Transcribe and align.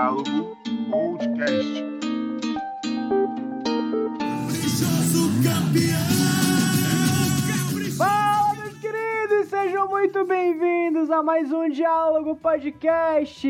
Diálogo 0.00 0.56
Podcast. 0.90 1.84
Fala, 7.98 8.54
meus 8.54 8.78
queridos! 8.78 9.48
Sejam 9.48 9.88
muito 9.88 10.24
bem-vindos 10.24 11.10
a 11.10 11.22
mais 11.22 11.52
um 11.52 11.68
Diálogo 11.68 12.34
Podcast. 12.34 13.46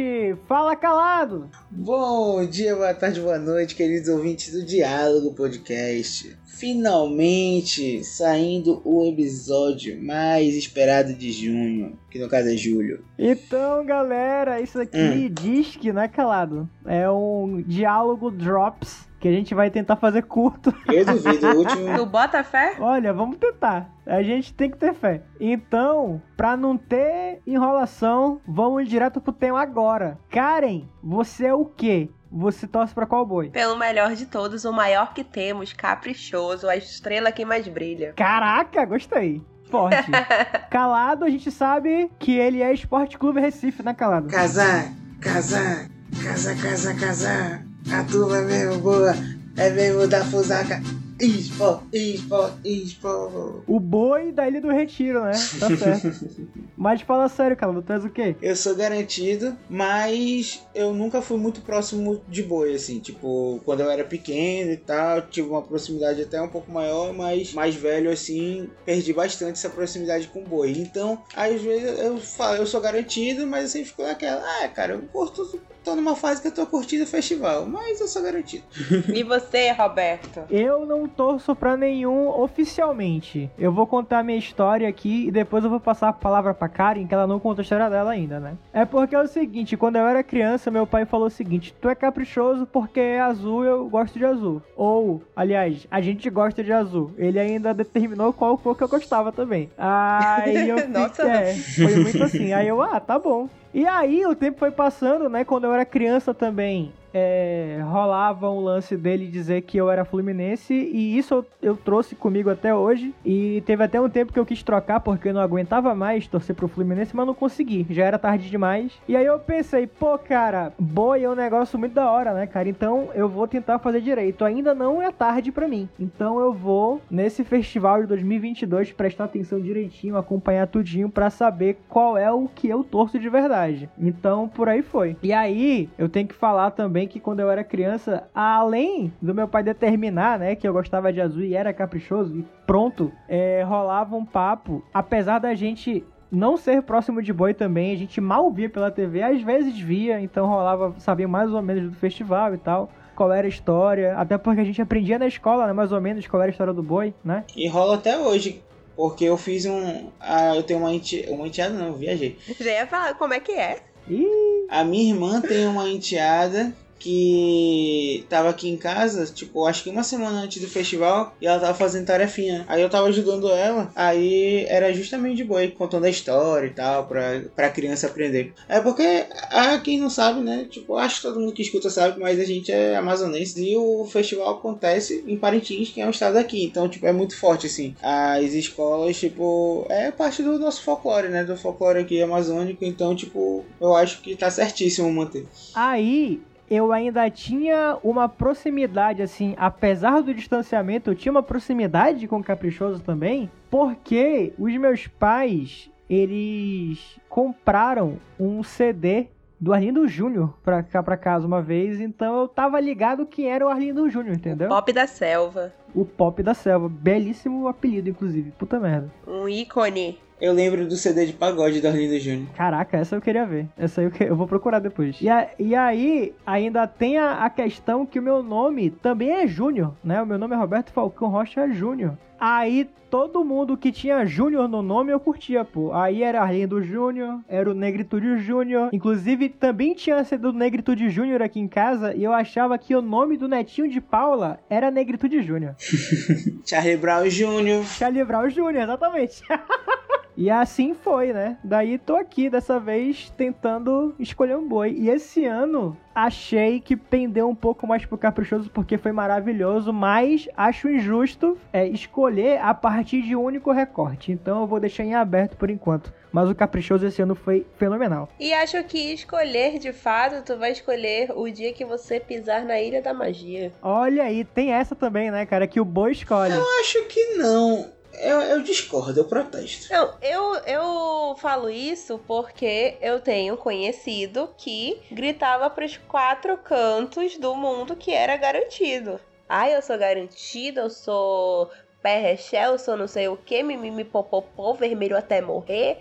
Fala 0.49 0.75
calado! 0.75 1.49
Bom 1.73 2.45
dia, 2.47 2.75
boa 2.75 2.93
tarde, 2.93 3.21
boa 3.21 3.39
noite, 3.39 3.77
queridos 3.77 4.09
ouvintes 4.09 4.53
do 4.53 4.65
Diálogo 4.67 5.33
Podcast. 5.35 6.37
Finalmente 6.45 8.03
saindo 8.03 8.83
o 8.85 9.07
episódio 9.07 10.03
mais 10.03 10.57
esperado 10.57 11.15
de 11.15 11.31
junho, 11.31 11.97
que 12.11 12.19
no 12.19 12.29
caso 12.29 12.49
é 12.49 12.57
julho. 12.57 13.05
Então, 13.17 13.87
galera, 13.87 14.61
isso 14.61 14.81
aqui 14.81 14.99
Hum. 14.99 15.31
diz 15.33 15.77
que, 15.77 15.93
né, 15.93 16.09
calado? 16.09 16.69
É 16.85 17.09
um 17.09 17.63
Diálogo 17.63 18.33
Drops 18.33 19.09
que 19.21 19.29
a 19.29 19.33
gente 19.33 19.55
vai 19.55 19.71
tentar 19.71 19.97
fazer 19.97 20.23
curto. 20.23 20.75
Eu 20.89 21.05
duvido, 21.05 21.47
o 21.49 21.59
último. 21.59 21.95
Tu 21.95 22.07
bota 22.07 22.43
fé? 22.43 22.75
Olha, 22.81 23.13
vamos 23.13 23.37
tentar. 23.37 23.91
A 24.07 24.23
gente 24.23 24.53
tem 24.55 24.71
que 24.71 24.79
ter 24.79 24.95
fé. 24.95 25.23
Então, 25.39 26.21
pra 26.37 26.57
não 26.57 26.77
ter 26.77 27.41
enrolação, 27.47 28.41
vamos 28.49 28.89
direto 28.89 29.21
pro 29.21 29.33
tema 29.33 29.61
agora. 29.61 30.19
Karen, 30.31 30.89
você 31.03 31.47
é 31.47 31.55
o 31.55 31.67
quê? 31.67 32.09
Você 32.33 32.67
torce 32.67 32.95
pra 32.95 33.07
qual 33.07 33.27
boi? 33.27 33.51
Pelo 33.51 33.77
melhor 33.77 34.15
de 34.15 34.25
todos, 34.25 34.65
o 34.65 34.73
maior 34.73 35.13
que 35.13 35.23
temos, 35.23 35.73
caprichoso, 35.73 36.69
a 36.69 36.77
estrela 36.77 37.31
que 37.31 37.45
mais 37.45 37.69
brilha. 37.69 38.15
Caraca, 38.17 38.85
gostei. 38.87 39.43
Forte. 39.69 40.11
Calado, 40.71 41.25
a 41.25 41.31
gente 41.31 41.51
sabe 41.51 42.11
que 42.19 42.37
ele 42.39 42.63
é 42.63 42.73
Esporte 42.73 43.19
Clube 43.19 43.41
Recife, 43.41 43.83
né, 43.83 43.93
Calado? 43.93 44.29
Casar, 44.29 44.93
casar, 45.21 45.89
casar, 46.23 46.57
casar, 46.57 46.97
casar. 46.99 47.70
A 47.93 48.05
turma 48.05 48.39
é 48.39 48.45
mesmo 48.45 48.79
boa, 48.81 49.15
é 49.57 49.71
mesmo 49.71 50.07
da 50.07 50.25
fusaca. 50.25 50.81
Expo, 51.21 51.83
expo, 51.93 52.51
expo. 52.65 53.63
O 53.67 53.79
boi 53.79 54.33
da 54.33 54.49
Ilha 54.49 54.61
do 54.61 54.71
Retiro, 54.71 55.23
né? 55.23 55.33
Tá 55.59 55.77
certo. 55.77 56.11
Mas 56.77 57.03
fala 57.03 57.29
sério, 57.29 57.55
Calado, 57.55 57.83
tu 57.83 57.93
és 57.93 58.05
o 58.07 58.09
quê? 58.09 58.35
Eu 58.41 58.57
sou 58.57 58.75
garantido, 58.75 59.55
mas 59.69 60.63
eu 60.75 60.95
nunca 60.95 61.21
fui 61.21 61.37
muito 61.37 61.61
próximo 61.61 62.23
de 62.27 62.43
boi, 62.43 62.73
assim. 62.73 63.01
Tipo, 63.01 63.61
quando 63.67 63.81
eu 63.81 63.91
era 63.91 64.03
pequeno 64.03 64.71
e 64.73 64.79
tal, 64.79 65.21
tive 65.29 65.47
uma 65.47 65.61
proximidade 65.61 66.23
até 66.23 66.41
um 66.41 66.49
pouco 66.49 66.73
maior, 66.73 67.13
mas 67.13 67.53
mais 67.53 67.75
velho, 67.75 68.11
assim, 68.11 68.71
perdi 68.87 69.13
bastante 69.13 69.59
essa 69.59 69.69
proximidade 69.69 70.29
com 70.29 70.43
boi. 70.43 70.71
Então, 70.71 71.23
às 71.37 71.61
vezes 71.61 71.99
eu 71.99 72.17
falo, 72.17 72.57
eu 72.57 72.67
sou 72.67 72.81
garantido, 72.81 73.47
mas 73.47 73.65
eu 73.65 73.69
sempre 73.69 73.89
fico 73.91 74.03
naquela, 74.03 74.41
ah, 74.41 74.69
cara, 74.69 74.95
eu 74.95 75.03
curto, 75.03 75.61
tô 75.91 75.97
numa 75.97 76.15
fase 76.15 76.41
que 76.41 76.47
eu 76.47 76.53
tô 76.53 76.65
curtindo 76.67 77.03
o 77.03 77.07
festival, 77.07 77.67
mas 77.67 78.01
eu 78.01 78.07
sou 78.07 78.23
garantido. 78.23 78.63
E 79.13 79.25
você, 79.25 79.73
Roberto? 79.73 80.43
Eu 80.51 80.87
não 80.87 81.09
torço 81.09 81.55
pra 81.55 81.77
nenhum 81.77 82.29
oficialmente. 82.29 83.51
Eu 83.59 83.73
vou 83.73 83.87
contar 83.87 84.23
minha 84.23 84.39
história 84.39 84.89
aqui 84.89 85.27
e 85.27 85.31
depois 85.31 85.65
eu 85.65 85.71
vou 85.71 85.81
passar 85.81 86.09
a 86.09 86.13
palavra 86.13 86.55
pra 86.55 86.69
Karen, 86.69 87.07
que 87.07 87.15
ela 87.15 87.27
não 87.27 87.41
contou 87.41 87.61
a 87.61 87.63
história 87.63 87.91
dela 87.91 88.13
ainda, 88.13 88.39
né? 88.39 88.57
É 88.73 88.85
porque 88.85 89.15
é 89.15 89.21
o 89.21 89.27
seguinte, 89.27 89.77
quando 89.77 89.97
eu 89.97 90.07
era 90.07 90.23
criança, 90.23 90.71
meu 90.71 90.87
pai 90.87 91.05
falou 91.05 91.27
o 91.27 91.31
seguinte: 91.31 91.75
tu 91.81 91.89
é 91.89 91.95
caprichoso 91.95 92.67
porque 92.67 93.01
é 93.01 93.21
azul 93.21 93.65
e 93.65 93.69
eu 93.69 93.89
gosto 93.89 94.19
de 94.19 94.25
azul. 94.25 94.63
Ou, 94.77 95.23
aliás, 95.35 95.87
a 95.91 96.01
gente 96.01 96.31
gosta 96.31 96.63
de 96.63 96.73
azul. 96.73 97.11
Ele 97.19 97.39
ainda 97.39 97.75
determinou 97.75 98.33
qual 98.33 98.57
cor 98.57 98.77
que 98.77 98.85
eu 98.85 98.89
gostava 98.89 99.33
também. 99.33 99.71
Aí 99.77 100.69
eu 100.69 100.77
Nossa. 100.89 101.23
é, 101.23 101.55
foi 101.55 101.97
muito 101.97 102.23
assim. 102.23 102.53
Aí 102.53 102.69
eu, 102.69 102.81
ah, 102.81 103.01
tá 103.01 103.19
bom. 103.19 103.49
E 103.73 103.87
aí 103.87 104.27
o 104.27 104.35
tempo 104.35 104.59
foi 104.59 104.71
passando, 104.71 105.29
né? 105.29 105.45
Quando 105.45 105.65
eu 105.65 105.73
era 105.73 105.85
criança 105.85 106.35
também, 106.35 106.93
é, 107.13 107.81
rolava 107.85 108.51
um 108.51 108.61
lance 108.61 108.97
dele 108.97 109.27
dizer 109.27 109.63
que 109.63 109.77
eu 109.77 109.91
era 109.91 110.05
fluminense 110.05 110.73
e 110.73 111.17
isso 111.19 111.35
eu, 111.35 111.47
eu 111.63 111.77
trouxe 111.77 112.15
comigo 112.15 112.51
até 112.51 112.75
hoje. 112.75 113.15
E 113.25 113.63
teve 113.67 113.83
até 113.83 114.01
um 114.01 114.09
tempo 114.09 114.33
que 114.33 114.39
eu 114.39 114.47
quis 114.47 114.63
trocar 114.63 115.01
porque 115.01 115.29
eu 115.29 115.35
não 115.35 115.41
aguentava 115.41 115.95
mais 115.95 116.27
torcer 116.27 116.55
pro 116.55 116.69
Fluminense, 116.69 117.15
mas 117.15 117.27
não 117.27 117.35
consegui. 117.35 117.87
Já 117.91 118.05
era 118.05 118.19
tarde 118.19 118.49
demais. 118.49 118.93
E 119.09 119.17
aí 119.17 119.27
eu 119.27 119.39
pensei, 119.39 119.87
pô, 119.87 120.17
cara, 120.19 120.73
boi 120.79 121.25
é 121.25 121.31
um 121.31 121.35
negócio 121.35 121.79
muito 121.79 121.95
da 121.95 122.11
hora, 122.11 122.33
né, 122.33 122.47
cara? 122.47 122.69
Então 122.69 123.09
eu 123.15 123.29
vou 123.29 123.47
tentar 123.47 123.79
fazer 123.79 124.01
direito. 124.01 124.45
Ainda 124.45 124.75
não 124.75 125.03
é 125.03 125.11
tarde 125.11 125.51
pra 125.53 125.69
mim. 125.69 125.89
Então 125.99 126.39
eu 126.41 126.53
vou 126.53 127.01
nesse 127.11 127.45
festival 127.45 128.01
de 128.01 128.07
2022 128.07 128.93
prestar 128.93 129.25
atenção 129.25 129.61
direitinho, 129.61 130.17
acompanhar 130.17 130.67
tudinho 130.67 131.09
pra 131.09 131.31
saber 131.31 131.79
qual 131.89 132.17
é 132.17 132.31
o 132.31 132.49
que 132.49 132.69
eu 132.69 132.85
torço 132.85 133.19
de 133.19 133.29
verdade. 133.29 133.89
Então 133.99 134.49
por 134.49 134.69
aí 134.69 134.83
foi. 134.83 135.17
E 135.23 135.33
aí 135.33 135.89
eu 135.99 136.09
tenho 136.09 136.29
que 136.29 136.35
falar 136.35 136.71
também 136.71 137.00
que 137.07 137.21
quando 137.21 137.41
eu 137.41 137.51
era 137.51 137.63
criança, 137.65 138.29
além 138.35 139.13
do 139.21 139.35
meu 139.35 139.47
pai 139.49 139.63
determinar, 139.63 140.39
né, 140.39 140.55
que 140.55 140.67
eu 140.67 140.73
gostava 140.73 141.13
de 141.13 141.21
azul 141.21 141.43
e 141.43 141.55
era 141.55 141.73
caprichoso 141.73 142.37
e 142.37 142.45
pronto, 142.67 143.13
é, 143.29 143.63
rolava 143.63 144.17
um 144.17 144.25
papo, 144.25 144.85
apesar 144.93 145.39
da 145.39 145.55
gente 145.55 146.05
não 146.31 146.57
ser 146.57 146.83
próximo 146.83 147.21
de 147.21 147.33
boi 147.33 147.53
também, 147.53 147.93
a 147.93 147.97
gente 147.97 148.21
mal 148.21 148.51
via 148.51 148.69
pela 148.69 148.91
TV, 148.91 149.23
às 149.23 149.43
vezes 149.43 149.79
via, 149.79 150.21
então 150.21 150.47
rolava, 150.47 150.95
sabia 150.99 151.27
mais 151.27 151.53
ou 151.53 151.61
menos 151.61 151.91
do 151.91 151.97
festival 151.97 152.55
e 152.55 152.59
tal. 152.59 152.91
Qual 153.17 153.33
era 153.33 153.47
a 153.47 153.51
história, 153.51 154.17
até 154.17 154.39
porque 154.39 154.61
a 154.61 154.65
gente 154.65 154.81
aprendia 154.81 155.19
na 155.19 155.27
escola, 155.27 155.67
né, 155.67 155.73
mais 155.73 155.93
ou 155.93 156.01
menos, 156.01 156.27
qual 156.27 156.41
era 156.41 156.51
a 156.51 156.53
história 156.53 156.73
do 156.73 156.83
boi, 156.83 157.13
né? 157.23 157.45
E 157.55 157.69
rola 157.69 157.97
até 157.97 158.17
hoje. 158.17 158.63
Porque 158.97 159.25
eu 159.25 159.37
fiz 159.37 159.67
um. 159.67 160.11
Ah, 160.21 160.55
eu 160.55 160.63
tenho 160.63 160.81
uma 160.81 160.93
enteada. 160.93 161.33
Uma 161.33 161.47
enteada 161.47 161.75
não, 161.75 161.89
eu 161.89 161.95
viajei. 161.95 162.37
Já 162.61 162.71
ia 162.71 162.87
falar 162.87 163.15
como 163.15 163.33
é 163.33 163.41
que 163.41 163.53
é? 163.53 163.79
Ih, 164.09 164.67
A 164.69 164.85
minha 164.85 165.13
irmã 165.13 165.41
tem 165.41 165.67
uma 165.67 165.89
enteada 165.89 166.73
que 167.01 168.25
tava 168.29 168.51
aqui 168.51 168.69
em 168.69 168.77
casa, 168.77 169.25
tipo, 169.27 169.67
acho 169.67 169.83
que 169.83 169.91
uma 169.91 170.05
semana 170.05 170.43
antes 170.43 170.61
do 170.61 170.69
festival, 170.69 171.35
e 171.41 171.47
ela 171.47 171.59
tava 171.59 171.75
fazendo 171.75 172.07
tarefinha. 172.07 172.65
Aí 172.69 172.83
eu 172.83 172.91
tava 172.91 173.09
ajudando 173.09 173.51
ela, 173.51 173.91
aí 173.97 174.67
era 174.69 174.93
justamente 174.93 175.39
de 175.39 175.45
boi, 175.45 175.69
contando 175.69 176.05
a 176.05 176.11
história 176.11 176.67
e 176.67 176.71
tal, 176.71 177.07
pra, 177.07 177.43
pra 177.57 177.71
criança 177.71 178.07
aprender. 178.07 178.53
É 178.69 178.81
porque, 178.81 179.27
ah, 179.51 179.81
quem 179.83 179.99
não 179.99 180.11
sabe, 180.11 180.41
né, 180.41 180.67
tipo, 180.71 180.97
acho 180.97 181.17
que 181.17 181.23
todo 181.23 181.41
mundo 181.41 181.53
que 181.53 181.63
escuta 181.63 181.89
sabe, 181.89 182.21
mas 182.21 182.39
a 182.39 182.45
gente 182.45 182.71
é 182.71 182.97
amazonense 182.97 183.61
e 183.61 183.77
o 183.77 184.05
festival 184.05 184.51
acontece 184.51 185.25
em 185.27 185.37
Parintins, 185.37 185.89
que 185.89 186.01
é 186.01 186.07
um 186.07 186.11
estado 186.11 186.37
aqui, 186.37 186.65
então, 186.65 186.89
tipo, 186.89 187.07
é 187.07 187.13
muito 187.13 187.37
forte, 187.37 187.67
assim. 187.67 187.95
As 188.03 188.53
escolas, 188.53 189.19
tipo, 189.19 189.87
é 189.89 190.11
parte 190.11 190.43
do 190.43 190.59
nosso 190.59 190.83
folclore, 190.83 191.29
né, 191.29 191.45
do 191.45 191.57
folclore 191.57 192.01
aqui 192.01 192.21
amazônico, 192.21 192.85
então, 192.85 193.17
tipo, 193.17 193.65
eu 193.81 193.95
acho 193.95 194.21
que 194.21 194.37
tá 194.37 194.51
certíssimo 194.51 195.11
manter. 195.11 195.47
Aí 195.75 196.43
eu 196.71 196.93
ainda 196.93 197.29
tinha 197.29 197.99
uma 198.03 198.29
proximidade, 198.29 199.21
assim, 199.21 199.55
apesar 199.59 200.23
do 200.23 200.33
distanciamento, 200.33 201.11
eu 201.11 201.17
tinha 201.17 201.33
uma 201.33 201.43
proximidade 201.43 202.29
com 202.29 202.39
o 202.39 202.45
Caprichoso 202.45 203.03
também, 203.03 203.51
porque 203.69 204.53
os 204.57 204.73
meus 204.77 205.09
pais, 205.09 205.91
eles 206.09 207.19
compraram 207.29 208.19
um 208.39 208.63
CD 208.63 209.27
do 209.59 209.75
Arlindo 209.75 210.07
Júnior 210.09 210.57
pra 210.65 210.83
cá 210.83 211.03
pra 211.03 211.17
casa 211.17 211.47
uma 211.47 211.61
vez, 211.61 212.01
então 212.01 212.41
eu 212.41 212.49
tava 212.49 212.81
ligado 212.81 213.27
que 213.27 213.47
era 213.47 213.67
o 213.67 213.69
Arlindo 213.69 214.09
Júnior, 214.09 214.37
entendeu? 214.37 214.69
Pop 214.69 214.93
da 214.93 215.07
selva. 215.07 215.75
O 215.93 216.05
Pop 216.05 216.41
da 216.41 216.55
Selva, 216.55 216.89
belíssimo 216.89 217.67
apelido, 217.67 218.09
inclusive, 218.09 218.53
puta 218.53 218.79
merda. 218.79 219.13
Um 219.27 219.49
ícone. 219.49 220.19
Eu 220.41 220.53
lembro 220.55 220.87
do 220.87 220.97
CD 220.97 221.27
de 221.27 221.33
pagode 221.35 221.81
do 221.81 221.89
Arlindo 221.89 222.19
Júnior. 222.19 222.49
Caraca, 222.57 222.97
essa 222.97 223.15
eu 223.15 223.21
queria 223.21 223.45
ver. 223.45 223.67
Essa 223.77 224.01
aí 224.01 224.07
eu, 224.07 224.11
que- 224.11 224.25
eu 224.25 224.35
vou 224.37 224.47
procurar 224.47 224.79
depois. 224.79 225.21
E, 225.21 225.29
a- 225.29 225.49
e 225.59 225.75
aí, 225.75 226.33
ainda 226.47 226.87
tem 226.87 227.19
a, 227.19 227.45
a 227.45 227.51
questão 227.51 228.07
que 228.07 228.19
o 228.19 228.23
meu 228.23 228.43
nome 228.43 228.91
também 228.91 229.31
é 229.33 229.47
Júnior, 229.47 229.93
né? 230.03 230.23
O 230.23 230.27
meu 230.27 230.39
nome 230.39 230.55
é 230.55 230.59
Roberto 230.59 230.93
Falcão 230.93 231.29
Rocha 231.29 231.69
Júnior. 231.71 232.17
Aí, 232.43 232.89
todo 233.11 233.45
mundo 233.45 233.77
que 233.77 233.93
tinha 233.93 234.25
Júnior 234.25 234.67
no 234.67 234.81
nome 234.81 235.13
eu 235.13 235.21
curtia, 235.21 235.63
pô. 235.63 235.93
Aí 235.93 236.23
era 236.23 236.41
Arlindo 236.41 236.83
Júnior, 236.83 237.39
era 237.47 237.71
o 237.71 237.75
Negritude 237.75 238.39
Júnior. 238.39 238.89
Inclusive, 238.95 239.51
também 239.51 239.93
tinha 239.93 240.25
sido 240.25 240.51
do 240.51 240.59
Negritude 240.59 241.11
Júnior 241.11 241.43
aqui 241.43 241.61
em 241.61 241.69
casa 241.69 242.15
e 242.17 242.25
eu 242.25 242.33
achava 242.33 242.79
que 242.79 242.95
o 242.97 243.03
nome 243.03 243.37
do 243.37 243.47
netinho 243.47 243.91
de 243.91 244.01
Paula 244.01 244.59
era 244.71 244.91
Negritude 244.91 245.43
Júnior. 245.43 245.75
Charlie 246.65 246.97
Brown 246.97 247.25
Jr. 247.29 247.85
Charlie 247.85 248.25
Brown 248.25 248.49
Jr., 248.49 248.77
exatamente. 248.85 249.43
E 250.37 250.51
assim 250.51 250.95
foi, 250.95 251.33
né? 251.33 251.59
Daí 251.63 251.99
tô 251.99 252.17
aqui 252.17 252.49
dessa 252.49 252.79
vez 252.79 253.31
tentando 253.37 254.15
escolher 254.19 254.57
um 254.57 254.67
boi. 254.67 254.95
E 254.97 255.11
esse 255.11 255.45
ano 255.45 255.97
achei 256.15 256.81
que 256.81 256.97
pendeu 256.97 257.49
um 257.49 257.55
pouco 257.55 257.87
mais 257.87 258.05
pro 258.05 258.19
caprichoso 258.19 258.71
porque 258.71 258.99
foi 258.99 259.13
maravilhoso, 259.13 259.93
mas 259.93 260.49
acho 260.57 260.89
injusto 260.89 261.57
é, 261.73 261.87
escolher 261.87 262.61
a 262.61 262.75
partir 262.75 263.23
de 263.23 263.37
um 263.37 263.43
único 263.43 263.71
recorte. 263.73 264.33
Então 264.33 264.61
eu 264.61 264.67
vou 264.67 264.81
deixar 264.81 265.05
em 265.05 265.15
aberto 265.15 265.57
por 265.57 265.71
enquanto. 265.71 266.13
Mas 266.33 266.49
o 266.49 266.55
caprichoso 266.55 267.07
esse 267.07 267.21
ano 267.21 267.35
foi 267.35 267.67
fenomenal. 267.77 268.29
E 268.39 268.53
acho 268.55 268.83
que 268.85 269.13
escolher 269.13 269.79
de 269.79 269.93
fato, 269.93 270.45
tu 270.45 270.57
vai 270.57 270.71
escolher 270.71 271.33
o 271.35 271.51
dia 271.51 271.73
que 271.73 271.85
você 271.85 272.21
pisar 272.21 272.65
na 272.65 272.81
Ilha 272.81 273.03
da 273.03 273.13
Magia. 273.13 273.73
Olha 273.83 274.25
aí, 274.25 274.45
tem 274.45 274.73
essa 274.73 274.95
também, 274.95 275.31
né, 275.31 275.45
cara? 275.45 275.67
Que 275.67 275.81
o 275.81 275.85
boi 275.85 276.13
escolhe. 276.13 276.55
Eu 276.55 276.65
acho 276.81 277.05
que 277.07 277.35
não. 277.35 278.00
Eu, 278.15 278.41
eu 278.41 278.63
discordo, 278.63 279.21
eu 279.21 279.25
protesto. 279.25 279.93
Não, 279.93 280.15
eu, 280.21 280.55
eu 280.67 281.37
falo 281.39 281.71
isso 281.71 282.21
porque 282.27 282.97
eu 283.01 283.21
tenho 283.21 283.57
conhecido 283.57 284.51
que 284.57 285.01
gritava 285.11 285.71
pros 285.71 285.97
quatro 285.97 286.57
cantos 286.59 287.37
do 287.37 287.55
mundo 287.55 287.97
que 287.97 288.13
era 288.13 288.37
garantido. 288.37 289.21
Ai, 289.49 289.75
eu 289.75 289.83
sou 289.83 289.99
garantido, 289.99 290.81
eu 290.81 290.91
sou 290.91 291.71
pé 292.03 292.37
eu 292.65 292.79
sou 292.79 292.97
não 292.97 293.07
sei 293.07 293.29
o 293.29 293.37
que, 293.37 293.63
mimimi 293.63 294.05
popopô, 294.05 294.75
vermelho 294.75 295.17
até 295.17 295.41
morrer. 295.41 295.99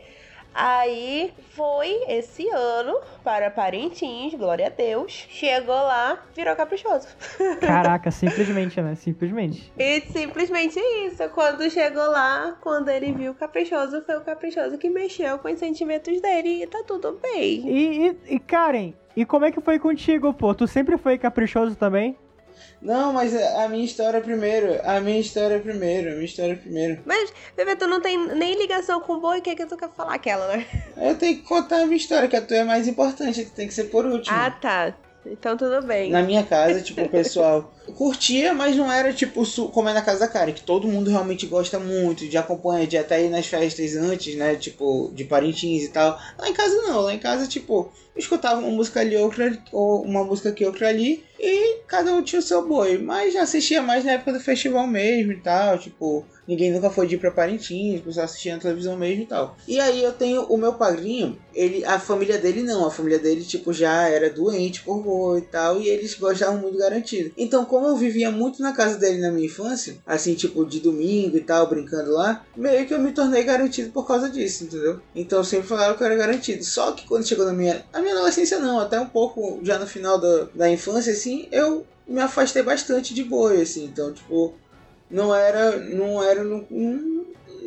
Aí 0.62 1.32
foi 1.56 2.04
esse 2.10 2.46
ano 2.50 3.00
para 3.24 3.50
Parintins, 3.50 4.34
glória 4.34 4.68
a 4.68 4.70
Deus. 4.70 5.26
Chegou 5.30 5.74
lá, 5.74 6.22
virou 6.36 6.54
caprichoso. 6.54 7.08
Caraca, 7.62 8.12
simplesmente, 8.12 8.82
né? 8.82 8.94
Simplesmente. 8.96 9.72
E 9.78 10.02
simplesmente 10.02 10.78
isso. 10.78 11.30
Quando 11.30 11.70
chegou 11.70 12.12
lá, 12.12 12.58
quando 12.60 12.90
ele 12.90 13.14
viu 13.14 13.32
o 13.32 13.36
caprichoso, 13.36 14.02
foi 14.02 14.18
o 14.18 14.22
caprichoso 14.22 14.78
que 14.78 14.90
mexeu 14.90 15.40
com 15.40 15.50
os 15.50 15.58
sentimentos 15.58 16.20
dele 16.20 16.64
e 16.64 16.68
tá 16.68 16.84
tudo 16.86 17.18
bem. 17.22 17.66
E, 17.66 18.08
e, 18.10 18.36
e 18.36 18.40
Karen, 18.40 18.94
e 19.16 19.24
como 19.24 19.46
é 19.46 19.54
que 19.54 19.62
foi 19.62 19.80
contigo, 19.80 20.34
pô? 20.34 20.54
Tu 20.54 20.68
sempre 20.68 20.98
foi 20.98 21.18
caprichoso 21.18 21.74
também? 21.78 22.18
Não, 22.82 23.12
mas 23.12 23.36
a 23.36 23.68
minha 23.68 23.84
história 23.84 24.22
primeiro. 24.22 24.80
A 24.84 25.00
minha 25.02 25.20
história 25.20 25.60
primeiro. 25.60 26.10
A 26.12 26.14
minha 26.14 26.26
história 26.26 26.56
primeiro. 26.56 27.02
Mas, 27.06 27.34
bebê, 27.56 27.76
tu 27.76 27.88
não 27.88 28.02
tem 28.02 28.18
nem 28.36 28.58
ligação 28.58 29.02
com 29.02 29.14
o 29.14 29.20
boi, 29.20 29.40
o 29.40 29.42
que 29.42 29.50
é 29.50 29.56
que 29.56 29.66
tu 29.66 29.76
quer 29.76 29.90
falar 29.90 30.16
aquela, 30.16 30.48
né? 30.48 30.66
Eu 30.96 31.16
tenho 31.16 31.38
que 31.38 31.44
contar 31.44 31.82
a 31.82 31.86
minha 31.86 31.98
história, 31.98 32.28
que 32.28 32.36
a 32.36 32.42
tua 32.42 32.58
é 32.58 32.64
mais 32.64 32.88
importante, 32.88 33.46
tu 33.46 33.52
tem 33.52 33.68
que 33.68 33.74
ser 33.74 33.86
por 33.86 34.06
último. 34.06 34.36
Ah, 34.36 34.50
tá. 34.50 34.94
Então 35.26 35.58
tudo 35.58 35.86
bem. 35.86 36.10
Na 36.12 36.24
minha 36.24 36.44
casa, 36.44 36.82
tipo, 36.82 37.02
o 37.02 37.10
pessoal 37.10 37.74
curtia, 37.92 38.54
mas 38.54 38.76
não 38.76 38.92
era 38.92 39.14
tipo 39.14 39.44
como 39.72 39.90
é 39.90 39.94
na 39.94 40.02
casa 40.02 40.22
da 40.22 40.28
Karen, 40.28 40.54
que 40.54 40.62
todo 40.62 40.88
mundo 40.88 41.10
realmente 41.10 41.46
gosta 41.46 41.80
muito 41.80 42.28
de 42.28 42.38
acompanhar, 42.38 42.88
de 42.88 42.98
até 42.98 43.24
ir 43.24 43.30
nas 43.30 43.46
festas 43.46 43.96
antes, 43.96 44.36
né? 44.36 44.56
Tipo, 44.56 45.12
de 45.14 45.24
parentins 45.24 45.84
e 45.84 45.90
tal. 45.90 46.20
Lá 46.38 46.50
em 46.50 46.54
casa 46.54 46.76
não, 46.82 47.02
lá 47.02 47.14
em 47.14 47.20
casa, 47.20 47.48
tipo, 47.48 47.92
escutava 48.16 48.60
uma 48.60 48.70
música 48.70 49.00
ali, 49.00 49.16
outra, 49.18 49.58
ou 49.72 50.04
uma 50.04 50.24
música 50.24 50.50
aqui, 50.50 50.66
outra 50.66 50.90
ali, 50.90 51.24
e 51.40 51.78
cada 51.88 52.14
um 52.14 52.22
tinha 52.22 52.40
o 52.40 52.44
seu 52.44 52.68
boi. 52.68 52.98
Mas 52.98 53.36
assistia 53.36 53.82
mais 53.82 54.04
na 54.04 54.14
época 54.14 54.34
do 54.34 54.40
festival 54.40 54.86
mesmo 54.86 55.32
e 55.32 55.38
tal, 55.38 55.78
tipo, 55.78 56.26
ninguém 56.48 56.72
nunca 56.72 56.90
foi 56.90 57.08
de 57.08 57.16
ir 57.16 57.18
pra 57.18 57.32
Parintins, 57.32 58.02
pessoal 58.02 58.26
assistia 58.26 58.56
na 58.56 58.62
televisão 58.62 58.98
mesmo 58.98 59.24
e 59.24 59.26
tal. 59.26 59.56
E 59.68 59.80
aí 59.80 60.04
eu 60.04 60.12
tenho 60.12 60.44
o 60.44 60.58
meu 60.58 60.74
padrinho, 60.74 61.40
ele, 61.54 61.86
a 61.86 62.00
família 62.00 62.38
dele 62.38 62.64
não, 62.64 62.86
a 62.86 62.92
família 62.92 63.20
dele, 63.20 63.44
tipo, 63.44 63.72
já 63.72 64.10
era 64.10 64.30
doente 64.30 64.82
por 64.82 65.02
boi 65.02 65.40
e 65.40 65.44
tal, 65.44 65.80
e 65.80 65.88
eles 65.88 66.14
gostavam 66.16 66.60
muito 66.60 66.78
garantido. 66.78 67.32
Então, 67.38 67.64
como 67.64 67.79
eu 67.88 67.96
vivia 67.96 68.32
muito 68.32 68.62
na 68.62 68.74
casa 68.74 68.98
dele 68.98 69.20
na 69.20 69.32
minha 69.32 69.46
infância, 69.46 69.98
assim, 70.06 70.34
tipo, 70.36 70.66
de 70.66 70.80
domingo 70.80 71.38
e 71.38 71.42
tal, 71.42 71.68
brincando 71.68 72.12
lá, 72.12 72.46
meio 72.56 72.86
que 72.86 72.94
eu 72.94 73.00
me 73.00 73.12
tornei 73.12 73.44
garantido 73.44 73.92
por 73.92 74.08
causa 74.08 74.30
disso, 74.30 74.64
entendeu? 74.64 75.00
Então 75.16 75.44
sempre 75.44 75.68
falava 75.68 75.96
que 75.96 76.04
eu 76.04 76.08
era 76.08 76.16
garantido. 76.16 76.64
Só 76.64 76.92
que 76.92 77.08
quando 77.08 77.28
chegou 77.28 77.46
na 77.46 77.54
minha. 77.54 77.86
Na 77.92 78.02
minha 78.02 78.14
adolescência 78.14 78.60
não, 78.60 78.80
até 78.80 79.00
um 79.00 79.08
pouco 79.08 79.60
já 79.64 79.78
no 79.78 79.88
final 79.88 80.20
da, 80.20 80.48
da 80.54 80.70
infância, 80.70 81.14
assim, 81.14 81.48
eu 81.52 81.86
me 82.08 82.22
afastei 82.22 82.64
bastante 82.64 83.14
de 83.14 83.24
boi, 83.24 83.62
assim. 83.62 83.86
Então, 83.86 84.14
tipo, 84.14 84.54
não 85.10 85.34
era. 85.34 85.78
Não 85.78 86.24
era. 86.24 86.44
Não, 86.44 86.66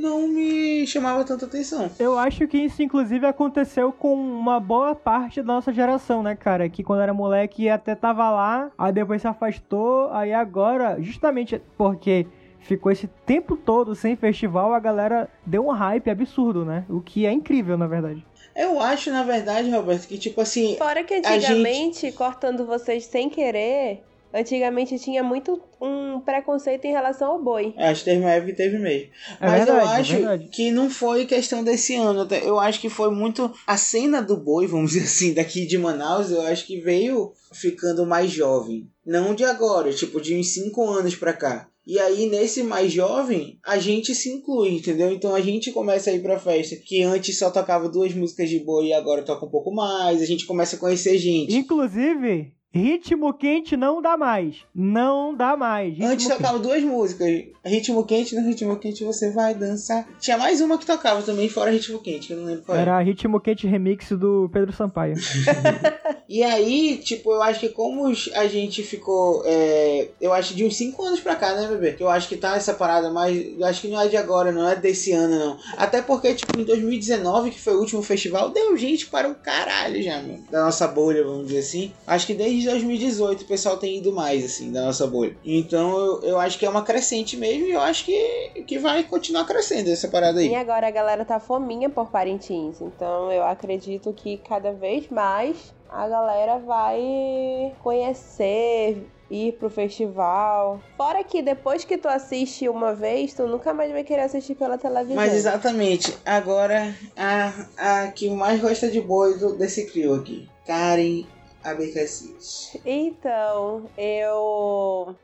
não 0.02 0.26
me 0.26 0.84
chamava 0.87 1.25
tanta 1.25 1.46
atenção. 1.46 1.88
Eu 1.99 2.19
acho 2.19 2.46
que 2.49 2.58
isso, 2.58 2.82
inclusive, 2.82 3.25
aconteceu 3.25 3.93
com 3.93 4.12
uma 4.12 4.58
boa 4.58 4.94
parte 4.94 5.40
da 5.40 5.46
nossa 5.46 5.72
geração, 5.72 6.22
né, 6.22 6.34
cara? 6.34 6.69
Que 6.69 6.82
quando 6.82 7.02
era 7.02 7.14
moleque 7.14 7.69
até 7.69 7.94
tava 7.94 8.28
lá, 8.28 8.70
aí 8.76 8.93
depois 8.93 9.22
se 9.22 9.28
afastou, 9.28 10.10
aí 10.12 10.32
agora, 10.32 11.00
justamente 11.00 11.62
porque 11.78 12.26
ficou 12.58 12.90
esse 12.90 13.06
tempo 13.25 13.56
todo 13.56 13.94
sem 13.94 14.16
festival, 14.16 14.75
a 14.75 14.81
galera 14.81 15.28
deu 15.46 15.66
um 15.66 15.70
hype 15.70 16.10
absurdo, 16.10 16.64
né? 16.64 16.84
O 16.88 17.00
que 17.00 17.25
é 17.25 17.32
incrível, 17.32 17.78
na 17.78 17.87
verdade. 17.87 18.26
Eu 18.55 18.81
acho, 18.81 19.10
na 19.10 19.22
verdade, 19.22 19.70
Roberto, 19.70 20.06
que 20.06 20.19
tipo 20.19 20.40
assim. 20.40 20.76
Fora 20.76 21.02
que 21.05 21.14
antigamente, 21.14 22.02
gente... 22.02 22.16
cortando 22.16 22.66
vocês 22.66 23.05
sem 23.05 23.31
querer, 23.31 24.02
Antigamente 24.34 24.99
tinha 24.99 25.23
muito 25.23 25.61
um 25.81 26.20
preconceito 26.20 26.84
em 26.84 26.93
relação 26.93 27.32
ao 27.32 27.43
boi. 27.43 27.75
É, 27.76 27.88
acho 27.88 28.05
que 28.05 28.11
teve 28.11 28.20
uma 28.20 28.31
época 28.31 28.52
que 28.52 28.56
teve 28.56 28.79
mesmo. 28.79 29.08
É 29.40 29.46
Mas 29.46 29.64
verdade, 29.64 29.70
eu 29.70 29.76
é 29.76 30.00
acho 30.00 30.17
é 30.29 30.38
que 30.50 30.70
não 30.70 30.88
foi 30.88 31.26
questão 31.26 31.62
desse 31.62 31.94
ano. 31.94 32.26
Eu 32.43 32.58
acho 32.58 32.81
que 32.81 32.88
foi 32.88 33.11
muito 33.11 33.52
a 33.67 33.76
cena 33.76 34.23
do 34.23 34.37
boi, 34.37 34.67
vamos 34.67 34.93
dizer 34.93 35.05
assim, 35.05 35.34
daqui 35.34 35.67
de 35.67 35.76
Manaus, 35.76 36.31
eu 36.31 36.43
acho 36.43 36.67
que 36.67 36.81
veio 36.81 37.32
ficando 37.52 38.06
mais 38.06 38.31
jovem. 38.31 38.88
Não 39.05 39.34
de 39.34 39.44
agora, 39.44 39.93
tipo 39.93 40.20
de 40.20 40.34
uns 40.34 40.55
5 40.55 40.82
anos 40.88 41.14
pra 41.14 41.32
cá. 41.32 41.69
E 41.84 41.99
aí, 41.99 42.26
nesse 42.26 42.62
mais 42.62 42.93
jovem, 42.93 43.58
a 43.64 43.76
gente 43.76 44.14
se 44.14 44.31
inclui, 44.31 44.76
entendeu? 44.76 45.11
Então 45.11 45.34
a 45.34 45.40
gente 45.40 45.73
começa 45.73 46.11
a 46.11 46.12
ir 46.12 46.23
pra 46.23 46.38
festa 46.38 46.76
que 46.76 47.02
antes 47.02 47.37
só 47.37 47.50
tocava 47.50 47.88
duas 47.88 48.14
músicas 48.14 48.49
de 48.49 48.61
boi 48.61 48.87
e 48.87 48.93
agora 48.93 49.23
toca 49.23 49.44
um 49.44 49.50
pouco 49.50 49.75
mais. 49.75 50.23
A 50.23 50.25
gente 50.25 50.46
começa 50.46 50.76
a 50.76 50.79
conhecer 50.79 51.19
gente. 51.19 51.56
Inclusive, 51.56 52.55
Ritmo 52.74 53.34
quente 53.34 53.76
não 53.76 54.00
dá 54.00 54.16
mais. 54.16 54.56
Não 54.74 55.34
dá 55.34 55.54
mais. 55.54 55.92
Ritmo 55.92 56.08
Antes 56.08 56.26
tocava 56.26 56.58
duas 56.58 56.82
músicas. 56.82 57.44
Ritmo 57.62 58.04
quente, 58.06 58.34
no 58.34 58.46
ritmo 58.48 58.76
quente 58.76 59.04
você 59.04 59.30
vai 59.30 59.54
dançar. 59.54 60.08
Tinha 60.19 60.38
mais 60.38 60.60
uma 60.62 60.78
que 60.78 60.86
tocava 60.86 61.22
também, 61.22 61.50
fora 61.50 61.70
ritmo 61.70 61.98
quente, 61.98 62.28
que 62.28 62.32
eu 62.32 62.38
não 62.38 62.46
lembro 62.46 62.62
qual 62.62 62.78
era. 62.78 62.92
Era 62.92 63.02
ritmo 63.02 63.38
quente 63.40 63.66
remix 63.66 64.08
do 64.12 64.48
Pedro 64.50 64.72
Sampaio. 64.72 65.16
e 66.32 66.43
aí, 66.43 66.96
tipo, 66.96 67.31
eu 67.31 67.43
acho 67.43 67.61
que 67.61 67.69
como 67.69 68.06
a 68.06 68.46
gente 68.46 68.82
ficou. 68.82 69.43
É, 69.44 70.08
eu 70.19 70.32
acho 70.32 70.55
de 70.55 70.64
uns 70.64 70.76
5 70.76 71.05
anos 71.05 71.20
pra 71.20 71.37
cá, 71.37 71.55
né, 71.55 71.69
bebê? 71.69 71.94
Eu 72.00 72.08
acho 72.08 72.26
que 72.26 72.38
tá 72.38 72.56
essa 72.56 72.73
parada, 72.73 73.11
mas 73.11 73.37
eu 73.58 73.67
acho 73.67 73.82
que 73.82 73.88
não 73.88 74.00
é 74.00 74.08
de 74.08 74.17
agora, 74.17 74.50
não 74.50 74.67
é 74.67 74.75
desse 74.75 75.12
ano, 75.12 75.38
não. 75.38 75.58
Até 75.76 76.00
porque, 76.00 76.34
tipo, 76.34 76.58
em 76.58 76.64
2019, 76.64 77.50
que 77.50 77.61
foi 77.61 77.75
o 77.75 77.81
último 77.81 78.00
festival, 78.00 78.49
deu 78.49 78.75
gente 78.79 79.08
para 79.08 79.29
o 79.29 79.34
caralho 79.34 80.02
já, 80.02 80.23
meu. 80.23 80.38
Da 80.50 80.64
nossa 80.64 80.88
bolha, 80.88 81.23
vamos 81.23 81.49
dizer 81.49 81.58
assim. 81.58 81.93
Acho 82.06 82.26
que 82.26 82.32
desde 82.32 82.67
2018 82.67 83.43
o 83.43 83.46
pessoal 83.46 83.76
tem 83.76 83.99
ido 83.99 84.11
mais, 84.11 84.43
assim, 84.43 84.73
da 84.73 84.87
nossa 84.87 85.06
bolha. 85.06 85.37
Então 85.44 85.99
eu, 85.99 86.23
eu 86.23 86.40
acho 86.40 86.58
que 86.58 86.64
é 86.64 86.70
uma 86.70 86.82
crescente 86.82 87.37
mesmo 87.37 87.67
e 87.67 87.73
eu 87.73 87.81
acho 87.82 88.06
que, 88.06 88.64
que 88.67 88.79
vai 88.79 89.05
continuar 89.05 89.44
crescendo 89.44 89.90
essa 89.90 90.08
parada 90.08 90.40
aí. 90.40 90.49
E 90.49 90.55
agora 90.55 90.88
a 90.88 90.90
galera 90.90 91.26
tá 91.26 91.38
fominha 91.38 91.90
por 91.90 92.11
Parintins, 92.11 92.81
então 92.81 93.31
eu 93.31 93.43
acredito 93.44 94.14
que 94.14 94.38
cada 94.38 94.73
vez 94.73 95.11
mais 95.11 95.75
a 95.92 96.08
galera 96.08 96.58
vai 96.58 97.74
conhecer, 97.82 99.06
ir 99.30 99.52
pro 99.52 99.68
festival. 99.68 100.80
Fora 100.96 101.22
que 101.22 101.42
depois 101.42 101.84
que 101.84 101.98
tu 101.98 102.08
assiste 102.08 102.68
uma 102.68 102.94
vez, 102.94 103.34
tu 103.34 103.46
nunca 103.46 103.74
mais 103.74 103.92
vai 103.92 104.02
querer 104.02 104.22
assistir 104.22 104.54
pela 104.54 104.78
televisão. 104.78 105.16
Mas 105.16 105.34
exatamente. 105.34 106.16
Agora, 106.24 106.94
a, 107.16 108.04
a 108.04 108.08
que 108.08 108.30
mais 108.30 108.60
gosta 108.60 108.90
de 108.90 109.00
boi 109.00 109.38
do, 109.38 109.54
desse 109.56 109.86
trio 109.90 110.14
aqui. 110.14 110.48
Karen 110.67 111.24
Abecassis? 111.62 112.76
Então, 112.84 113.84
eu. 113.96 115.14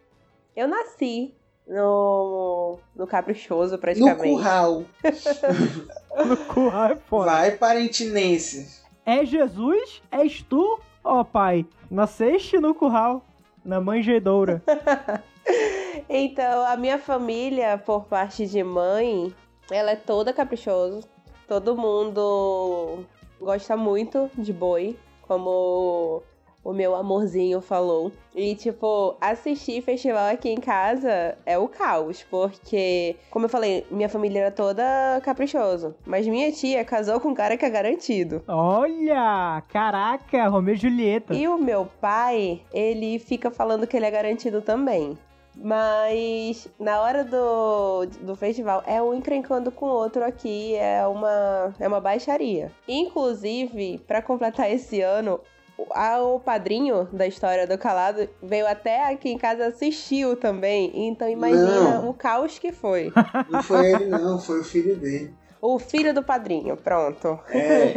Eu 0.55 0.67
nasci 0.67 1.35
no, 1.67 2.79
no 2.97 3.07
Caprichoso, 3.07 3.79
praticamente. 3.79 4.29
No 4.29 4.39
Curral. 4.39 4.85
no 6.27 6.37
Curral 6.37 6.93
é 6.93 6.97
foda. 6.97 7.31
Vai, 7.31 7.51
parentinense. 7.53 8.78
É 9.09 9.25
Jesus? 9.25 10.03
És 10.11 10.43
tu, 10.43 10.79
ó 11.03 11.21
oh, 11.21 11.25
pai? 11.25 11.65
Nasceste 11.91 12.59
no 12.59 12.75
Curral, 12.75 13.25
na 13.65 13.81
manjedoura. 13.81 14.63
então, 16.07 16.67
a 16.67 16.77
minha 16.77 16.99
família, 16.99 17.79
por 17.79 18.05
parte 18.05 18.47
de 18.47 18.63
mãe, 18.63 19.35
ela 19.71 19.93
é 19.93 19.97
toda 19.97 20.31
caprichoso. 20.31 21.09
Todo 21.47 21.75
mundo 21.75 23.03
gosta 23.41 23.79
muito 23.79 24.31
de 24.37 24.53
boi 24.53 24.95
como 25.23 26.23
o 26.63 26.73
meu 26.73 26.95
amorzinho 26.95 27.61
falou. 27.61 28.13
E, 28.35 28.55
tipo, 28.55 29.17
assistir 29.21 29.83
festival 29.83 30.33
aqui 30.33 30.51
em 30.51 30.61
casa 30.61 31.37
é 31.45 31.59
o 31.59 31.69
caos, 31.69 32.25
porque, 32.31 33.17
como 33.31 33.47
eu 33.47 33.49
falei, 33.49 33.87
minha 33.91 34.09
família 34.09 34.41
era 34.41 34.51
toda 34.51 35.21
caprichoso. 35.23 35.95
Mas 36.07 36.27
minha 36.27 36.53
tia 36.53 36.85
casou 36.85 37.21
com 37.21 37.31
um 37.31 37.35
cara 37.35 37.57
que 37.57 37.65
é 37.65 37.71
garantido. 37.71 38.43
Olha! 38.47 39.63
Caraca, 39.69 40.49
Romeu 40.49 40.75
e 40.75 40.79
Julieta. 40.79 41.35
E 41.35 41.49
o 41.49 41.59
meu 41.59 41.87
pai, 42.01 42.63
ele 42.73 43.19
fica 43.19 43.51
falando 43.51 43.87
que 43.87 43.97
ele 43.97 44.07
é 44.07 44.11
garantido 44.11 44.61
também. 44.61 45.17
Mas 45.61 46.69
na 46.79 47.01
hora 47.01 47.25
do, 47.25 48.07
do 48.23 48.37
festival 48.37 48.83
é 48.87 49.03
um 49.03 49.13
encrencando 49.13 49.73
com 49.73 49.87
o 49.87 49.93
outro 49.93 50.25
aqui, 50.25 50.77
é 50.77 51.05
uma, 51.07 51.75
é 51.81 51.89
uma 51.89 52.01
baixaria. 52.01 52.71
Inclusive, 52.87 53.99
para 54.07 54.23
completar 54.23 54.71
esse 54.71 55.01
ano, 55.01 55.41
o 55.79 56.41
padrinho 56.41 57.09
da 57.13 57.27
história 57.27 57.67
do 57.67 57.79
Calado 57.79 58.29
veio 58.43 58.67
até 58.67 59.11
aqui 59.11 59.31
em 59.31 59.39
casa 59.39 59.67
assistiu 59.67 60.37
também. 60.37 61.09
Então 61.09 61.29
imagina 61.29 62.01
não. 62.01 62.11
o 62.11 62.15
caos 62.15 62.59
que 62.59 62.73
foi. 62.73 63.13
Não 63.49 63.63
foi 63.63 63.93
ele, 63.93 64.07
não, 64.07 64.41
foi 64.41 64.61
o 64.61 64.65
filho 64.65 64.97
dele. 64.97 65.33
O 65.61 65.79
filho 65.79 66.15
do 66.15 66.23
padrinho, 66.23 66.77
pronto. 66.77 67.39
É. 67.51 67.97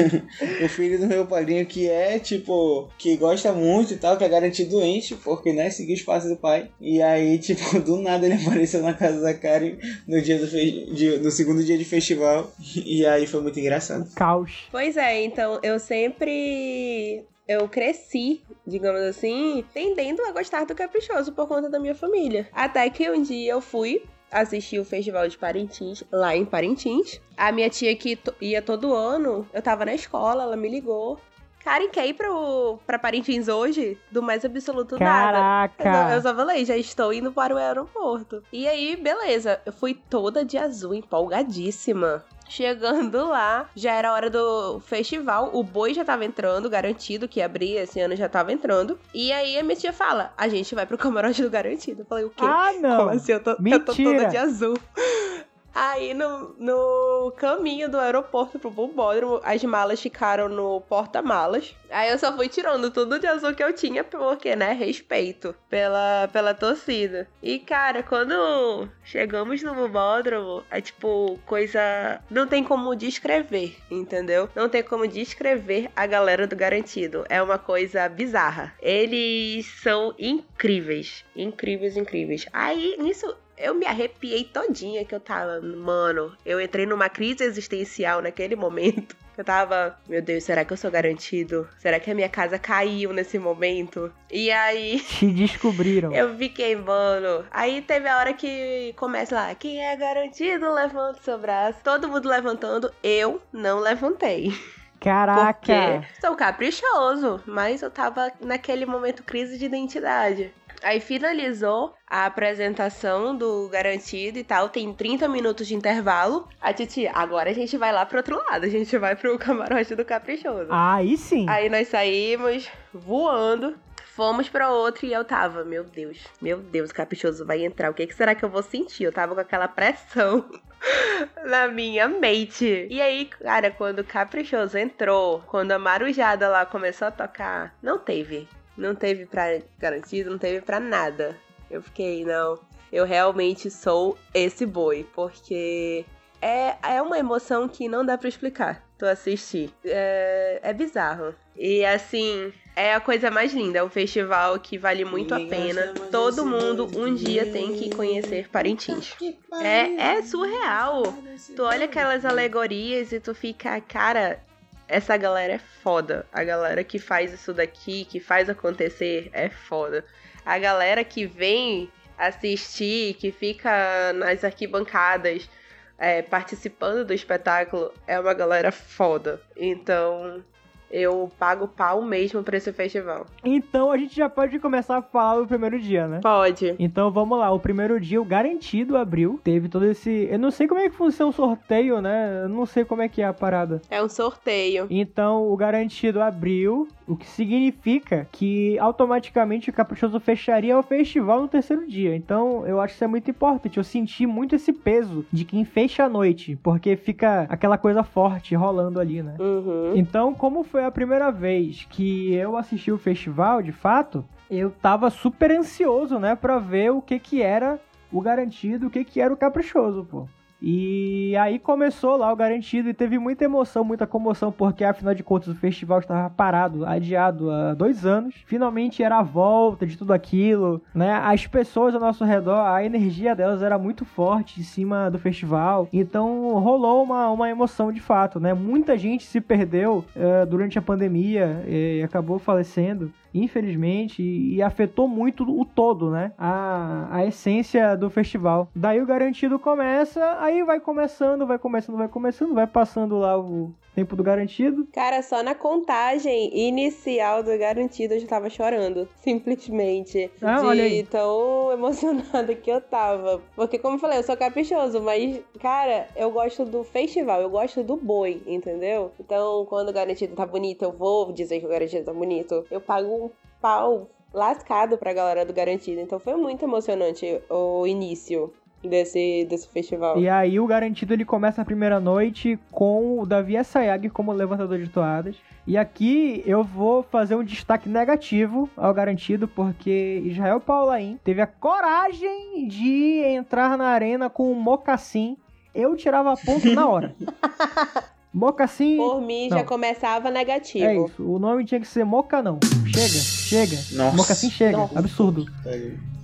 o 0.64 0.68
filho 0.68 0.98
do 0.98 1.06
meu 1.06 1.26
padrinho 1.26 1.66
que 1.66 1.88
é, 1.88 2.18
tipo, 2.18 2.88
que 2.98 3.16
gosta 3.16 3.52
muito 3.52 3.94
e 3.94 3.96
tal, 3.96 4.16
que 4.16 4.24
é 4.24 4.28
garantido 4.28 4.70
doente, 4.70 5.14
porque, 5.16 5.52
né, 5.52 5.70
seguiu 5.70 5.94
os 5.94 6.02
passos 6.02 6.30
do 6.30 6.36
pai. 6.36 6.70
E 6.80 7.02
aí, 7.02 7.38
tipo, 7.38 7.78
do 7.80 8.00
nada 8.00 8.26
ele 8.26 8.34
apareceu 8.34 8.82
na 8.82 8.94
casa 8.94 9.20
da 9.20 9.34
Karen 9.34 9.76
no 10.06 10.20
dia 10.20 10.38
do, 10.38 10.46
fe... 10.46 11.18
no 11.22 11.30
segundo 11.30 11.62
dia 11.62 11.76
de 11.76 11.84
festival. 11.84 12.50
E 12.74 13.04
aí 13.06 13.26
foi 13.26 13.40
muito 13.42 13.58
engraçado. 13.60 14.08
Caos. 14.14 14.68
Pois 14.70 14.96
é, 14.96 15.22
então 15.22 15.58
eu 15.62 15.78
sempre 15.78 17.24
eu 17.46 17.68
cresci, 17.68 18.42
digamos 18.66 19.02
assim, 19.02 19.64
tendendo 19.74 20.22
a 20.22 20.32
gostar 20.32 20.64
do 20.64 20.74
caprichoso 20.74 21.32
por 21.32 21.46
conta 21.46 21.68
da 21.68 21.78
minha 21.78 21.94
família. 21.94 22.48
Até 22.52 22.88
que 22.88 23.08
um 23.10 23.22
dia 23.22 23.52
eu 23.52 23.60
fui 23.60 24.02
assistir 24.34 24.80
o 24.80 24.84
Festival 24.84 25.28
de 25.28 25.38
Parintins, 25.38 26.02
lá 26.10 26.36
em 26.36 26.44
Parintins. 26.44 27.20
A 27.36 27.52
minha 27.52 27.70
tia 27.70 27.94
que 27.94 28.18
ia 28.40 28.60
todo 28.60 28.92
ano, 28.92 29.48
eu 29.52 29.62
tava 29.62 29.84
na 29.84 29.94
escola, 29.94 30.42
ela 30.42 30.56
me 30.56 30.68
ligou. 30.68 31.20
Karen, 31.64 31.88
quer 31.88 32.06
ir 32.06 32.12
pro, 32.12 32.78
pra 32.86 32.98
Parintins 32.98 33.48
hoje? 33.48 33.98
Do 34.10 34.22
mais 34.22 34.44
absoluto 34.44 34.98
Caraca. 34.98 35.74
nada. 35.82 36.08
Eu, 36.10 36.16
eu 36.16 36.22
só 36.22 36.34
falei, 36.34 36.62
já 36.62 36.76
estou 36.76 37.10
indo 37.10 37.32
para 37.32 37.54
o 37.54 37.56
aeroporto. 37.56 38.42
E 38.52 38.68
aí, 38.68 38.94
beleza. 38.96 39.58
Eu 39.64 39.72
fui 39.72 39.94
toda 39.94 40.44
de 40.44 40.58
azul, 40.58 40.92
empolgadíssima. 40.92 42.22
Chegando 42.46 43.28
lá, 43.28 43.70
já 43.74 43.94
era 43.94 44.12
hora 44.12 44.28
do 44.28 44.78
festival. 44.80 45.50
O 45.54 45.62
boi 45.62 45.94
já 45.94 46.04
tava 46.04 46.26
entrando, 46.26 46.68
garantido 46.68 47.26
que 47.26 47.40
abria 47.40 47.84
esse 47.84 47.98
ano 47.98 48.14
já 48.14 48.28
tava 48.28 48.52
entrando. 48.52 48.98
E 49.14 49.32
aí 49.32 49.58
a 49.58 49.62
minha 49.62 49.74
tia 49.74 49.94
fala: 49.94 50.34
a 50.36 50.46
gente 50.46 50.74
vai 50.74 50.84
pro 50.84 50.98
camarote 50.98 51.42
do 51.42 51.48
garantido. 51.48 52.02
Eu 52.02 52.06
falei, 52.06 52.24
o 52.26 52.30
quê? 52.30 52.44
Ah, 52.44 52.72
não. 52.78 52.98
Como 52.98 53.10
assim? 53.10 53.32
Eu 53.32 53.42
tô, 53.42 53.52
eu 53.52 53.84
tô 53.84 53.94
toda 53.94 54.26
de 54.26 54.36
azul. 54.36 54.78
Aí 55.74 56.14
no, 56.14 56.54
no 56.58 57.32
caminho 57.36 57.88
do 57.88 57.98
aeroporto 57.98 58.58
pro 58.58 58.70
bombódromo, 58.70 59.40
as 59.42 59.62
malas 59.64 60.00
ficaram 60.00 60.48
no 60.48 60.80
porta-malas. 60.82 61.74
Aí 61.90 62.10
eu 62.10 62.18
só 62.18 62.34
fui 62.34 62.48
tirando 62.48 62.90
tudo 62.90 63.18
de 63.18 63.26
azul 63.26 63.54
que 63.54 63.62
eu 63.62 63.72
tinha, 63.72 64.04
porque, 64.04 64.54
né, 64.54 64.72
respeito 64.72 65.54
pela, 65.68 66.28
pela 66.32 66.54
torcida. 66.54 67.28
E, 67.42 67.58
cara, 67.58 68.02
quando 68.02 68.88
chegamos 69.02 69.62
no 69.62 69.74
bombódromo, 69.74 70.62
é 70.70 70.80
tipo 70.80 71.38
coisa. 71.44 72.20
Não 72.30 72.46
tem 72.46 72.62
como 72.62 72.94
descrever, 72.94 73.76
entendeu? 73.90 74.48
Não 74.54 74.68
tem 74.68 74.82
como 74.82 75.08
descrever 75.08 75.90
a 75.96 76.06
galera 76.06 76.46
do 76.46 76.54
Garantido. 76.56 77.24
É 77.28 77.42
uma 77.42 77.58
coisa 77.58 78.08
bizarra. 78.08 78.74
Eles 78.80 79.66
são 79.82 80.14
incríveis. 80.18 81.24
Incríveis, 81.34 81.96
incríveis. 81.96 82.46
Aí, 82.52 82.96
nisso, 82.98 83.34
eu 83.56 83.74
me 83.74 83.86
arrepiei 83.86 84.44
todinha 84.44 85.04
que 85.04 85.14
eu 85.14 85.20
tava, 85.20 85.60
mano, 85.60 86.36
eu 86.44 86.60
entrei 86.60 86.86
numa 86.86 87.08
crise 87.08 87.44
existencial 87.44 88.20
naquele 88.22 88.56
momento. 88.56 89.16
Eu 89.36 89.42
tava, 89.42 89.98
meu 90.08 90.22
Deus, 90.22 90.44
será 90.44 90.64
que 90.64 90.72
eu 90.72 90.76
sou 90.76 90.92
garantido? 90.92 91.68
Será 91.78 91.98
que 91.98 92.08
a 92.08 92.14
minha 92.14 92.28
casa 92.28 92.56
caiu 92.56 93.12
nesse 93.12 93.36
momento? 93.36 94.12
E 94.30 94.48
aí. 94.48 95.00
Te 95.18 95.26
descobriram. 95.26 96.12
Eu 96.12 96.36
fiquei, 96.36 96.76
mano. 96.76 97.44
Aí 97.50 97.82
teve 97.82 98.06
a 98.08 98.16
hora 98.16 98.32
que 98.32 98.94
começa 98.96 99.34
lá, 99.34 99.54
quem 99.56 99.84
é 99.84 99.96
garantido, 99.96 100.72
levanta 100.72 101.20
seu 101.20 101.36
braço. 101.36 101.80
Todo 101.82 102.06
mundo 102.06 102.28
levantando, 102.28 102.94
eu 103.02 103.42
não 103.52 103.80
levantei. 103.80 104.52
Caraca! 105.00 105.52
Porque 105.52 105.74
sou 106.18 106.34
caprichoso, 106.34 107.42
mas 107.44 107.82
eu 107.82 107.90
tava 107.90 108.32
naquele 108.40 108.86
momento 108.86 109.22
crise 109.22 109.58
de 109.58 109.66
identidade. 109.66 110.54
Aí 110.84 111.00
finalizou 111.00 111.94
a 112.06 112.26
apresentação 112.26 113.34
do 113.34 113.68
garantido 113.70 114.38
e 114.38 114.44
tal. 114.44 114.68
Tem 114.68 114.92
30 114.92 115.26
minutos 115.28 115.66
de 115.66 115.74
intervalo. 115.74 116.46
A 116.60 116.74
Titi, 116.74 117.06
agora 117.06 117.50
a 117.50 117.54
gente 117.54 117.76
vai 117.78 117.90
lá 117.90 118.04
pro 118.04 118.18
outro 118.18 118.36
lado. 118.36 118.66
A 118.66 118.68
gente 118.68 118.96
vai 118.98 119.16
pro 119.16 119.38
camarote 119.38 119.94
do 119.94 120.04
Caprichoso. 120.04 120.68
Aí 120.70 121.16
sim. 121.16 121.46
Aí 121.48 121.70
nós 121.70 121.88
saímos 121.88 122.68
voando. 122.92 123.74
Fomos 124.14 124.48
pra 124.48 124.70
outro 124.70 125.06
e 125.06 125.12
eu 125.12 125.24
tava, 125.24 125.64
meu 125.64 125.82
Deus, 125.82 126.18
meu 126.40 126.58
Deus, 126.58 126.90
o 126.90 126.94
caprichoso 126.94 127.44
vai 127.44 127.64
entrar. 127.64 127.90
O 127.90 127.94
que, 127.94 128.06
que 128.06 128.14
será 128.14 128.32
que 128.32 128.44
eu 128.44 128.48
vou 128.48 128.62
sentir? 128.62 129.02
Eu 129.02 129.12
tava 129.12 129.34
com 129.34 129.40
aquela 129.40 129.66
pressão 129.66 130.48
na 131.44 131.66
minha 131.66 132.06
mente. 132.06 132.86
E 132.88 133.02
aí, 133.02 133.24
cara, 133.24 133.72
quando 133.72 133.98
o 133.98 134.04
caprichoso 134.04 134.78
entrou, 134.78 135.42
quando 135.48 135.72
a 135.72 135.80
marujada 135.80 136.48
lá 136.48 136.64
começou 136.64 137.08
a 137.08 137.10
tocar, 137.10 137.74
não 137.82 137.98
teve. 137.98 138.46
Não 138.76 138.94
teve 138.94 139.26
pra 139.26 139.60
garantido, 139.78 140.30
não 140.30 140.38
teve 140.38 140.60
pra 140.60 140.80
nada. 140.80 141.36
Eu 141.70 141.82
fiquei, 141.82 142.24
não. 142.24 142.58
Eu 142.92 143.04
realmente 143.04 143.70
sou 143.70 144.16
esse 144.32 144.64
boi, 144.64 145.06
porque 145.14 146.04
é, 146.40 146.76
é 146.82 147.02
uma 147.02 147.18
emoção 147.18 147.68
que 147.68 147.88
não 147.88 148.04
dá 148.04 148.18
para 148.18 148.28
explicar. 148.28 148.84
Tu 148.98 149.06
assistir. 149.06 149.72
É, 149.84 150.60
é 150.62 150.72
bizarro. 150.72 151.34
E 151.56 151.84
assim, 151.84 152.52
é 152.76 152.94
a 152.94 153.00
coisa 153.00 153.30
mais 153.30 153.52
linda. 153.52 153.78
É 153.78 153.84
um 153.84 153.88
festival 153.88 154.58
que 154.58 154.76
vale 154.76 155.04
muito 155.04 155.34
a 155.34 155.40
pena. 155.40 155.94
Todo 156.10 156.44
mundo 156.44 156.90
um 156.94 157.14
dia 157.14 157.46
tem 157.46 157.72
que 157.72 157.94
conhecer 157.94 158.48
Parintins. 158.50 159.16
É, 159.62 160.16
é 160.18 160.22
surreal. 160.22 161.16
Tu 161.56 161.62
olha 161.62 161.86
aquelas 161.86 162.24
alegorias 162.24 163.12
e 163.12 163.20
tu 163.20 163.34
fica, 163.34 163.80
cara, 163.80 164.40
essa 164.88 165.16
galera 165.16 165.54
é 165.54 165.58
foda. 165.58 166.26
A 166.32 166.44
galera 166.44 166.84
que 166.84 166.98
faz 166.98 167.32
isso 167.32 167.52
daqui, 167.52 168.04
que 168.04 168.20
faz 168.20 168.48
acontecer, 168.48 169.30
é 169.32 169.48
foda. 169.48 170.04
A 170.44 170.58
galera 170.58 171.02
que 171.04 171.26
vem 171.26 171.90
assistir, 172.18 173.14
que 173.14 173.32
fica 173.32 174.12
nas 174.12 174.44
arquibancadas 174.44 175.48
é, 175.98 176.22
participando 176.22 177.04
do 177.04 177.14
espetáculo, 177.14 177.92
é 178.06 178.18
uma 178.18 178.34
galera 178.34 178.70
foda. 178.70 179.40
Então, 179.56 180.44
eu 180.94 181.28
pago 181.38 181.66
pau 181.66 182.00
mesmo 182.02 182.42
pra 182.42 182.56
esse 182.56 182.72
festival. 182.72 183.26
Então 183.44 183.90
a 183.90 183.96
gente 183.98 184.14
já 184.14 184.28
pode 184.28 184.58
começar 184.60 184.98
a 184.98 185.02
falar 185.02 185.40
do 185.40 185.46
primeiro 185.46 185.80
dia, 185.80 186.06
né? 186.06 186.20
Pode. 186.22 186.76
Então 186.78 187.10
vamos 187.10 187.36
lá, 187.36 187.50
o 187.50 187.58
primeiro 187.58 188.00
dia, 188.00 188.22
o 188.22 188.24
garantido 188.24 188.96
abriu. 188.96 189.40
Teve 189.42 189.68
todo 189.68 189.84
esse. 189.84 190.28
Eu 190.30 190.38
não 190.38 190.52
sei 190.52 190.68
como 190.68 190.80
é 190.80 190.88
que 190.88 190.94
funciona 190.94 191.30
o 191.30 191.34
sorteio, 191.34 192.00
né? 192.00 192.42
Eu 192.44 192.48
não 192.48 192.64
sei 192.64 192.84
como 192.84 193.02
é 193.02 193.08
que 193.08 193.20
é 193.20 193.26
a 193.26 193.32
parada. 193.32 193.82
É 193.90 194.02
um 194.02 194.08
sorteio. 194.08 194.86
Então 194.88 195.50
o 195.50 195.56
garantido 195.56 196.22
abriu. 196.22 196.86
O 197.06 197.16
que 197.16 197.26
significa 197.26 198.26
que 198.32 198.78
automaticamente 198.78 199.68
o 199.68 199.72
Caprichoso 199.72 200.18
fecharia 200.18 200.78
o 200.78 200.82
festival 200.82 201.42
no 201.42 201.48
terceiro 201.48 201.86
dia. 201.86 202.16
Então 202.16 202.66
eu 202.66 202.80
acho 202.80 202.92
que 202.92 202.96
isso 202.96 203.04
é 203.04 203.08
muito 203.08 203.30
importante. 203.30 203.76
Eu 203.76 203.84
senti 203.84 204.26
muito 204.26 204.54
esse 204.54 204.72
peso 204.72 205.26
de 205.30 205.44
quem 205.44 205.64
fecha 205.64 206.04
a 206.04 206.08
noite, 206.08 206.56
porque 206.62 206.96
fica 206.96 207.46
aquela 207.50 207.76
coisa 207.76 208.02
forte 208.02 208.54
rolando 208.54 209.00
ali, 209.00 209.22
né? 209.22 209.36
Uhum. 209.38 209.92
Então, 209.94 210.32
como 210.32 210.64
foi 210.64 210.83
a 210.84 210.90
primeira 210.90 211.30
vez 211.30 211.86
que 211.90 212.32
eu 212.34 212.56
assisti 212.56 212.92
o 212.92 212.98
festival, 212.98 213.62
de 213.62 213.72
fato, 213.72 214.24
eu 214.50 214.70
tava 214.70 215.10
super 215.10 215.50
ansioso, 215.50 216.18
né, 216.18 216.34
pra 216.36 216.58
ver 216.58 216.90
o 216.90 217.02
que 217.02 217.18
que 217.18 217.42
era 217.42 217.80
o 218.12 218.20
garantido, 218.20 218.86
o 218.86 218.90
que 218.90 219.04
que 219.04 219.20
era 219.20 219.32
o 219.32 219.36
caprichoso, 219.36 220.04
pô. 220.04 220.28
E 220.60 221.36
aí 221.36 221.58
começou 221.58 222.16
lá 222.16 222.32
o 222.32 222.36
garantido 222.36 222.88
e 222.88 222.94
teve 222.94 223.18
muita 223.18 223.44
emoção, 223.44 223.84
muita 223.84 224.06
comoção, 224.06 224.50
porque 224.50 224.84
afinal 224.84 225.14
de 225.14 225.22
contas 225.22 225.48
o 225.48 225.54
festival 225.54 225.98
estava 225.98 226.30
parado, 226.30 226.86
adiado 226.86 227.50
há 227.50 227.74
dois 227.74 228.06
anos. 228.06 228.34
Finalmente 228.46 229.02
era 229.02 229.18
a 229.18 229.22
volta 229.22 229.86
de 229.86 229.96
tudo 229.96 230.12
aquilo, 230.12 230.80
né? 230.94 231.12
As 231.12 231.46
pessoas 231.46 231.94
ao 231.94 232.00
nosso 232.00 232.24
redor, 232.24 232.66
a 232.66 232.84
energia 232.84 233.34
delas 233.34 233.62
era 233.62 233.78
muito 233.78 234.04
forte 234.04 234.60
em 234.60 234.64
cima 234.64 235.10
do 235.10 235.18
festival. 235.18 235.88
Então 235.92 236.54
rolou 236.54 237.02
uma, 237.02 237.30
uma 237.30 237.50
emoção 237.50 237.92
de 237.92 238.00
fato, 238.00 238.40
né? 238.40 238.54
Muita 238.54 238.96
gente 238.96 239.24
se 239.24 239.40
perdeu 239.40 240.04
uh, 240.16 240.46
durante 240.46 240.78
a 240.78 240.82
pandemia 240.82 241.62
e 241.66 242.02
acabou 242.02 242.38
falecendo 242.38 243.12
infelizmente, 243.34 244.22
e, 244.22 244.62
afetou 244.62 245.08
muito 245.08 245.42
o 245.42 245.64
todo, 245.64 246.10
né? 246.10 246.32
A, 246.38 247.08
a 247.10 247.26
essência 247.26 247.96
do 247.96 248.08
festival. 248.08 248.70
Daí 248.74 249.00
o 249.02 249.06
garantido 249.06 249.58
começa, 249.58 250.36
aí 250.40 250.62
vai 250.62 250.78
começando, 250.78 251.46
vai 251.46 251.58
começando, 251.58 251.96
vai 251.96 252.08
começando, 252.08 252.54
vai 252.54 252.66
passando 252.66 253.18
lá 253.18 253.36
o 253.36 253.74
tempo 253.94 254.16
do 254.16 254.22
garantido. 254.22 254.86
Cara, 254.92 255.22
só 255.22 255.42
na 255.42 255.54
contagem 255.54 256.50
inicial 256.56 257.42
do 257.42 257.56
garantido 257.58 258.14
eu 258.14 258.20
já 258.20 258.26
tava 258.26 258.50
chorando, 258.50 259.08
simplesmente. 259.22 260.30
Ah, 260.42 260.60
de 260.60 260.66
olha 260.66 260.84
aí. 260.84 261.04
tão 261.04 261.70
emocionada 261.72 262.54
que 262.54 262.70
eu 262.70 262.80
tava. 262.80 263.40
Porque, 263.54 263.78
como 263.78 263.96
eu 263.96 264.00
falei, 264.00 264.18
eu 264.18 264.22
sou 264.22 264.36
caprichoso, 264.36 265.00
mas, 265.00 265.40
cara, 265.60 266.08
eu 266.16 266.30
gosto 266.30 266.64
do 266.64 266.82
festival, 266.84 267.40
eu 267.40 267.50
gosto 267.50 267.82
do 267.82 267.96
boi, 267.96 268.42
entendeu? 268.46 269.12
Então, 269.18 269.64
quando 269.66 269.88
o 269.88 269.92
garantido 269.92 270.34
tá 270.34 270.46
bonito, 270.46 270.82
eu 270.82 270.92
vou 270.92 271.32
dizer 271.32 271.60
que 271.60 271.66
o 271.66 271.70
garantido 271.70 272.04
tá 272.04 272.12
bonito. 272.12 272.64
Eu 272.70 272.80
pago 272.80 273.08
um 273.08 273.30
pau 273.60 274.08
lascado 274.34 274.98
pra 274.98 275.12
galera 275.12 275.44
do 275.44 275.52
garantido. 275.52 276.00
Então 276.00 276.18
foi 276.18 276.34
muito 276.34 276.64
emocionante 276.64 277.40
o 277.48 277.86
início 277.86 278.52
desse, 278.88 279.46
desse 279.48 279.68
festival. 279.68 280.18
E 280.18 280.28
aí 280.28 280.58
o 280.60 280.66
garantido 280.66 281.12
ele 281.12 281.24
começa 281.24 281.62
a 281.62 281.64
primeira 281.64 282.00
noite 282.00 282.58
com 282.70 283.20
o 283.20 283.26
Davi 283.26 283.56
Assayag 283.56 284.08
como 284.10 284.32
levantador 284.32 284.78
de 284.78 284.88
toadas. 284.88 285.36
E 285.66 285.76
aqui 285.76 286.42
eu 286.46 286.62
vou 286.62 287.02
fazer 287.02 287.34
um 287.34 287.44
destaque 287.44 287.88
negativo 287.88 288.68
ao 288.76 288.92
garantido, 288.92 289.48
porque 289.48 290.22
Israel 290.24 290.60
Paulaim 290.60 291.18
teve 291.24 291.40
a 291.40 291.46
coragem 291.46 292.68
de 292.68 293.22
entrar 293.24 293.78
na 293.78 293.86
arena 293.86 294.28
com 294.28 294.52
um 294.52 294.54
mocassim 294.54 295.36
eu 295.74 295.96
tirava 295.96 296.36
ponto 296.36 296.72
na 296.72 296.88
hora. 296.88 297.14
Mocassim. 298.32 298.96
Por 298.96 299.20
mim 299.20 299.48
já 299.48 299.58
Não. 299.58 299.64
começava 299.64 300.28
negativo. 300.28 300.84
É 300.84 300.96
isso. 300.96 301.22
O 301.22 301.38
nome 301.38 301.64
tinha 301.64 301.80
que 301.80 301.86
ser 301.86 302.04
Moca 302.04 302.42
não. 302.42 302.58
Chega, 302.86 303.08
chega. 303.08 303.76
Nossa. 303.92 304.16
Mocassim 304.16 304.50
chega. 304.50 304.76
Nossa. 304.76 304.98
Absurdo. 304.98 305.46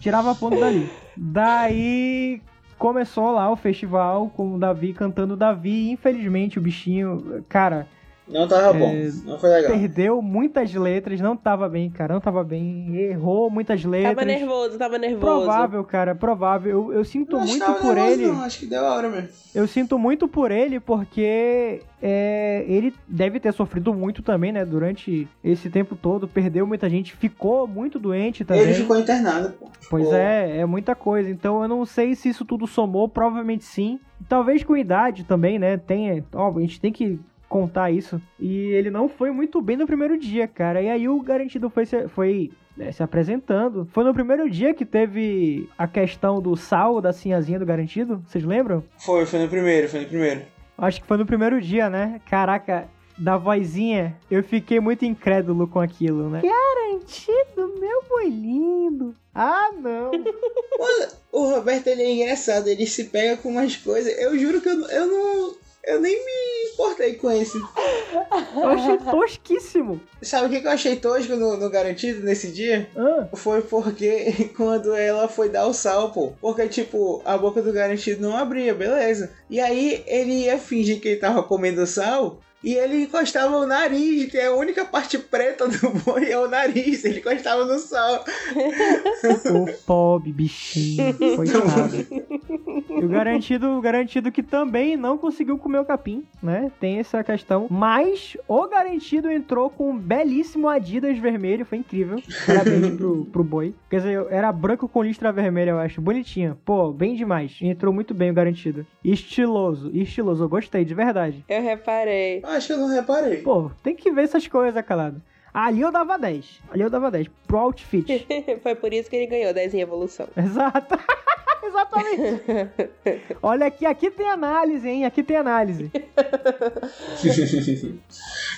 Tirava 0.00 0.34
ponto 0.34 0.58
dali. 0.58 0.90
Daí 1.16 2.42
começou 2.80 3.30
lá 3.30 3.52
o 3.52 3.56
festival 3.56 4.30
com 4.30 4.54
o 4.54 4.58
Davi 4.58 4.94
cantando 4.94 5.36
Davi. 5.36 5.90
Infelizmente 5.90 6.58
o 6.58 6.62
bichinho, 6.62 7.44
cara, 7.46 7.86
Não 8.30 8.46
tava 8.46 8.72
bom. 8.72 8.90
É, 8.90 9.10
Não 9.24 9.38
foi 9.38 9.50
legal. 9.50 9.72
perdeu 9.72 10.22
muitas 10.22 10.72
letras. 10.72 11.20
Não 11.20 11.36
tava 11.36 11.68
bem, 11.68 11.90
cara. 11.90 12.14
Não 12.14 12.20
tava 12.20 12.44
bem. 12.44 12.94
Errou 12.96 13.50
muitas 13.50 13.84
letras. 13.84 14.14
Tava 14.14 14.24
nervoso, 14.26 14.78
tava 14.78 14.98
nervoso. 14.98 15.20
Provável, 15.20 15.84
cara, 15.84 16.14
provável. 16.14 16.70
Eu, 16.70 16.92
eu 16.92 17.04
sinto 17.04 17.36
Não 17.36 17.44
muito 17.44 17.64
por 17.74 17.94
nervoso, 17.94 18.12
ele. 18.12 18.26
Não, 18.28 18.42
acho 18.42 18.60
que 18.60 18.66
deu 18.66 18.86
a 18.86 18.94
hora 18.94 19.08
mesmo. 19.08 19.28
Eu 19.54 19.66
sinto 19.66 19.98
muito 19.98 20.28
por 20.28 20.50
ele 20.52 20.78
porque 20.78 21.82
é, 22.00 22.64
ele 22.68 22.94
deve 23.08 23.40
ter 23.40 23.52
sofrido 23.52 23.92
muito 23.92 24.22
também, 24.22 24.52
né? 24.52 24.64
Durante 24.64 25.26
esse 25.42 25.68
tempo 25.68 25.96
todo, 25.96 26.28
perdeu 26.28 26.66
muita 26.66 26.88
gente, 26.88 27.14
ficou 27.16 27.66
muito 27.66 27.98
doente 27.98 28.44
também. 28.44 28.62
Ele 28.62 28.74
ficou 28.74 28.96
internado, 28.98 29.50
pô. 29.58 29.68
Pois 29.90 30.04
Ficou- 30.04 30.16
é, 30.18 30.58
é 30.58 30.66
muita 30.66 30.94
coisa. 30.94 31.28
Então 31.28 31.62
eu 31.62 31.68
não 31.68 31.84
sei 31.84 32.14
se 32.14 32.28
isso 32.28 32.44
tudo 32.44 32.66
somou, 32.66 33.08
provavelmente 33.08 33.64
sim. 33.64 33.98
Talvez 34.28 34.62
com 34.62 34.76
idade 34.76 35.24
também, 35.24 35.58
né? 35.58 35.76
Tem, 35.78 36.22
ó, 36.34 36.56
a 36.56 36.60
gente 36.60 36.80
tem 36.80 36.92
que 36.92 37.18
contar 37.50 37.90
isso. 37.90 38.22
E 38.38 38.68
ele 38.68 38.90
não 38.90 39.08
foi 39.08 39.32
muito 39.32 39.60
bem 39.60 39.76
no 39.76 39.86
primeiro 39.86 40.16
dia, 40.16 40.46
cara. 40.46 40.80
E 40.80 40.88
aí 40.88 41.08
o 41.08 41.20
garantido 41.20 41.68
foi 41.68 41.84
se, 41.84 42.06
foi 42.08 42.52
né, 42.76 42.92
se 42.92 43.02
apresentando. 43.02 43.86
Foi 43.92 44.04
no 44.04 44.14
primeiro 44.14 44.48
dia 44.48 44.72
que 44.72 44.86
teve 44.86 45.68
a 45.76 45.88
questão 45.88 46.40
do 46.40 46.56
sal 46.56 47.00
da 47.00 47.12
sinhazinha 47.12 47.58
do 47.58 47.66
garantido. 47.66 48.22
Vocês 48.26 48.44
lembram? 48.44 48.84
Foi, 48.96 49.26
foi 49.26 49.40
no 49.40 49.48
primeiro, 49.48 49.88
foi 49.88 50.00
no 50.00 50.06
primeiro. 50.06 50.42
Acho 50.78 51.00
que 51.00 51.06
foi 51.06 51.16
no 51.18 51.26
primeiro 51.26 51.60
dia, 51.60 51.90
né? 51.90 52.20
Caraca, 52.30 52.88
da 53.18 53.36
vozinha, 53.36 54.16
eu 54.30 54.42
fiquei 54.42 54.80
muito 54.80 55.04
incrédulo 55.04 55.66
com 55.66 55.80
aquilo, 55.80 56.30
né? 56.30 56.40
Garantido, 56.40 57.74
meu 57.78 58.02
boi 58.08 58.30
lindo. 58.30 59.14
Ah, 59.34 59.70
não. 59.76 60.12
O 61.32 61.48
Roberto, 61.48 61.86
ele 61.86 62.02
é 62.02 62.10
engraçado, 62.10 62.66
ele 62.66 62.86
se 62.86 63.04
pega 63.04 63.36
com 63.36 63.50
umas 63.50 63.76
coisas. 63.76 64.18
Eu 64.18 64.36
juro 64.36 64.60
que 64.60 64.68
eu, 64.68 64.88
eu 64.88 65.06
não. 65.06 65.54
Eu 65.84 66.00
nem 66.00 66.14
me 66.14 66.72
importei 66.72 67.14
com 67.14 67.32
isso. 67.32 67.58
Eu 68.54 68.66
achei 68.68 68.98
tosquíssimo. 68.98 70.00
Sabe 70.22 70.46
o 70.46 70.50
que 70.50 70.60
que 70.60 70.66
eu 70.66 70.72
achei 70.72 70.96
tosco 70.96 71.36
no, 71.36 71.56
no 71.56 71.70
Garantido 71.70 72.22
nesse 72.22 72.52
dia? 72.52 72.88
Ah, 72.96 73.28
Foi 73.34 73.62
porque 73.62 74.50
quando 74.56 74.94
ela 74.94 75.26
foi 75.26 75.48
dar 75.48 75.66
o 75.66 75.72
sal, 75.72 76.12
pô. 76.12 76.32
Porque, 76.40 76.68
tipo, 76.68 77.22
a 77.24 77.38
boca 77.38 77.62
do 77.62 77.72
Garantido 77.72 78.20
não 78.22 78.36
abria, 78.36 78.74
beleza. 78.74 79.32
E 79.48 79.58
aí 79.58 80.04
ele 80.06 80.44
ia 80.44 80.58
fingir 80.58 81.00
que 81.00 81.08
ele 81.08 81.20
tava 81.20 81.42
comendo 81.42 81.86
sal. 81.86 82.40
E 82.62 82.74
ele 82.74 83.04
encostava 83.04 83.56
o 83.56 83.66
nariz, 83.66 84.30
que 84.30 84.36
é 84.36 84.46
a 84.46 84.54
única 84.54 84.84
parte 84.84 85.18
preta 85.18 85.66
do 85.66 85.90
boi, 86.00 86.30
é 86.30 86.38
o 86.38 86.48
nariz. 86.48 87.04
Ele 87.04 87.20
encostava 87.20 87.64
no 87.64 87.78
sal. 87.78 88.24
o 89.46 89.84
pobre 89.86 90.32
bichinho, 90.32 91.16
coitado. 91.36 92.06
E 92.88 93.04
o 93.04 93.08
garantido, 93.08 93.78
o 93.78 93.80
garantido 93.80 94.30
que 94.30 94.42
também 94.42 94.96
não 94.96 95.16
conseguiu 95.16 95.56
comer 95.56 95.78
o 95.78 95.84
capim, 95.84 96.24
né? 96.42 96.70
Tem 96.78 96.98
essa 96.98 97.24
questão. 97.24 97.66
Mas 97.70 98.36
o 98.46 98.66
garantido 98.68 99.30
entrou 99.30 99.70
com 99.70 99.90
um 99.90 99.98
belíssimo 99.98 100.68
Adidas 100.68 101.18
vermelho, 101.18 101.64
foi 101.64 101.78
incrível. 101.78 102.22
Parabéns 102.46 102.94
pro, 102.96 103.24
pro 103.26 103.44
boi. 103.44 103.74
Quer 103.88 103.96
dizer, 103.96 104.26
era 104.30 104.52
branco 104.52 104.88
com 104.88 105.02
listra 105.02 105.32
vermelha, 105.32 105.70
eu 105.70 105.78
acho. 105.78 106.00
Bonitinho. 106.00 106.58
Pô, 106.64 106.92
bem 106.92 107.14
demais. 107.14 107.56
Entrou 107.62 107.92
muito 107.92 108.12
bem 108.12 108.30
o 108.30 108.34
garantido. 108.34 108.86
Estiloso, 109.02 109.90
estiloso. 109.94 110.44
Eu 110.44 110.48
gostei, 110.48 110.84
de 110.84 110.94
verdade. 110.94 111.44
Eu 111.48 111.62
reparei. 111.62 112.42
Acho 112.50 112.66
que 112.68 112.72
eu 112.72 112.78
não 112.78 112.88
reparei. 112.88 113.38
Pô, 113.38 113.70
tem 113.82 113.94
que 113.94 114.10
ver 114.10 114.24
essas 114.24 114.46
coisas, 114.46 114.84
calado. 114.84 115.22
Ali 115.52 115.80
eu 115.80 115.90
dava 115.90 116.18
10. 116.18 116.60
Ali 116.70 116.82
eu 116.82 116.90
dava 116.90 117.10
10. 117.10 117.28
Pro 117.46 117.58
outfit. 117.58 118.26
Foi 118.62 118.74
por 118.74 118.92
isso 118.92 119.10
que 119.10 119.16
ele 119.16 119.26
ganhou 119.26 119.52
10 119.52 119.74
em 119.74 119.80
evolução. 119.80 120.28
Exato. 120.36 120.98
Exatamente. 121.66 122.42
Olha 123.42 123.66
aqui, 123.66 123.86
aqui 123.86 124.10
tem 124.10 124.28
análise, 124.28 124.88
hein? 124.88 125.04
Aqui 125.04 125.22
tem 125.22 125.36
análise. 125.36 125.90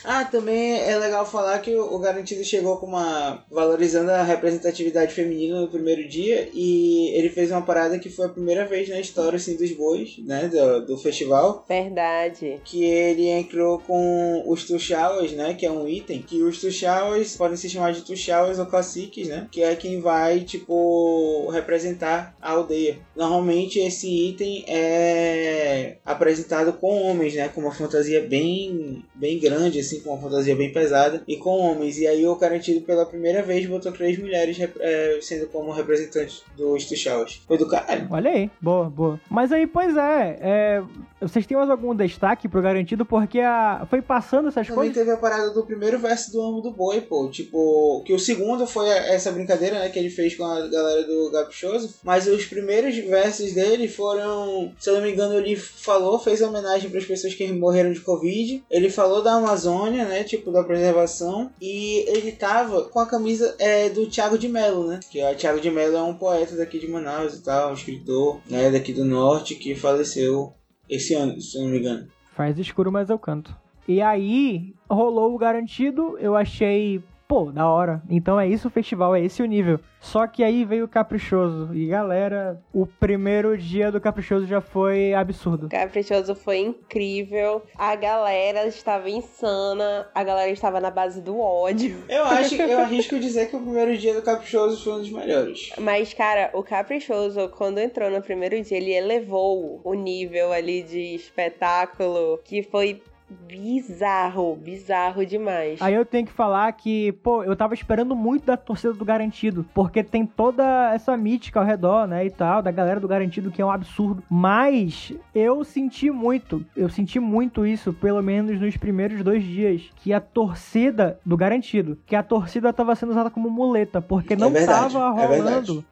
Ah, 0.04 0.24
também 0.24 0.80
é 0.80 0.98
legal 0.98 1.24
falar 1.24 1.60
que 1.60 1.76
o 1.76 1.96
Garantido 1.98 2.42
chegou 2.42 2.76
com 2.78 2.86
uma. 2.86 3.44
valorizando 3.48 4.10
a 4.10 4.22
representatividade 4.22 5.14
feminina 5.14 5.60
no 5.60 5.68
primeiro 5.68 6.08
dia 6.08 6.48
e 6.52 7.10
ele 7.14 7.28
fez 7.28 7.52
uma 7.52 7.62
parada 7.62 7.98
que 8.00 8.10
foi 8.10 8.26
a 8.26 8.30
primeira 8.30 8.66
vez 8.66 8.88
na 8.88 8.98
história 8.98 9.36
assim, 9.36 9.56
dos 9.56 9.70
bois, 9.72 10.16
né? 10.18 10.48
Do, 10.48 10.86
do 10.86 10.98
festival. 10.98 11.64
Verdade. 11.68 12.60
Que 12.64 12.84
ele 12.84 13.28
entrou 13.28 13.78
com 13.78 14.42
os 14.46 14.64
tuxawas, 14.64 15.32
né? 15.32 15.54
Que 15.54 15.66
é 15.66 15.70
um 15.70 15.86
item. 15.86 16.20
Que 16.22 16.42
os 16.42 16.60
tuxawas 16.60 17.36
podem 17.36 17.56
se 17.56 17.70
chamar 17.70 17.92
de 17.92 18.02
tuxawas 18.02 18.58
ou 18.58 18.66
caciques, 18.66 19.28
né? 19.28 19.46
Que 19.52 19.62
é 19.62 19.76
quem 19.76 20.00
vai, 20.00 20.40
tipo, 20.40 21.48
representar 21.50 22.34
a 22.42 22.52
aldeia. 22.52 22.91
Normalmente 23.16 23.78
esse 23.78 24.08
item 24.08 24.64
é 24.66 25.96
apresentado 26.04 26.72
com 26.74 27.02
homens, 27.02 27.34
né? 27.34 27.48
Com 27.48 27.60
uma 27.60 27.72
fantasia 27.72 28.20
bem, 28.20 29.04
bem 29.14 29.38
grande, 29.38 29.80
assim, 29.80 30.00
com 30.00 30.10
uma 30.10 30.22
fantasia 30.22 30.54
bem 30.56 30.72
pesada 30.72 31.22
e 31.26 31.36
com 31.36 31.58
homens. 31.58 31.98
E 31.98 32.06
aí 32.06 32.26
o 32.26 32.36
Garantido 32.36 32.80
pela 32.80 33.06
primeira 33.06 33.42
vez 33.42 33.66
botou 33.66 33.92
três 33.92 34.18
mulheres 34.18 34.58
é, 34.80 35.18
sendo 35.20 35.46
como 35.46 35.72
representantes 35.72 36.42
dos 36.56 36.86
tuxawas. 36.86 37.40
Foi 37.46 37.58
do 37.58 37.68
caralho. 37.68 38.08
Olha 38.10 38.30
aí. 38.30 38.50
Boa, 38.60 38.88
boa. 38.88 39.20
Mas 39.30 39.52
aí, 39.52 39.66
pois 39.66 39.96
é. 39.96 40.38
é, 40.40 40.82
vocês 41.22 41.46
têm 41.46 41.56
mais 41.56 41.70
algum 41.70 41.94
destaque 41.94 42.48
pro 42.48 42.60
garantido? 42.62 43.04
Porque 43.04 43.40
a, 43.40 43.86
foi 43.88 44.02
passando 44.02 44.48
essas 44.48 44.66
Também 44.66 44.90
coisas. 44.90 44.94
teve 44.94 45.10
a 45.10 45.16
parada 45.16 45.50
do 45.50 45.64
primeiro 45.64 45.98
verso 45.98 46.32
do 46.32 46.40
Amo 46.42 46.60
do 46.60 46.72
Boi, 46.72 47.00
pô. 47.00 47.28
Tipo, 47.28 48.02
que 48.04 48.12
o 48.12 48.18
segundo 48.18 48.66
foi 48.66 48.88
essa 48.88 49.30
brincadeira, 49.30 49.78
né, 49.78 49.88
que 49.88 49.98
ele 49.98 50.10
fez 50.10 50.34
com 50.34 50.44
a 50.44 50.66
galera 50.68 51.02
do 51.04 51.30
Gapichoso. 51.30 51.94
Mas 52.02 52.26
os 52.26 52.44
primeiros 52.46 52.96
versos 52.96 53.52
dele 53.52 53.88
foram, 53.88 54.72
se 54.78 54.90
eu 54.90 54.94
não 54.94 55.02
me 55.02 55.12
engano, 55.12 55.34
ele 55.34 55.56
falou, 55.56 56.18
fez 56.18 56.42
homenagem 56.42 56.90
para 56.90 56.98
as 56.98 57.06
pessoas 57.06 57.34
que 57.34 57.50
morreram 57.52 57.92
de 57.92 58.00
Covid. 58.00 58.64
Ele 58.70 58.90
falou 58.90 59.22
da 59.22 59.34
Amazônia, 59.34 60.04
né, 60.04 60.24
tipo, 60.24 60.50
da 60.50 60.64
preservação. 60.64 61.50
E 61.60 62.04
ele 62.08 62.32
tava 62.32 62.84
com 62.84 62.98
a 62.98 63.06
camisa 63.06 63.54
é, 63.58 63.88
do 63.88 64.06
Thiago 64.06 64.36
de 64.36 64.48
Mello, 64.48 64.86
né. 64.86 65.00
Que 65.10 65.22
o 65.22 65.34
Thiago 65.34 65.60
de 65.60 65.70
Mello 65.70 65.96
é 65.96 66.02
um 66.02 66.14
poeta 66.14 66.56
daqui 66.56 66.78
de 66.78 66.88
Manaus 66.88 67.34
e 67.34 67.42
tal, 67.42 67.70
um 67.70 67.74
escritor, 67.74 68.40
né, 68.48 68.70
daqui 68.70 68.92
do 68.92 69.04
norte, 69.04 69.54
que 69.54 69.74
faleceu 69.74 70.52
esse 70.94 71.14
ano, 71.14 71.40
se 71.40 71.56
eu 71.56 71.62
não 71.62 71.70
me 71.70 71.78
engano. 71.78 72.06
Faz 72.34 72.58
escuro, 72.58 72.92
mas 72.92 73.10
eu 73.10 73.18
canto. 73.18 73.54
E 73.86 74.00
aí, 74.00 74.74
rolou 74.88 75.34
o 75.34 75.38
garantido. 75.38 76.16
Eu 76.18 76.36
achei, 76.36 77.02
pô, 77.32 77.50
da 77.50 77.66
hora. 77.66 78.02
Então 78.10 78.38
é 78.38 78.46
isso 78.46 78.68
o 78.68 78.70
festival, 78.70 79.16
é 79.16 79.24
esse 79.24 79.42
o 79.42 79.46
nível. 79.46 79.80
Só 79.98 80.26
que 80.26 80.44
aí 80.44 80.66
veio 80.66 80.84
o 80.84 80.88
Caprichoso. 80.88 81.74
E 81.74 81.86
galera, 81.86 82.60
o 82.74 82.84
primeiro 82.84 83.56
dia 83.56 83.90
do 83.90 84.00
Caprichoso 84.00 84.46
já 84.46 84.60
foi 84.60 85.14
absurdo. 85.14 85.70
Caprichoso 85.70 86.34
foi 86.34 86.58
incrível. 86.58 87.62
A 87.78 87.96
galera 87.96 88.66
estava 88.66 89.08
insana. 89.08 90.06
A 90.14 90.22
galera 90.22 90.50
estava 90.50 90.78
na 90.78 90.90
base 90.90 91.22
do 91.22 91.40
ódio. 91.40 92.04
Eu 92.06 92.24
acho, 92.26 92.56
eu 92.56 92.80
arrisco 92.80 93.18
dizer 93.18 93.48
que 93.48 93.56
o 93.56 93.60
primeiro 93.60 93.96
dia 93.96 94.12
do 94.12 94.20
Caprichoso 94.20 94.84
foi 94.84 94.92
um 94.92 94.98
dos 94.98 95.10
melhores. 95.10 95.70
Mas, 95.78 96.12
cara, 96.12 96.50
o 96.52 96.62
Caprichoso, 96.62 97.48
quando 97.48 97.78
entrou 97.78 98.10
no 98.10 98.20
primeiro 98.20 98.60
dia, 98.60 98.76
ele 98.76 98.92
elevou 98.92 99.80
o 99.82 99.94
nível 99.94 100.52
ali 100.52 100.82
de 100.82 101.14
espetáculo 101.14 102.40
que 102.44 102.62
foi 102.62 103.00
bizarro, 103.48 104.56
bizarro 104.56 105.24
demais. 105.24 105.80
Aí 105.80 105.94
eu 105.94 106.04
tenho 106.04 106.26
que 106.26 106.32
falar 106.32 106.70
que, 106.72 107.12
pô, 107.12 107.42
eu 107.44 107.54
tava 107.56 107.74
esperando 107.74 108.14
muito 108.14 108.46
da 108.46 108.56
torcida 108.56 108.92
do 108.92 109.04
Garantido, 109.04 109.64
porque 109.74 110.02
tem 110.02 110.26
toda 110.26 110.92
essa 110.92 111.16
mítica 111.16 111.60
ao 111.60 111.66
redor, 111.66 112.06
né, 112.06 112.24
e 112.24 112.30
tal, 112.30 112.62
da 112.62 112.70
galera 112.70 113.00
do 113.00 113.08
Garantido, 113.08 113.50
que 113.50 113.60
é 113.62 113.64
um 113.64 113.70
absurdo. 113.70 114.22
Mas 114.28 115.12
eu 115.34 115.64
senti 115.64 116.10
muito, 116.10 116.64
eu 116.76 116.88
senti 116.88 117.18
muito 117.20 117.66
isso, 117.66 117.92
pelo 117.92 118.22
menos 118.22 118.60
nos 118.60 118.76
primeiros 118.76 119.22
dois 119.22 119.42
dias, 119.42 119.82
que 119.96 120.12
a 120.12 120.20
torcida 120.20 121.18
do 121.24 121.36
Garantido, 121.36 121.98
que 122.06 122.16
a 122.16 122.22
torcida 122.22 122.72
tava 122.72 122.94
sendo 122.94 123.10
usada 123.10 123.30
como 123.30 123.50
muleta, 123.50 124.00
porque 124.00 124.34
É 124.34 124.36
não 124.36 124.50
verdade, 124.50 124.94
tava 124.94 125.20
é 125.20 125.26
rolando. 125.26 125.84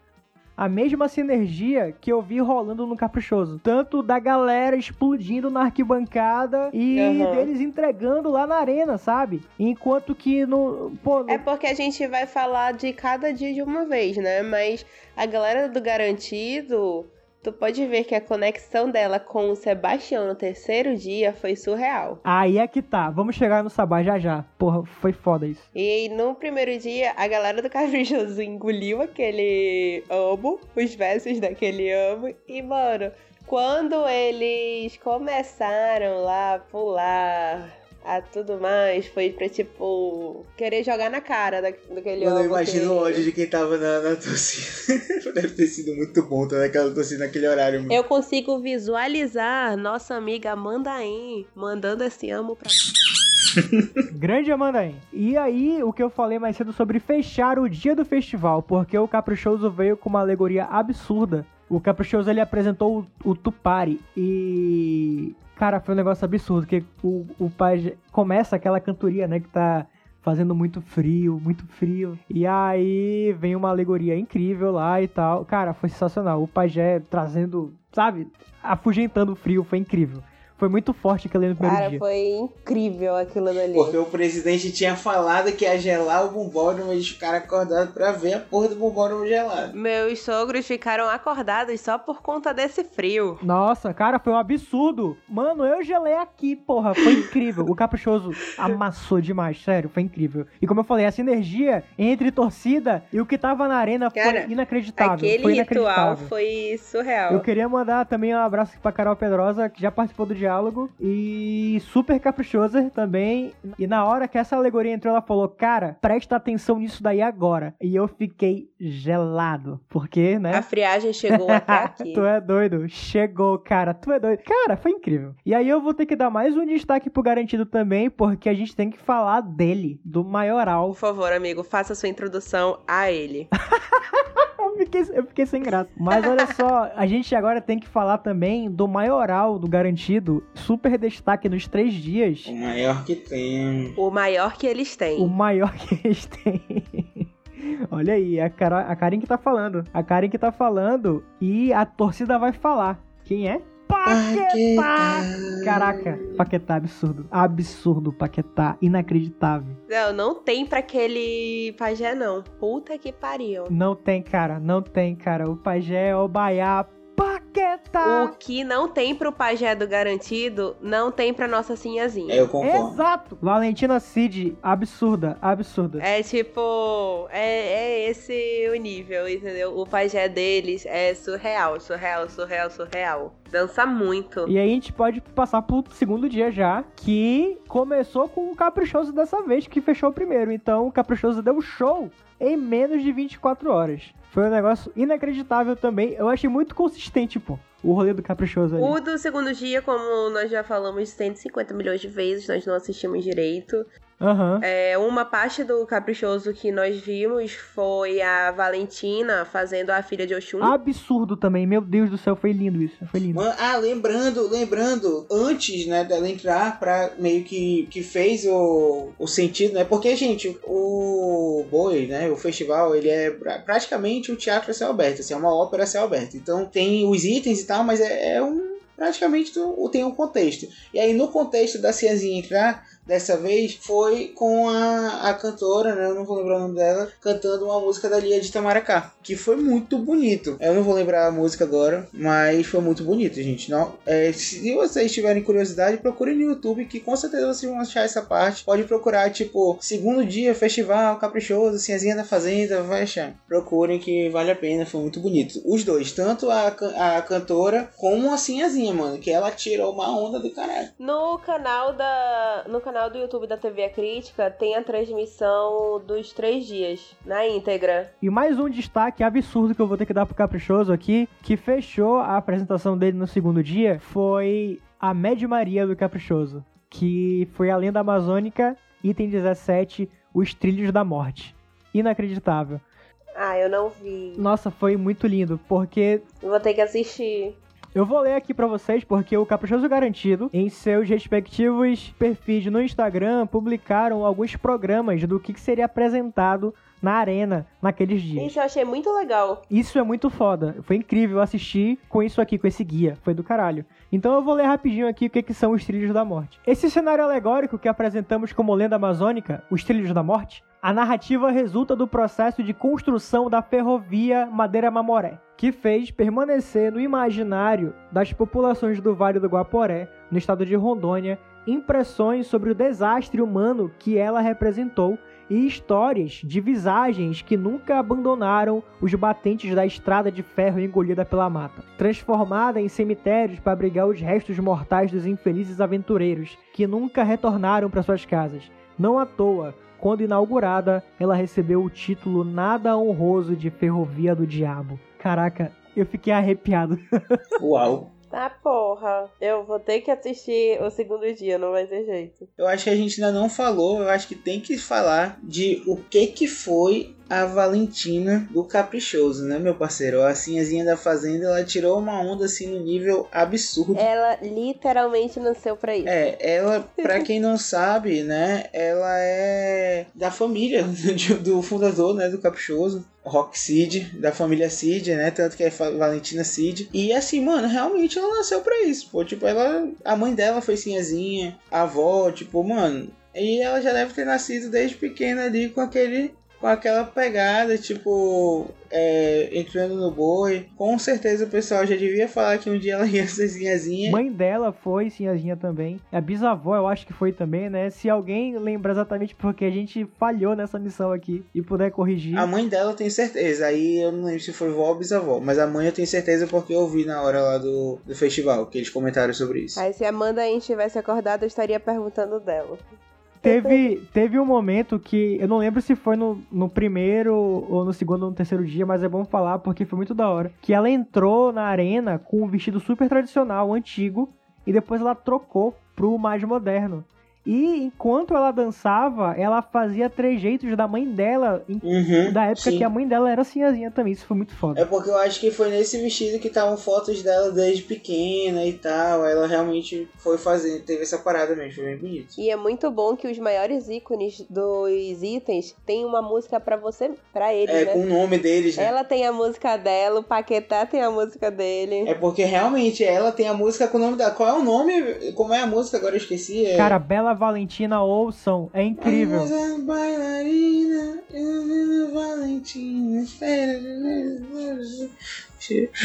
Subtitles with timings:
[0.57, 3.59] A mesma sinergia que eu vi rolando no Caprichoso.
[3.63, 7.31] Tanto da galera explodindo na arquibancada e Aham.
[7.31, 9.43] deles entregando lá na arena, sabe?
[9.59, 10.93] Enquanto que no.
[11.03, 14.43] Pô, no- É porque a gente vai falar de cada dia de uma vez, né?
[14.43, 14.85] Mas
[15.17, 17.07] a galera do Garantido,
[17.43, 22.21] tu pode ver que a conexão dela com o Sebastião no terceiro dia foi surreal.
[22.25, 23.11] Aí é que tá.
[23.11, 24.45] Vamos chegar no Sabá já já.
[24.59, 25.63] Porra, foi foda isso.
[25.75, 32.35] E no primeiro dia, a galera do Caprichoso engoliu aquele amo, os versos daquele amo,
[32.47, 33.13] e, mano,
[33.47, 37.80] Quando eles começaram lá a pular
[38.17, 42.81] a tudo mais, foi pra tipo querer jogar na cara da, daquele Mano, eu imagino
[42.81, 45.01] que- o ódio de quem tava na, na torcida.
[45.35, 47.81] Deve ter sido muito bom toda aquela torcida naquele horário.
[47.81, 47.93] mano.
[47.93, 52.69] Eu consigo visualizar nossa amiga Amandaim mandando esse amo pra
[54.13, 54.97] Grande Amandaim.
[55.13, 58.97] E aí, o que eu falei mais cedo sobre fechar o dia do festival, porque
[58.99, 61.45] o Caprichoso veio com uma alegoria absurda.
[61.69, 65.35] O Caprichoso ele apresentou o, o Tupari e.
[65.61, 69.87] Cara, foi um negócio absurdo, que o, o pai começa aquela cantoria, né, que tá
[70.23, 72.19] fazendo muito frio, muito frio.
[72.31, 75.45] E aí vem uma alegoria incrível lá e tal.
[75.45, 76.43] Cara, foi sensacional.
[76.43, 78.27] O pajé trazendo, sabe,
[78.63, 80.23] afugentando o frio, foi incrível.
[80.61, 81.99] Foi muito forte aquele no primeiro Cara, dia.
[81.99, 83.73] foi incrível aquilo dali.
[83.73, 88.13] Porque o presidente tinha falado que ia gelar o bombódromo e eles ficaram acordados pra
[88.13, 89.75] ver a porra do bombódromo gelado.
[89.75, 93.39] Meus sogros ficaram acordados só por conta desse frio.
[93.43, 95.17] Nossa, cara, foi um absurdo.
[95.27, 96.93] Mano, eu gelei aqui, porra.
[96.93, 97.65] Foi incrível.
[97.65, 100.47] O Caprichoso amassou demais, sério, foi incrível.
[100.61, 104.43] E como eu falei, essa energia entre torcida e o que tava na arena Cara,
[104.43, 105.15] foi inacreditável.
[105.15, 106.29] Aquele foi ritual inacreditável.
[106.29, 107.33] foi surreal.
[107.33, 110.91] Eu queria mandar também um abraço aqui pra Carol Pedrosa, que já participou do diálogo.
[111.01, 113.53] E super caprichosa também.
[113.79, 117.75] E na hora que essa alegoria entrou, ela falou: Cara, presta atenção nisso daí agora.
[117.81, 119.81] E eu fiquei gelado.
[119.89, 120.57] Porque, né?
[120.57, 122.13] A friagem chegou até aqui.
[122.13, 122.89] tu é doido.
[122.89, 123.95] Chegou, cara.
[123.95, 124.43] Tu é doido.
[124.45, 125.35] Cara, foi incrível.
[125.47, 128.55] E aí eu vou ter que dar mais um destaque pro garantido também, porque a
[128.55, 130.89] gente tem que falar dele, do maioral.
[130.89, 133.49] Por favor, amigo, faça sua introdução a ele.
[134.81, 135.91] Eu fiquei, eu fiquei sem graça.
[135.97, 140.43] Mas olha só, a gente agora tem que falar também do maioral do garantido.
[140.55, 142.47] Super destaque nos três dias.
[142.47, 143.93] O maior que tem.
[143.97, 145.29] O maior que eles O têm.
[145.29, 146.63] maior que eles têm.
[147.91, 149.85] Olha aí, a, Cara, a Karen que tá falando.
[149.93, 152.99] A Karen que tá falando e a torcida vai falar.
[153.25, 153.61] Quem é?
[154.05, 155.21] Paquetá!
[155.65, 157.27] Caraca, Paquetá absurdo.
[157.31, 158.77] Absurdo, Paquetá.
[158.81, 159.77] Inacreditável.
[159.89, 162.43] Não, não tem pra aquele pajé, não.
[162.59, 163.65] Puta que pariu.
[163.71, 164.59] Não tem, cara.
[164.59, 165.51] Não tem, cara.
[165.51, 166.87] O Pajé é o Baiá.
[168.25, 172.35] O que não tem pro pajé do garantido, não tem pra nossa sinhazinha.
[172.35, 172.95] É, eu concordo.
[172.95, 173.39] Exato!
[173.41, 176.01] Valentina Cid, absurda, absurda.
[176.03, 179.77] É tipo, é, é esse o nível, entendeu?
[179.79, 183.35] O pajé deles é surreal, surreal, surreal, surreal.
[183.51, 184.49] Dança muito.
[184.49, 189.13] E aí a gente pode passar pro segundo dia já, que começou com o Caprichoso
[189.13, 190.53] dessa vez, que fechou o primeiro.
[190.53, 194.13] Então o Caprichoso deu show em menos de 24 horas.
[194.31, 196.13] Foi um negócio inacreditável também.
[196.13, 198.85] Eu achei muito consistente, pô, o rolê do Caprichoso ali.
[198.85, 203.23] O do segundo dia, como nós já falamos 150 milhões de vezes, nós não assistimos
[203.25, 203.85] direito.
[204.23, 204.61] Aham.
[204.63, 210.35] É, uma parte do Caprichoso que nós vimos foi a Valentina fazendo a filha de
[210.35, 210.63] Oxum.
[210.63, 213.41] Absurdo também, meu Deus do céu, foi lindo isso, foi lindo.
[213.41, 219.73] Ah, lembrando, lembrando, antes, né, dela entrar pra meio que, que fez o, o sentido,
[219.73, 219.85] né?
[219.85, 224.91] Porque, gente, o Boi, né, o festival, ele é pra- praticamente o teatro a céu
[224.91, 226.37] aberto, assim, é uma ópera a céu aberto.
[226.37, 230.67] Então tem os itens e mas é, é um praticamente tu- tem um contexto.
[230.93, 236.07] E aí no contexto da Ciazinha entrar, dessa vez, foi com a, a cantora, né,
[236.07, 239.35] eu não vou lembrar o nome dela, cantando uma música da Lia de Tamaracá, que
[239.35, 240.57] foi muito bonito.
[240.61, 243.69] Eu não vou lembrar a música agora, mas foi muito bonito, gente.
[243.69, 248.05] Não, é, se vocês tiverem curiosidade, procurem no YouTube, que com certeza vocês vão achar
[248.05, 248.63] essa parte.
[248.63, 253.35] Pode procurar, tipo, segundo dia, festival, caprichoso, Ciazinha da Fazenda, vai achar.
[253.49, 255.61] Procurem que vale a pena, foi muito bonito.
[255.65, 260.39] Os dois, tanto a, a cantora como a Ciazinha, mano, que ela tirou uma onda
[260.39, 260.91] do caralho.
[260.97, 262.67] No canal da.
[262.69, 267.47] No canal do YouTube da TV A Crítica tem a transmissão dos três dias, na
[267.47, 268.13] íntegra.
[268.21, 271.57] E mais um destaque absurdo que eu vou ter que dar pro Caprichoso aqui, que
[271.57, 277.71] fechou a apresentação dele no segundo dia, foi a Média Maria do Caprichoso, que foi
[277.71, 281.57] a lenda amazônica, item 17, os Trilhos da Morte.
[281.95, 282.81] Inacreditável.
[283.35, 284.35] Ah, eu não vi.
[284.37, 287.57] Nossa, foi muito lindo, porque Vou ter que assistir.
[287.93, 292.81] Eu vou ler aqui pra vocês, porque o Caprichoso Garantido, em seus respectivos perfis no
[292.81, 296.73] Instagram, publicaram alguns programas do que que seria apresentado
[297.03, 298.47] na arena naqueles dias.
[298.47, 299.63] Isso eu achei muito legal.
[299.71, 300.77] Isso é muito foda.
[300.83, 303.19] Foi incrível assistir com isso aqui, com esse guia.
[303.23, 303.85] Foi do caralho.
[304.13, 306.61] Então eu vou ler rapidinho aqui o que, que são os Trilhos da Morte.
[306.67, 311.95] Esse cenário alegórico que apresentamos como lenda amazônica, os Trilhos da Morte, a narrativa resulta
[311.95, 319.15] do processo de construção da ferrovia Madeira-Mamoré, que fez permanecer no imaginário das populações do
[319.15, 325.19] Vale do Guaporé, no estado de Rondônia, impressões sobre o desastre humano que ela representou
[325.51, 331.51] e histórias de visagens que nunca abandonaram os batentes da estrada de ferro engolida pela
[331.51, 337.91] mata, transformada em cemitérios para abrigar os restos mortais dos infelizes aventureiros que nunca retornaram
[337.91, 338.71] para suas casas.
[338.97, 344.99] Não à toa, quando inaugurada, ela recebeu o título nada honroso de Ferrovia do Diabo.
[345.19, 346.99] Caraca, eu fiquei arrepiado.
[347.61, 348.13] Uau.
[348.33, 349.31] Ah, porra.
[349.41, 352.49] Eu vou ter que assistir o segundo dia, não vai ter jeito.
[352.57, 355.83] Eu acho que a gente ainda não falou, eu acho que tem que falar de
[355.87, 360.23] o que que foi a Valentina do Caprichoso, né, meu parceiro?
[360.23, 363.97] A Sinhazinha da Fazenda, ela tirou uma onda assim no nível absurdo.
[363.97, 366.09] Ela literalmente nasceu pra isso.
[366.09, 370.85] É, ela, pra quem não sabe, né, ela é da família
[371.41, 373.07] do fundador, né, do Caprichoso.
[373.23, 375.31] Rock Cid, da família Cid, né?
[375.31, 376.89] Tanto que é Valentina Cid.
[376.93, 379.23] E assim, mano, realmente ela nasceu pra isso, pô.
[379.23, 379.87] Tipo, ela.
[380.03, 383.11] A mãe dela foi Sinhazinha, a avó, tipo, mano.
[383.35, 388.69] E ela já deve ter nascido desde pequena ali com aquele com aquela pegada, tipo,
[388.91, 390.69] é, entrando no boi.
[390.77, 394.11] Com certeza o pessoal já devia falar que um dia ela ia ser Sinhazinha.
[394.11, 395.99] Mãe dela foi Sinhazinha também.
[396.13, 397.89] A bisavó eu acho que foi também, né?
[397.89, 402.37] Se alguém lembra exatamente porque a gente falhou nessa missão aqui e puder corrigir.
[402.37, 403.67] A mãe dela eu tenho certeza.
[403.67, 405.41] Aí eu não lembro se foi vó ou bisavó.
[405.41, 408.67] Mas a mãe eu tenho certeza porque eu vi na hora lá do, do festival,
[408.67, 409.81] que eles comentaram sobre isso.
[409.81, 412.77] Aí se a Amanda aí tivesse acordado, eu estaria perguntando dela.
[413.43, 417.93] Teve, teve um momento que eu não lembro se foi no, no primeiro ou no
[417.93, 420.53] segundo ou no terceiro dia, mas é bom falar porque foi muito da hora.
[420.61, 424.29] Que ela entrou na arena com um vestido super tradicional, antigo,
[424.67, 427.03] e depois ela trocou pro mais moderno.
[427.47, 432.77] E enquanto ela dançava, ela fazia trejeitos da mãe dela, Uhum, da época sim.
[432.79, 434.13] que a mãe dela era sinhazinha também.
[434.13, 434.79] Isso foi muito foda.
[434.81, 438.75] É porque eu acho que foi nesse vestido que estavam fotos dela desde pequena e
[438.75, 439.25] tal.
[439.25, 442.35] Ela realmente foi fazendo, teve essa parada mesmo, foi bem bonito.
[442.39, 447.11] E é muito bom que os maiores ícones dos itens têm uma música pra você,
[447.33, 447.93] pra eles, É, né?
[447.93, 448.85] com o nome deles, né?
[448.85, 452.09] Ela tem a música dela, o Paquetá tem a música dele.
[452.09, 454.31] É porque realmente ela tem a música com o nome dela.
[454.33, 455.33] Qual é o nome?
[455.33, 455.97] Como é a música?
[455.97, 456.67] Agora eu esqueci.
[456.67, 456.77] É...
[456.77, 459.41] Cara, Bela Valentina ouçam, é incrível.
[459.85, 461.23] Bailarina,
[462.13, 463.25] Valentina,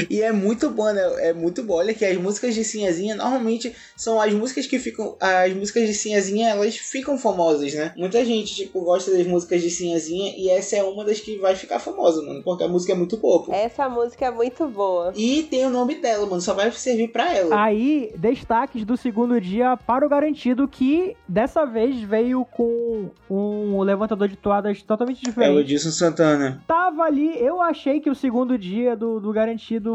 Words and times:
E 0.10 0.22
é 0.22 0.32
muito 0.32 0.70
bom, 0.70 0.92
né? 0.92 1.02
É 1.30 1.34
muito 1.34 1.64
bom. 1.64 1.76
Olha 1.76 1.94
que 1.94 2.04
as 2.06 2.18
músicas 2.18 2.54
de 2.54 2.64
Sinhazinha 2.64 3.16
normalmente 3.16 3.74
são 3.96 4.20
as 4.20 4.34
músicas 4.34 4.68
que 4.68 4.78
ficam. 4.80 5.16
As 5.20 5.54
músicas 5.54 5.88
de 5.88 5.94
Sinhazinha 5.94 6.50
elas 6.50 6.76
ficam 6.76 7.18
famosas, 7.18 7.74
né? 7.74 7.94
Muita 7.96 8.24
gente, 8.26 8.54
tipo, 8.56 8.82
gosta 8.82 9.12
das 9.12 9.26
músicas 9.26 9.62
de 9.62 9.70
Sinhazinha 9.70 10.34
e 10.38 10.50
essa 10.50 10.76
é 10.76 10.84
uma 10.84 11.06
das 11.06 11.20
que 11.20 11.38
vai 11.38 11.56
ficar 11.56 11.80
famosa, 11.80 12.22
mano. 12.22 12.44
Porque 12.44 12.64
a 12.64 12.68
música 12.68 12.94
é 12.94 12.96
muito 12.96 13.18
boa, 13.18 13.44
pô. 13.44 13.54
Essa 13.54 13.88
música 13.88 14.26
é 14.26 14.32
muito 14.32 14.68
boa. 14.68 15.14
E 15.16 15.44
tem 15.44 15.66
o 15.66 15.70
nome 15.70 15.96
dela, 15.96 16.26
mano. 16.26 16.42
Só 16.42 16.54
vai 16.54 16.70
servir 16.72 17.08
pra 17.10 17.34
ela. 17.34 17.64
Aí, 17.64 18.14
destaques 18.18 18.84
do 18.84 18.98
segundo 18.98 19.40
dia 19.40 19.78
para 19.78 20.06
o 20.06 20.10
garantido, 20.10 20.68
que 20.68 21.16
dessa 21.28 21.66
vez 21.66 22.00
veio 22.02 22.46
com 22.46 23.10
um 23.30 23.82
levantador 23.82 24.28
de 24.28 24.36
toadas 24.36 24.82
totalmente 24.82 25.20
É 25.20 25.22
o 25.22 25.32
diferente. 25.32 25.60
Edilson 25.62 25.92
Santana. 25.92 26.64
Tava 26.68 27.04
ali, 27.04 27.40
eu 27.40 27.62
achei 27.62 28.00
que 28.00 28.10
o 28.10 28.16
segundo 28.16 28.58
dia 28.58 28.96
do, 28.96 29.20
do 29.20 29.32
garantido 29.32 29.45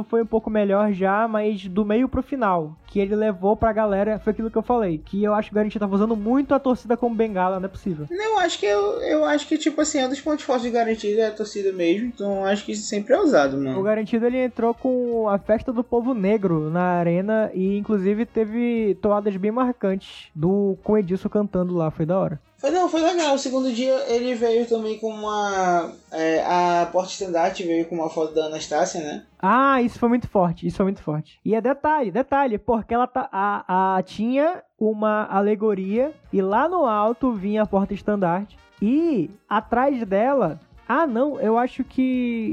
foi 0.09 0.23
um 0.23 0.27
pouco 0.27 0.49
melhor 0.51 0.93
já, 0.93 1.27
mas 1.27 1.67
do 1.67 1.85
meio 1.85 2.09
pro 2.09 2.23
final, 2.23 2.77
que 2.87 2.99
ele 3.01 3.15
levou 3.17 3.57
pra 3.57 3.73
galera, 3.73 4.19
foi 4.19 4.33
aquilo 4.33 4.51
que 4.51 4.57
eu 4.59 4.63
falei, 4.63 4.99
que 4.99 5.23
eu 5.23 5.35
acho 5.35 5.49
que 5.49 5.55
o 5.55 5.57
garantido 5.57 5.81
tava 5.81 5.95
usando 5.95 6.17
muito 6.17 6.55
a 6.55 6.59
torcida 6.59 6.97
como 6.97 7.15
bengala, 7.15 7.59
não 7.59 7.67
é 7.67 7.69
possível. 7.69 8.07
Eu 8.11 8.39
acho 8.39 8.59
que 8.59 8.67
eu, 8.67 9.01
eu 9.03 9.25
acho 9.25 9.47
que, 9.47 9.59
tipo 9.59 9.81
assim, 9.81 9.99
é 9.99 10.07
um 10.07 10.09
dos 10.09 10.21
pontos 10.21 10.45
fortes 10.45 10.65
de 10.65 10.71
garantido 10.71 11.21
é 11.21 11.27
a 11.29 11.33
torcida 11.33 11.73
mesmo. 11.73 12.07
Então 12.07 12.45
acho 12.45 12.65
que 12.65 12.73
isso 12.73 12.87
sempre 12.87 13.15
é 13.15 13.21
usado, 13.21 13.57
O 13.57 13.61
mano. 13.61 13.83
garantido 13.83 14.27
ele 14.27 14.39
entrou 14.45 14.73
com 14.75 15.29
a 15.29 15.39
festa 15.39 15.73
do 15.73 15.83
povo 15.85 16.15
negro 16.15 16.71
na 16.71 16.83
arena 16.99 17.51
e 17.55 17.77
inclusive 17.77 18.27
teve 18.27 18.97
toadas 19.01 19.37
bem 19.37 19.51
marcantes 19.51 20.29
do 20.35 20.77
com 20.83 20.93
o 20.95 20.99
Edilson 20.99 21.29
cantando 21.29 21.75
lá, 21.75 21.91
foi 21.91 22.07
da 22.07 22.19
hora. 22.19 22.41
Foi, 22.61 22.71
não, 22.71 22.89
foi 22.91 23.01
legal. 23.01 23.35
O 23.35 23.39
segundo 23.39 23.73
dia 23.73 23.95
ele 24.07 24.35
veio 24.35 24.67
também 24.67 24.99
com 24.99 25.09
uma. 25.09 25.93
é, 26.13 26.45
a 26.45 26.87
porta 26.93 27.11
estandarte 27.11 27.63
veio 27.63 27.87
com 27.87 27.95
uma 27.95 28.11
foto 28.11 28.35
da 28.35 28.47
Anastácia, 28.47 29.01
né? 29.01 29.25
Ah, 29.41 29.81
isso 29.81 29.99
foi 29.99 30.09
muito 30.11 30.29
forte, 30.29 30.67
isso 30.67 30.77
foi 30.77 30.85
muito 30.85 31.03
forte. 31.03 31.41
E 31.43 31.55
é 31.55 31.61
detalhe, 31.61 32.11
detalhe, 32.11 32.59
porque 32.59 32.93
ela 32.93 33.07
tá, 33.07 33.29
a, 33.33 33.97
a- 33.97 34.03
tinha 34.03 34.63
uma 34.79 35.25
alegoria 35.31 36.13
e 36.33 36.43
lá 36.43 36.69
no 36.69 36.85
alto 36.85 37.33
vinha 37.33 37.63
a 37.63 37.67
porta 37.67 37.95
estandarte 37.95 38.59
e 38.83 39.31
atrás 39.49 40.05
dela, 40.07 40.61
ah 40.93 41.07
não, 41.07 41.41
eu 41.41 41.57
acho 41.57 41.85
que 41.85 42.03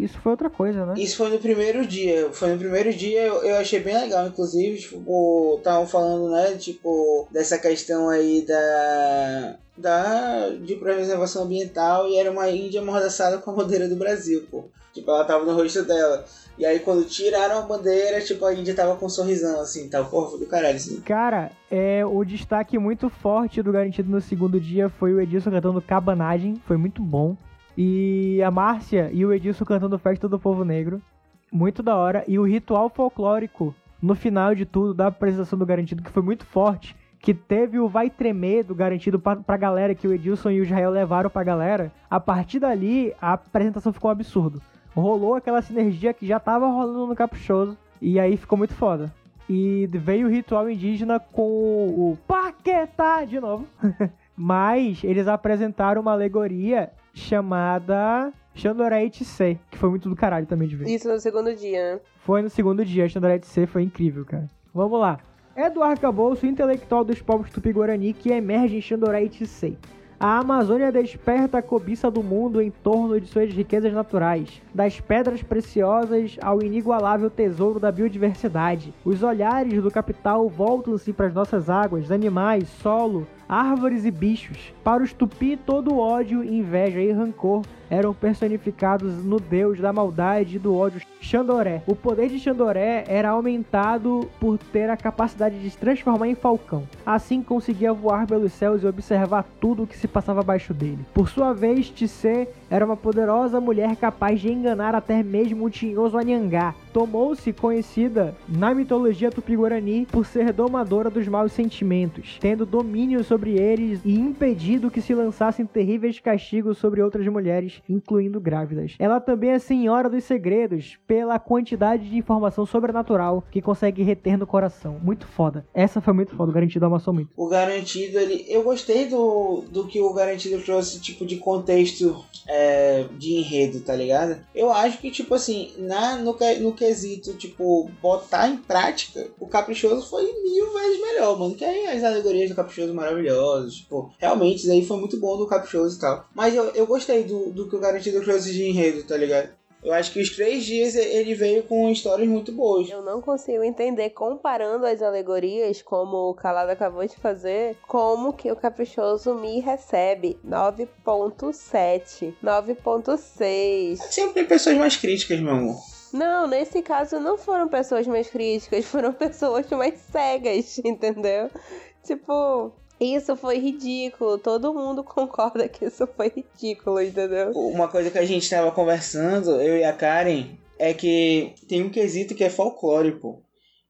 isso 0.04 0.20
foi 0.20 0.32
outra 0.32 0.48
coisa, 0.48 0.86
né? 0.86 0.94
Isso 0.96 1.18
foi 1.18 1.32
no 1.32 1.40
primeiro 1.40 1.84
dia. 1.88 2.30
Foi 2.32 2.52
no 2.52 2.60
primeiro 2.60 2.94
dia, 2.94 3.22
eu, 3.22 3.42
eu 3.42 3.56
achei 3.58 3.80
bem 3.80 3.98
legal, 3.98 4.28
inclusive, 4.28 4.78
tipo, 4.78 5.56
estavam 5.58 5.88
falando, 5.88 6.30
né, 6.30 6.54
tipo, 6.56 7.28
dessa 7.32 7.58
questão 7.58 8.08
aí 8.10 8.46
da. 8.48 9.56
Da, 9.76 10.50
de 10.50 10.76
preservação 10.76 11.44
ambiental 11.46 12.08
e 12.08 12.18
era 12.18 12.32
uma 12.32 12.50
índia 12.50 12.82
amordaçada 12.82 13.40
com 13.40 13.52
a 13.52 13.54
bandeira 13.56 13.88
do 13.88 13.96
Brasil, 13.96 14.46
pô. 14.52 14.66
Tipo, 14.94 15.10
ela 15.10 15.26
tava 15.26 15.44
no 15.44 15.56
rosto 15.56 15.84
dela. 15.84 16.24
E 16.60 16.66
aí 16.66 16.80
quando 16.80 17.06
tiraram 17.06 17.58
a 17.58 17.62
bandeira, 17.62 18.22
tipo, 18.22 18.46
a 18.46 18.54
índia 18.54 18.76
tava 18.76 18.96
com 18.96 19.08
um 19.08 19.10
sorrisão, 19.10 19.62
assim, 19.62 19.90
tal. 19.90 20.06
Porra, 20.06 20.30
foi 20.30 20.40
do 20.40 20.46
caralho, 20.46 20.76
assim. 20.76 21.02
Cara, 21.02 21.52
é, 21.72 22.06
o 22.06 22.24
destaque 22.24 22.78
muito 22.78 23.10
forte 23.10 23.64
do 23.64 23.72
Garantido 23.72 24.12
no 24.12 24.22
segundo 24.22 24.60
dia 24.60 24.90
foi 24.90 25.14
o 25.14 25.22
Edilson 25.22 25.52
cantando 25.52 25.82
Cabanagem, 25.82 26.56
foi 26.68 26.78
muito 26.78 27.02
bom. 27.02 27.36
E 27.78 28.42
a 28.42 28.50
Márcia 28.50 29.12
e 29.14 29.24
o 29.24 29.32
Edilson 29.32 29.64
cantando 29.64 30.00
Festa 30.00 30.28
do 30.28 30.40
Povo 30.40 30.66
Negro, 30.66 31.00
muito 31.52 31.84
da 31.84 31.96
hora. 31.96 32.24
E 32.28 32.40
o 32.40 32.44
ritual 32.44 32.90
folclórico 32.90 33.76
no 34.02 34.16
final 34.16 34.56
de 34.56 34.66
tudo 34.66 34.96
da 34.96 35.08
apresentação 35.08 35.60
do 35.60 35.66
Garantido, 35.66 36.02
que 36.02 36.10
foi 36.10 36.24
muito 36.24 36.44
forte, 36.44 36.96
que 37.20 37.36
teve 37.36 37.80
o 37.80 37.88
Vai 37.88 38.10
Tremer 38.10 38.64
do 38.64 38.74
Garantido 38.74 39.20
pra, 39.20 39.36
pra 39.36 39.58
galera, 39.58 39.94
que 39.94 40.08
o 40.08 40.14
Edilson 40.14 40.50
e 40.50 40.60
o 40.60 40.64
Israel 40.64 40.90
levaram 40.90 41.30
pra 41.30 41.44
galera. 41.44 41.92
A 42.10 42.20
partir 42.20 42.60
dali, 42.60 43.14
a 43.22 43.34
apresentação 43.34 43.94
ficou 43.94 44.10
um 44.10 44.12
absurdo. 44.12 44.62
Rolou 44.96 45.36
aquela 45.36 45.62
sinergia 45.62 46.14
que 46.14 46.26
já 46.26 46.40
tava 46.40 46.68
rolando 46.68 47.06
no 47.06 47.16
Caprichoso, 47.16 47.78
e 48.02 48.20
aí 48.20 48.38
ficou 48.38 48.58
muito 48.58 48.74
foda. 48.74 49.14
E 49.48 49.88
veio 49.94 50.28
o 50.28 50.30
ritual 50.32 50.70
indígena 50.70 51.20
com 51.20 51.44
o 51.44 52.18
Paquetá 52.28 53.24
de 53.24 53.40
novo. 53.40 53.68
Mas 54.36 55.04
eles 55.04 55.28
apresentaram 55.28 56.02
uma 56.02 56.12
alegoria 56.12 56.92
chamada 57.18 58.32
Xandoré 58.54 59.10
C, 59.12 59.58
que 59.70 59.78
foi 59.78 59.90
muito 59.90 60.08
do 60.08 60.16
caralho 60.16 60.46
também 60.46 60.68
de 60.68 60.76
ver. 60.76 60.88
Isso 60.88 61.08
no 61.08 61.20
segundo 61.20 61.54
dia, 61.56 61.96
né? 61.96 62.00
Foi 62.20 62.42
no 62.42 62.50
segundo 62.50 62.86
dia, 62.86 63.10
Xandoré 63.10 63.40
C 63.42 63.66
foi 63.66 63.84
incrível, 63.84 64.24
cara. 64.24 64.48
Vamos 64.74 65.00
lá. 65.00 65.20
É 65.56 65.70
do 65.70 65.82
arcabouço 65.82 66.46
intelectual 66.46 67.04
dos 67.04 67.22
povos 67.22 67.50
tupi-guarani 67.50 68.14
que 68.14 68.30
emerge 68.30 68.78
em 68.78 68.82
Xandoré 68.82 69.28
C. 69.30 69.76
A 70.20 70.40
Amazônia 70.40 70.92
desperta 70.92 71.60
a 71.60 71.62
cobiça 71.62 72.10
do 72.10 72.24
mundo 72.24 72.60
em 72.60 72.72
torno 72.72 73.22
de 73.22 73.28
suas 73.28 73.52
riquezas 73.54 73.94
naturais, 73.94 74.62
das 74.74 75.00
pedras 75.00 75.44
preciosas 75.44 76.38
ao 76.42 76.62
inigualável 76.64 77.30
tesouro 77.30 77.80
da 77.80 77.92
biodiversidade. 77.92 78.94
Os 79.06 79.22
olhares 79.22 79.82
do 79.82 79.92
capital 79.92 80.50
voltam-se 80.50 81.14
para 81.14 81.28
as 81.28 81.34
nossas 81.36 81.70
águas, 81.70 82.12
animais, 82.12 82.68
solo, 82.68 83.28
árvores 83.48 84.06
e 84.06 84.12
bichos. 84.12 84.74
Para 84.84 85.04
os 85.04 85.14
tupi, 85.14 85.58
todo 85.58 85.98
ódio, 85.98 86.44
inveja 86.44 87.00
e 87.00 87.12
rancor 87.12 87.64
eram 87.90 88.14
personificados 88.14 89.24
no 89.24 89.40
deus 89.40 89.80
da 89.80 89.94
maldade 89.94 90.56
e 90.56 90.60
do 90.60 90.76
ódio 90.76 91.02
Xandoré. 91.20 91.82
O 91.88 91.96
poder 91.96 92.30
de 92.30 92.40
Xandoré 92.40 93.04
era 93.08 93.30
aumentado 93.30 94.30
por 94.40 94.58
ter 94.58 94.90
a 94.90 94.98
capacidade 94.98 95.60
de 95.60 95.70
se 95.70 95.78
transformar 95.78 96.28
em 96.28 96.36
falcão. 96.36 96.84
Assim 97.06 97.42
conseguia 97.42 97.94
voar 97.94 98.28
pelos 98.28 98.54
céus 98.54 98.84
e 98.84 98.88
observar 98.88 99.46
tudo 99.60 99.84
o 99.84 99.88
que 99.88 99.98
se 99.98 100.08
passava 100.08 100.42
abaixo 100.42 100.74
dele. 100.74 101.00
Por 101.14 101.30
sua 101.30 101.54
vez, 101.54 101.90
Tissé 101.90 102.48
era 102.70 102.86
uma 102.86 102.98
poderosa 102.98 103.60
mulher 103.60 103.96
capaz 103.96 104.40
de 104.40 104.52
enganar 104.52 104.96
até 104.96 105.24
mesmo 105.24 105.66
o 105.66 105.70
tinhoso 105.70 106.18
Anhangá. 106.18 106.76
Tomou-se 106.94 107.52
conhecida 107.54 108.36
na 108.48 108.74
mitologia 108.74 109.32
tupi-guarani 109.32 110.08
por 110.12 110.26
ser 110.26 110.52
domadora 110.52 111.10
dos 111.10 111.28
maus 111.28 111.52
sentimentos, 111.52 112.38
tendo 112.40 112.66
domínio 112.66 113.24
sobre 113.24 113.52
eles 113.58 114.00
e 114.04 114.18
impedido 114.18 114.90
que 114.92 115.02
se 115.02 115.14
lançassem 115.14 115.66
terríveis 115.66 116.20
castigos 116.20 116.78
sobre 116.78 117.02
outras 117.02 117.28
mulheres, 117.28 117.77
incluindo 117.88 118.40
grávidas. 118.40 118.96
Ela 119.00 119.20
também 119.20 119.52
é 119.52 119.60
senhora 119.60 120.10
dos 120.10 120.24
segredos 120.24 120.98
pela 121.08 121.40
quantidade 121.40 122.10
de 122.10 122.18
informação 122.18 122.66
sobrenatural 122.66 123.44
que 123.52 123.62
consegue 123.62 124.04
reter 124.04 124.38
no 124.38 124.48
coração. 124.48 125.00
Muito 125.02 125.28
foda. 125.28 125.66
Essa 125.74 126.02
foi 126.02 126.14
muito 126.14 126.36
foda, 126.36 126.52
o 126.52 126.54
Garantido 126.54 126.86
amassou 126.86 127.14
muito. 127.14 127.30
O 127.36 127.48
Garantido, 127.48 128.18
ele. 128.18 128.46
Eu 128.48 128.64
gostei 128.64 129.08
do, 129.08 129.64
do 129.70 129.88
que 129.88 130.00
o 130.00 130.14
Garantido 130.14 130.62
trouxe, 130.62 131.02
tipo, 131.02 131.26
de 131.26 131.38
contexto 131.38 132.24
é, 132.48 133.06
de 133.18 133.34
enredo, 133.36 133.82
tá 133.82 133.96
ligado? 133.96 134.42
Eu 134.56 134.72
acho 134.72 134.98
que, 135.00 135.12
tipo 135.12 135.36
assim, 135.36 135.74
na, 135.78 136.16
no, 136.16 136.36
no 136.60 136.74
quesito, 136.74 137.34
tipo, 137.34 137.90
botar 138.02 138.48
em 138.48 138.58
prática, 138.58 139.28
o 139.40 139.48
Caprichoso 139.48 140.10
foi 140.10 140.24
mil 140.24 140.74
vezes 140.74 141.02
melhor, 141.02 141.38
mano. 141.38 141.56
Que 141.56 141.66
aí 141.66 141.88
as 141.88 142.04
alegorias 142.04 142.50
do 142.50 142.56
Caprichoso 142.56 142.94
maravilhosas, 142.94 143.76
tipo, 143.76 144.12
realmente, 144.18 144.62
isso 144.62 144.72
aí 144.72 144.86
foi 144.86 144.98
muito 144.98 145.20
bom 145.20 145.38
do 145.38 145.48
Caprichoso 145.48 145.98
e 145.98 146.00
tal. 146.00 146.26
Mas 146.34 146.56
eu, 146.56 146.66
eu 146.70 146.88
gostei 146.88 147.24
do, 147.24 147.52
do 147.52 147.70
que 147.70 147.76
o 147.76 147.80
Garantido 147.80 148.22
trouxe 148.22 148.54
de 148.54 148.64
enredo, 148.64 149.04
tá 149.04 149.18
ligado? 149.18 149.50
Eu 149.88 149.94
acho 149.94 150.12
que 150.12 150.20
os 150.20 150.30
três 150.32 150.66
dias 150.66 150.96
ele 150.96 151.34
veio 151.34 151.64
com 151.64 151.90
histórias 151.90 152.28
muito 152.28 152.52
boas. 152.52 152.90
Eu 152.90 153.02
não 153.02 153.22
consigo 153.22 153.64
entender, 153.64 154.10
comparando 154.10 154.86
as 154.86 155.02
alegorias, 155.02 155.82
como 155.82 156.30
o 156.30 156.34
Calado 156.34 156.70
acabou 156.70 157.08
de 157.08 157.16
fazer, 157.16 157.78
como 157.88 158.34
que 158.34 158.52
o 158.52 158.56
Caprichoso 158.58 159.34
me 159.36 159.62
recebe 159.62 160.38
9.7, 160.46 162.34
9.6. 162.44 163.96
Sempre 164.12 164.34
tem 164.34 164.46
pessoas 164.46 164.76
mais 164.76 164.98
críticas, 164.98 165.40
meu 165.40 165.54
amor. 165.54 165.78
Não, 166.12 166.48
nesse 166.48 166.82
caso 166.82 167.18
não 167.22 167.38
foram 167.38 167.70
pessoas 167.70 168.06
mais 168.06 168.30
críticas, 168.30 168.84
foram 168.84 169.14
pessoas 169.16 169.70
mais 169.70 169.98
cegas, 170.12 170.80
entendeu? 170.80 171.50
Tipo, 172.04 172.74
isso 173.00 173.36
foi 173.36 173.58
ridículo. 173.60 174.38
Todo 174.38 174.74
mundo 174.74 175.04
concorda 175.06 175.68
que 175.68 175.86
isso 175.86 176.08
foi 176.16 176.32
ridículo, 176.36 177.02
entendeu? 177.02 177.52
Uma 177.52 177.88
coisa 177.88 178.10
que 178.10 178.18
a 178.18 178.26
gente 178.26 178.50
tava 178.50 178.72
conversando, 178.72 179.62
eu 179.62 179.78
e 179.78 179.84
a 179.84 179.94
Karen, 179.94 180.46
é 180.80 180.94
que 180.94 181.54
tem 181.68 181.84
um 181.84 181.90
quesito 181.90 182.36
que 182.36 182.44
é 182.44 182.50
folclore, 182.50 183.14
pô. 183.14 183.42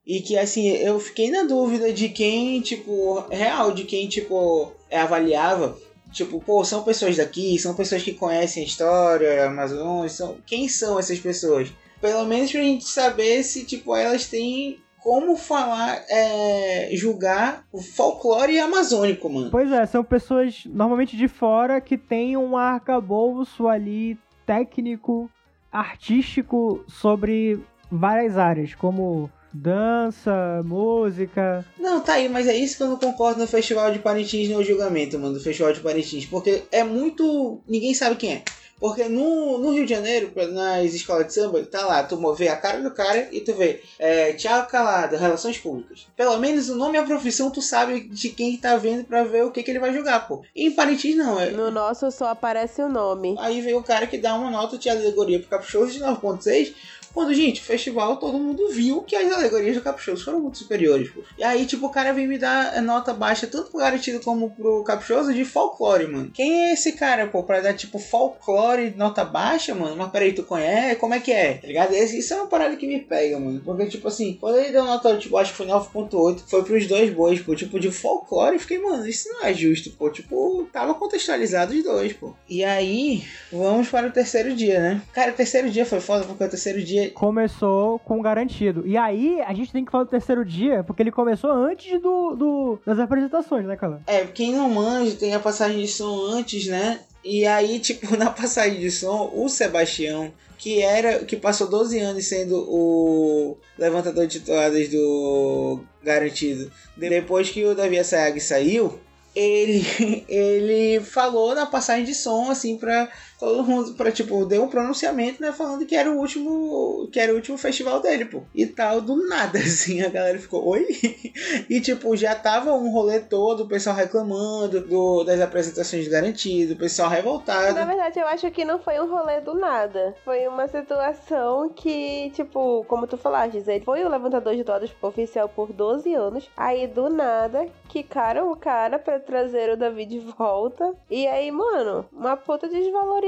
E 0.05 0.21
que 0.21 0.37
assim, 0.37 0.69
eu 0.69 0.99
fiquei 0.99 1.29
na 1.29 1.43
dúvida 1.43 1.91
de 1.91 2.07
quem, 2.09 2.61
tipo, 2.61 3.19
real, 3.29 3.73
de 3.73 3.83
quem, 3.83 4.07
tipo, 4.07 4.71
avaliava. 4.91 5.77
Tipo, 6.13 6.39
pô, 6.39 6.63
são 6.63 6.83
pessoas 6.83 7.17
daqui, 7.17 7.59
são 7.59 7.75
pessoas 7.75 8.01
que 8.01 8.13
conhecem 8.13 8.63
a 8.63 8.65
história, 8.65 9.45
Amazonas, 9.45 10.13
são... 10.13 10.37
quem 10.45 10.69
são 10.69 10.97
essas 10.97 11.19
pessoas? 11.19 11.69
Pelo 11.99 12.25
menos 12.25 12.51
pra 12.51 12.61
gente 12.61 12.85
saber 12.85 13.43
se, 13.43 13.65
tipo, 13.65 13.93
elas 13.93 14.27
têm 14.27 14.79
como 15.01 15.37
falar, 15.37 16.03
é, 16.09 16.89
julgar 16.93 17.65
o 17.71 17.81
folclore 17.81 18.59
amazônico, 18.59 19.29
mano. 19.29 19.49
Pois 19.51 19.71
é, 19.71 19.85
são 19.85 20.03
pessoas 20.03 20.63
normalmente 20.65 21.15
de 21.15 21.27
fora 21.27 21.79
que 21.79 21.97
têm 21.97 22.35
um 22.35 22.57
arcabouço 22.57 23.67
ali 23.67 24.17
técnico, 24.45 25.29
artístico 25.71 26.83
sobre 26.87 27.59
várias 27.91 28.37
áreas, 28.37 28.73
como 28.75 29.29
dança, 29.53 30.61
música. 30.63 31.65
Não, 31.79 32.01
tá 32.01 32.13
aí, 32.13 32.29
mas 32.29 32.47
é 32.47 32.55
isso 32.55 32.77
que 32.77 32.83
eu 32.83 32.87
não 32.87 32.97
concordo 32.97 33.39
no 33.39 33.47
Festival 33.47 33.91
de 33.91 33.99
Parintins 33.99 34.49
no 34.49 34.63
julgamento, 34.63 35.17
mano, 35.17 35.33
do 35.33 35.39
Festival 35.39 35.73
de 35.73 35.79
Parintins. 35.79 36.25
Porque 36.25 36.63
é 36.71 36.83
muito. 36.83 37.61
ninguém 37.67 37.93
sabe 37.93 38.15
quem 38.15 38.33
é. 38.33 38.43
Porque 38.79 39.05
no, 39.05 39.57
no 39.57 39.71
Rio 39.71 39.85
de 39.85 39.93
Janeiro, 39.93 40.31
nas 40.51 40.93
escolas 40.93 41.27
de 41.27 41.33
samba, 41.33 41.63
tá 41.63 41.85
lá, 41.85 42.03
tu 42.03 42.17
vê 42.33 42.47
a 42.47 42.55
cara 42.55 42.79
do 42.81 42.91
cara 42.91 43.27
e 43.31 43.41
tu 43.41 43.53
vê 43.53 43.81
é, 43.97 44.33
Thiago 44.33 44.69
Calado, 44.69 45.17
Relações 45.17 45.57
Públicas. 45.57 46.07
Pelo 46.15 46.37
menos 46.37 46.69
o 46.69 46.75
nome 46.75 46.97
e 46.97 47.01
a 47.01 47.03
profissão 47.03 47.49
tu 47.49 47.61
sabe 47.61 48.01
de 48.01 48.29
quem 48.29 48.55
tá 48.57 48.75
vendo 48.77 49.03
pra 49.03 49.23
ver 49.23 49.43
o 49.45 49.51
que, 49.51 49.63
que 49.63 49.71
ele 49.71 49.79
vai 49.79 49.93
jogar, 49.93 50.27
pô. 50.27 50.43
E 50.55 50.67
em 50.67 50.71
Parintins 50.71 51.15
não, 51.15 51.39
é. 51.39 51.49
No 51.49 51.71
nosso 51.71 52.11
só 52.11 52.27
aparece 52.27 52.81
o 52.81 52.89
nome. 52.89 53.35
Aí 53.39 53.61
veio 53.61 53.79
o 53.79 53.83
cara 53.83 54.05
que 54.05 54.17
dá 54.17 54.35
uma 54.35 54.51
nota 54.51 54.77
de 54.77 54.89
alegoria 54.89 55.39
pro 55.39 55.49
Caprichoso 55.49 55.91
de 55.91 55.99
9.6. 55.99 56.73
Quando, 57.17 57.33
gente, 57.33 57.61
festival, 57.61 58.17
todo 58.17 58.37
mundo 58.37 58.69
viu 58.69 59.01
que 59.01 59.15
as 59.15 59.31
alegorias 59.31 59.75
do 59.75 59.81
Caprichoso 59.81 60.23
foram 60.23 60.39
muito 60.39 60.59
superiores, 60.59 61.09
pô. 61.09 61.21
E 61.35 61.43
aí, 61.43 61.65
tipo, 61.65 61.87
o 61.87 61.89
cara 61.89 62.13
vem 62.13 62.27
me 62.27 62.37
dar 62.37 62.79
nota 62.83 63.11
baixa, 63.11 63.47
tanto 63.47 63.71
pro 63.71 63.79
Garantido 63.79 64.19
como 64.19 64.51
pro 64.51 64.83
Caprichoso, 64.83 65.33
de 65.33 65.43
folclore, 65.43 66.05
mano. 66.05 66.29
Quem 66.31 66.69
é 66.69 66.73
esse 66.73 66.91
cara, 66.91 67.25
pô, 67.25 67.41
pra 67.41 67.59
dar, 67.59 67.73
tipo, 67.73 67.97
folclore 67.97 68.93
nota 68.95 69.25
baixa, 69.25 69.73
mano? 69.73 69.95
Mas 69.95 70.11
peraí, 70.11 70.31
tu 70.31 70.43
conhece? 70.43 70.95
Como 70.97 71.15
é 71.15 71.19
que 71.19 71.31
é? 71.31 71.55
Tá 71.55 71.65
ligado? 71.67 71.91
Esse- 71.93 72.19
Isso 72.19 72.33
é 72.33 72.37
uma 72.37 72.45
parada 72.47 72.75
que 72.75 72.85
me 72.85 72.99
pega, 72.99 73.39
mano. 73.39 73.61
Porque, 73.65 73.87
tipo 73.87 74.07
assim, 74.07 74.37
quando 74.39 74.59
ele 74.59 74.71
deu 74.71 74.85
nota, 74.85 75.17
tipo, 75.17 75.37
acho 75.37 75.51
que 75.51 75.57
foi 75.57 75.65
9.8, 75.65 76.43
foi 76.47 76.63
pros 76.63 76.85
dois 76.85 77.11
bois, 77.11 77.39
pô. 77.41 77.55
Tipo, 77.55 77.79
de 77.79 77.89
folclore, 77.89 78.55
eu 78.55 78.59
fiquei, 78.59 78.77
mano, 78.77 79.07
isso 79.07 79.27
não 79.29 79.43
é 79.43 79.53
justo, 79.55 79.89
pô. 79.91 80.09
Tipo, 80.11 80.67
tava 80.71 80.93
contextualizado 80.93 81.73
os 81.73 81.83
dois, 81.83 82.13
pô. 82.13 82.35
E 82.47 82.63
aí, 82.63 83.23
vamos 83.51 83.87
para 83.89 84.07
o 84.07 84.11
terceiro 84.11 84.53
dia, 84.53 84.79
né? 84.79 85.01
Cara, 85.13 85.31
o 85.31 85.35
terceiro 85.35 85.69
dia 85.71 85.85
foi 85.85 85.99
foda, 85.99 86.25
porque 86.25 86.43
o 86.43 86.49
terceiro 86.49 86.83
dia 86.83 87.06
Começou 87.11 87.99
com 87.99 88.21
garantido. 88.21 88.85
E 88.85 88.97
aí, 88.97 89.41
a 89.41 89.53
gente 89.53 89.71
tem 89.71 89.83
que 89.85 89.91
falar 89.91 90.03
do 90.05 90.09
terceiro 90.09 90.43
dia, 90.45 90.83
porque 90.83 91.01
ele 91.03 91.11
começou 91.11 91.51
antes 91.51 92.01
do, 92.01 92.35
do- 92.35 92.79
das 92.85 92.99
apresentações, 92.99 93.65
né, 93.65 93.75
Calando? 93.75 94.01
É, 94.07 94.25
quem 94.25 94.53
não 94.53 94.69
manja 94.69 95.15
tem 95.15 95.33
a 95.33 95.39
passagem 95.39 95.81
de 95.81 95.87
som 95.87 96.21
antes, 96.31 96.67
né? 96.67 96.99
E 97.23 97.45
aí, 97.45 97.79
tipo, 97.81 98.15
na 98.17 98.29
passagem 98.31 98.79
de 98.79 98.89
som, 98.91 99.31
o 99.33 99.47
Sebastião, 99.49 100.31
que 100.57 100.81
era 100.81 101.19
que 101.25 101.35
passou 101.35 101.69
12 101.69 101.99
anos 101.99 102.25
sendo 102.25 102.57
o 102.67 103.57
levantador 103.77 104.25
de 104.27 104.39
toadas 104.39 104.89
do 104.89 105.79
Garantido, 106.03 106.71
depois 106.95 107.49
que 107.49 107.63
o 107.65 107.75
Davi 107.75 107.99
Assayag 107.99 108.39
saiu, 108.39 108.99
ele 109.35 109.85
ele 110.27 110.99
falou 111.01 111.53
na 111.53 111.65
passagem 111.67 112.05
de 112.05 112.15
som 112.15 112.49
assim 112.49 112.75
pra 112.77 113.07
todo 113.39 113.63
mundo 113.63 113.93
para 113.93 114.11
tipo 114.11 114.45
deu 114.45 114.63
um 114.63 114.69
pronunciamento 114.69 115.41
né 115.41 115.51
falando 115.51 115.85
que 115.85 115.95
era 115.95 116.11
o 116.11 116.17
último 116.17 117.07
que 117.11 117.19
era 117.19 117.31
o 117.31 117.35
último 117.35 117.57
festival 117.57 117.99
dele 117.99 118.25
pô 118.25 118.43
e 118.53 118.65
tal 118.65 119.01
do 119.01 119.27
nada 119.27 119.59
assim 119.59 120.01
a 120.01 120.09
galera 120.09 120.39
ficou 120.39 120.65
oi 120.65 120.87
e 121.69 121.79
tipo 121.81 122.15
já 122.15 122.35
tava 122.35 122.73
um 122.73 122.91
rolê 122.91 123.19
todo 123.19 123.63
o 123.63 123.67
pessoal 123.67 123.95
reclamando 123.95 124.81
do, 124.81 125.23
das 125.23 125.39
apresentações 125.39 126.03
de 126.03 126.09
garantido 126.09 126.73
o 126.73 126.77
pessoal 126.77 127.09
revoltado 127.09 127.73
Na 127.73 127.85
verdade, 127.85 128.19
eu 128.19 128.27
acho 128.27 128.49
que 128.51 128.65
não 128.65 128.79
foi 128.79 128.99
um 128.99 129.07
rolê 129.07 129.41
do 129.41 129.53
nada. 129.53 130.15
Foi 130.23 130.47
uma 130.47 130.67
situação 130.67 131.69
que, 131.69 132.31
tipo, 132.31 132.83
como 132.87 133.07
tu 133.07 133.17
falaste, 133.17 133.57
ele 133.57 133.83
foi 133.83 134.03
o 134.03 134.09
levantador 134.09 134.55
de 134.55 134.63
todas 134.63 134.89
oficial 135.01 135.49
por 135.49 135.71
12 135.71 136.13
anos. 136.13 136.49
Aí, 136.55 136.87
do 136.87 137.09
nada, 137.09 137.67
quicaram 137.89 138.51
o 138.51 138.55
cara 138.55 138.99
pra 138.99 139.19
trazer 139.19 139.71
o 139.71 139.77
Davi 139.77 140.05
de 140.05 140.19
volta. 140.19 140.93
E 141.09 141.27
aí, 141.27 141.51
mano, 141.51 142.05
uma 142.11 142.37
puta 142.37 142.67
desvalorização 142.67 143.26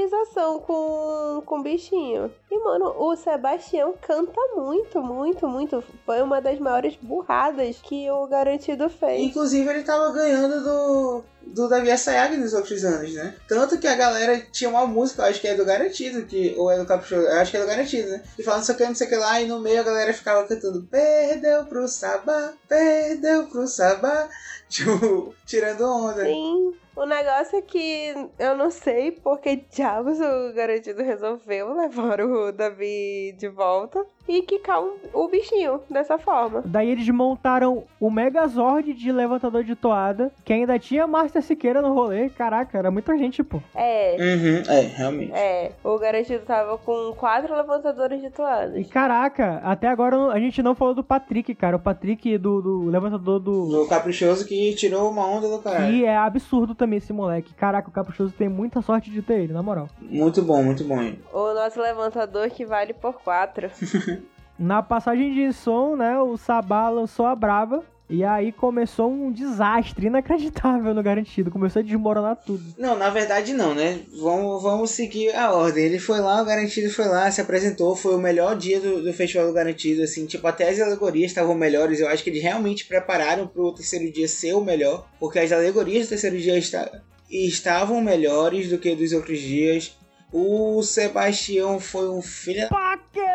com, 0.66 1.42
com 1.44 1.58
o 1.58 1.62
bichinho. 1.62 2.30
E, 2.50 2.58
mano, 2.58 2.94
o 2.96 3.16
Sebastião 3.16 3.94
canta 4.00 4.40
muito, 4.56 5.02
muito, 5.02 5.48
muito. 5.48 5.82
Foi 6.04 6.22
uma 6.22 6.40
das 6.40 6.58
maiores 6.58 6.96
burradas 7.00 7.78
que 7.82 8.10
o 8.10 8.26
Garantido 8.26 8.88
fez. 8.88 9.22
Inclusive, 9.22 9.68
ele 9.68 9.82
tava 9.82 10.12
ganhando 10.12 10.62
do, 10.62 11.24
do 11.46 11.68
Davi 11.68 11.90
Assayag 11.90 12.36
nos 12.36 12.54
outros 12.54 12.84
anos, 12.84 13.12
né? 13.12 13.34
Tanto 13.48 13.78
que 13.78 13.86
a 13.86 13.96
galera 13.96 14.40
tinha 14.52 14.70
uma 14.70 14.86
música, 14.86 15.22
eu 15.22 15.26
acho 15.26 15.40
que 15.40 15.48
é 15.48 15.54
do 15.54 15.64
Garantido, 15.64 16.24
que, 16.26 16.54
ou 16.56 16.70
é 16.70 16.78
do 16.78 16.86
Caprichoso, 16.86 17.26
eu 17.26 17.36
acho 17.40 17.50
que 17.50 17.56
é 17.56 17.60
do 17.60 17.66
Garantido, 17.66 18.10
né? 18.10 18.22
E 18.38 18.42
falando 18.42 18.62
isso 18.62 18.72
aqui, 18.72 18.84
não 18.84 18.94
sei 18.94 19.06
o 19.06 19.10
que 19.10 19.16
lá, 19.16 19.40
e 19.40 19.46
no 19.46 19.60
meio 19.60 19.80
a 19.80 19.84
galera 19.84 20.12
ficava 20.12 20.46
cantando 20.46 20.86
Perdeu 20.90 21.64
pro 21.66 21.88
Sabá, 21.88 22.52
perdeu 22.68 23.46
pro 23.46 23.66
Sabá, 23.66 24.28
tipo, 24.68 25.34
tirando 25.46 25.82
onda. 25.82 26.24
Sim. 26.24 26.74
O 26.96 27.04
negócio 27.04 27.58
é 27.58 27.62
que 27.62 28.14
eu 28.38 28.56
não 28.56 28.70
sei 28.70 29.12
porque 29.12 29.56
diabos 29.56 30.18
o 30.20 30.52
garantido 30.52 31.02
resolveu 31.02 31.72
levar 31.74 32.20
o 32.20 32.52
Davi 32.52 33.32
de 33.38 33.48
volta 33.48 34.04
e 34.28 34.42
quicar 34.42 34.80
o, 34.80 34.96
o 35.12 35.28
bichinho 35.28 35.80
dessa 35.90 36.18
forma. 36.18 36.62
Daí 36.64 36.90
eles 36.90 37.08
montaram 37.08 37.84
o 37.98 38.10
Megazord 38.10 38.92
de 38.92 39.10
levantador 39.12 39.64
de 39.64 39.74
toada, 39.74 40.30
que 40.44 40.52
ainda 40.52 40.78
tinha 40.78 41.06
Márcia 41.06 41.42
Siqueira 41.42 41.82
no 41.82 41.92
rolê. 41.92 42.28
Caraca, 42.30 42.78
era 42.78 42.90
muita 42.90 43.16
gente, 43.18 43.42
pô. 43.42 43.60
É, 43.74 44.16
Uhum, 44.20 44.62
é, 44.72 44.80
realmente. 44.80 45.32
é. 45.32 45.72
O 45.82 45.98
garantido 45.98 46.44
tava 46.44 46.78
com 46.78 47.12
quatro 47.16 47.54
levantadores 47.56 48.20
de 48.20 48.26
E 48.26 48.30
toadas. 48.30 48.86
caraca, 48.88 49.60
até 49.64 49.88
agora 49.88 50.16
a 50.32 50.38
gente 50.38 50.62
não 50.62 50.74
falou 50.74 50.94
do 50.94 51.02
Patrick, 51.02 51.54
cara. 51.54 51.76
O 51.76 51.80
Patrick 51.80 52.38
do, 52.38 52.60
do 52.62 52.84
levantador 52.86 53.40
do. 53.40 53.66
Do 53.66 53.86
caprichoso 53.88 54.46
que 54.46 54.74
tirou 54.74 55.10
uma 55.10 55.26
onda 55.26 55.48
do 55.48 55.58
caralho. 55.58 55.86
Que 55.92 56.04
é 56.04 56.16
absurdo 56.16 56.74
também 56.74 56.98
esse 56.98 57.12
moleque. 57.12 57.54
Caraca, 57.54 57.88
o 57.88 57.92
Caprichoso 57.92 58.32
tem 58.32 58.48
muita 58.48 58.80
sorte 58.82 59.10
de 59.10 59.22
ter 59.22 59.40
ele, 59.40 59.52
na 59.52 59.62
moral. 59.62 59.88
Muito 60.00 60.40
bom, 60.42 60.62
muito 60.62 60.84
bom. 60.84 61.00
hein? 61.00 61.18
O 61.32 61.52
nosso 61.54 61.80
levantador 61.80 62.48
que 62.50 62.64
vale 62.64 62.92
por 62.94 63.14
quatro. 63.22 63.68
Na 64.60 64.82
passagem 64.82 65.32
de 65.32 65.52
som, 65.54 65.96
né, 65.96 66.18
o 66.20 66.36
Sabá 66.36 66.88
lançou 66.90 67.24
a 67.26 67.34
Brava. 67.34 67.82
E 68.12 68.24
aí 68.24 68.50
começou 68.50 69.08
um 69.08 69.30
desastre 69.30 70.08
inacreditável 70.08 70.92
no 70.92 71.00
Garantido. 71.00 71.48
Começou 71.48 71.78
a 71.78 71.82
desmoronar 71.84 72.34
tudo. 72.44 72.60
Não, 72.76 72.98
na 72.98 73.08
verdade 73.08 73.52
não, 73.54 73.72
né? 73.72 74.00
Vamos, 74.20 74.60
vamos 74.64 74.90
seguir 74.90 75.32
a 75.32 75.52
ordem. 75.52 75.84
Ele 75.84 75.98
foi 76.00 76.18
lá, 76.18 76.42
o 76.42 76.44
Garantido 76.44 76.90
foi 76.90 77.06
lá, 77.06 77.30
se 77.30 77.40
apresentou, 77.40 77.94
foi 77.94 78.16
o 78.16 78.18
melhor 78.18 78.56
dia 78.56 78.80
do, 78.80 79.00
do 79.04 79.12
Festival 79.12 79.46
do 79.46 79.52
Garantido, 79.52 80.02
assim, 80.02 80.26
tipo, 80.26 80.44
até 80.44 80.68
as 80.68 80.80
alegorias 80.80 81.30
estavam 81.30 81.54
melhores. 81.54 82.00
Eu 82.00 82.08
acho 82.08 82.24
que 82.24 82.30
eles 82.30 82.42
realmente 82.42 82.84
prepararam 82.84 83.46
pro 83.46 83.72
terceiro 83.72 84.12
dia 84.12 84.26
ser 84.26 84.54
o 84.54 84.60
melhor, 84.64 85.06
porque 85.20 85.38
as 85.38 85.52
alegorias 85.52 86.06
do 86.06 86.10
terceiro 86.10 86.36
dia 86.36 86.58
esta- 86.58 87.02
estavam 87.30 88.00
melhores 88.00 88.68
do 88.68 88.76
que 88.76 88.92
dos 88.96 89.12
outros 89.12 89.38
dias. 89.38 89.96
O 90.32 90.80
Sebastião 90.82 91.78
foi 91.80 92.08
um 92.08 92.22
filho 92.22 92.68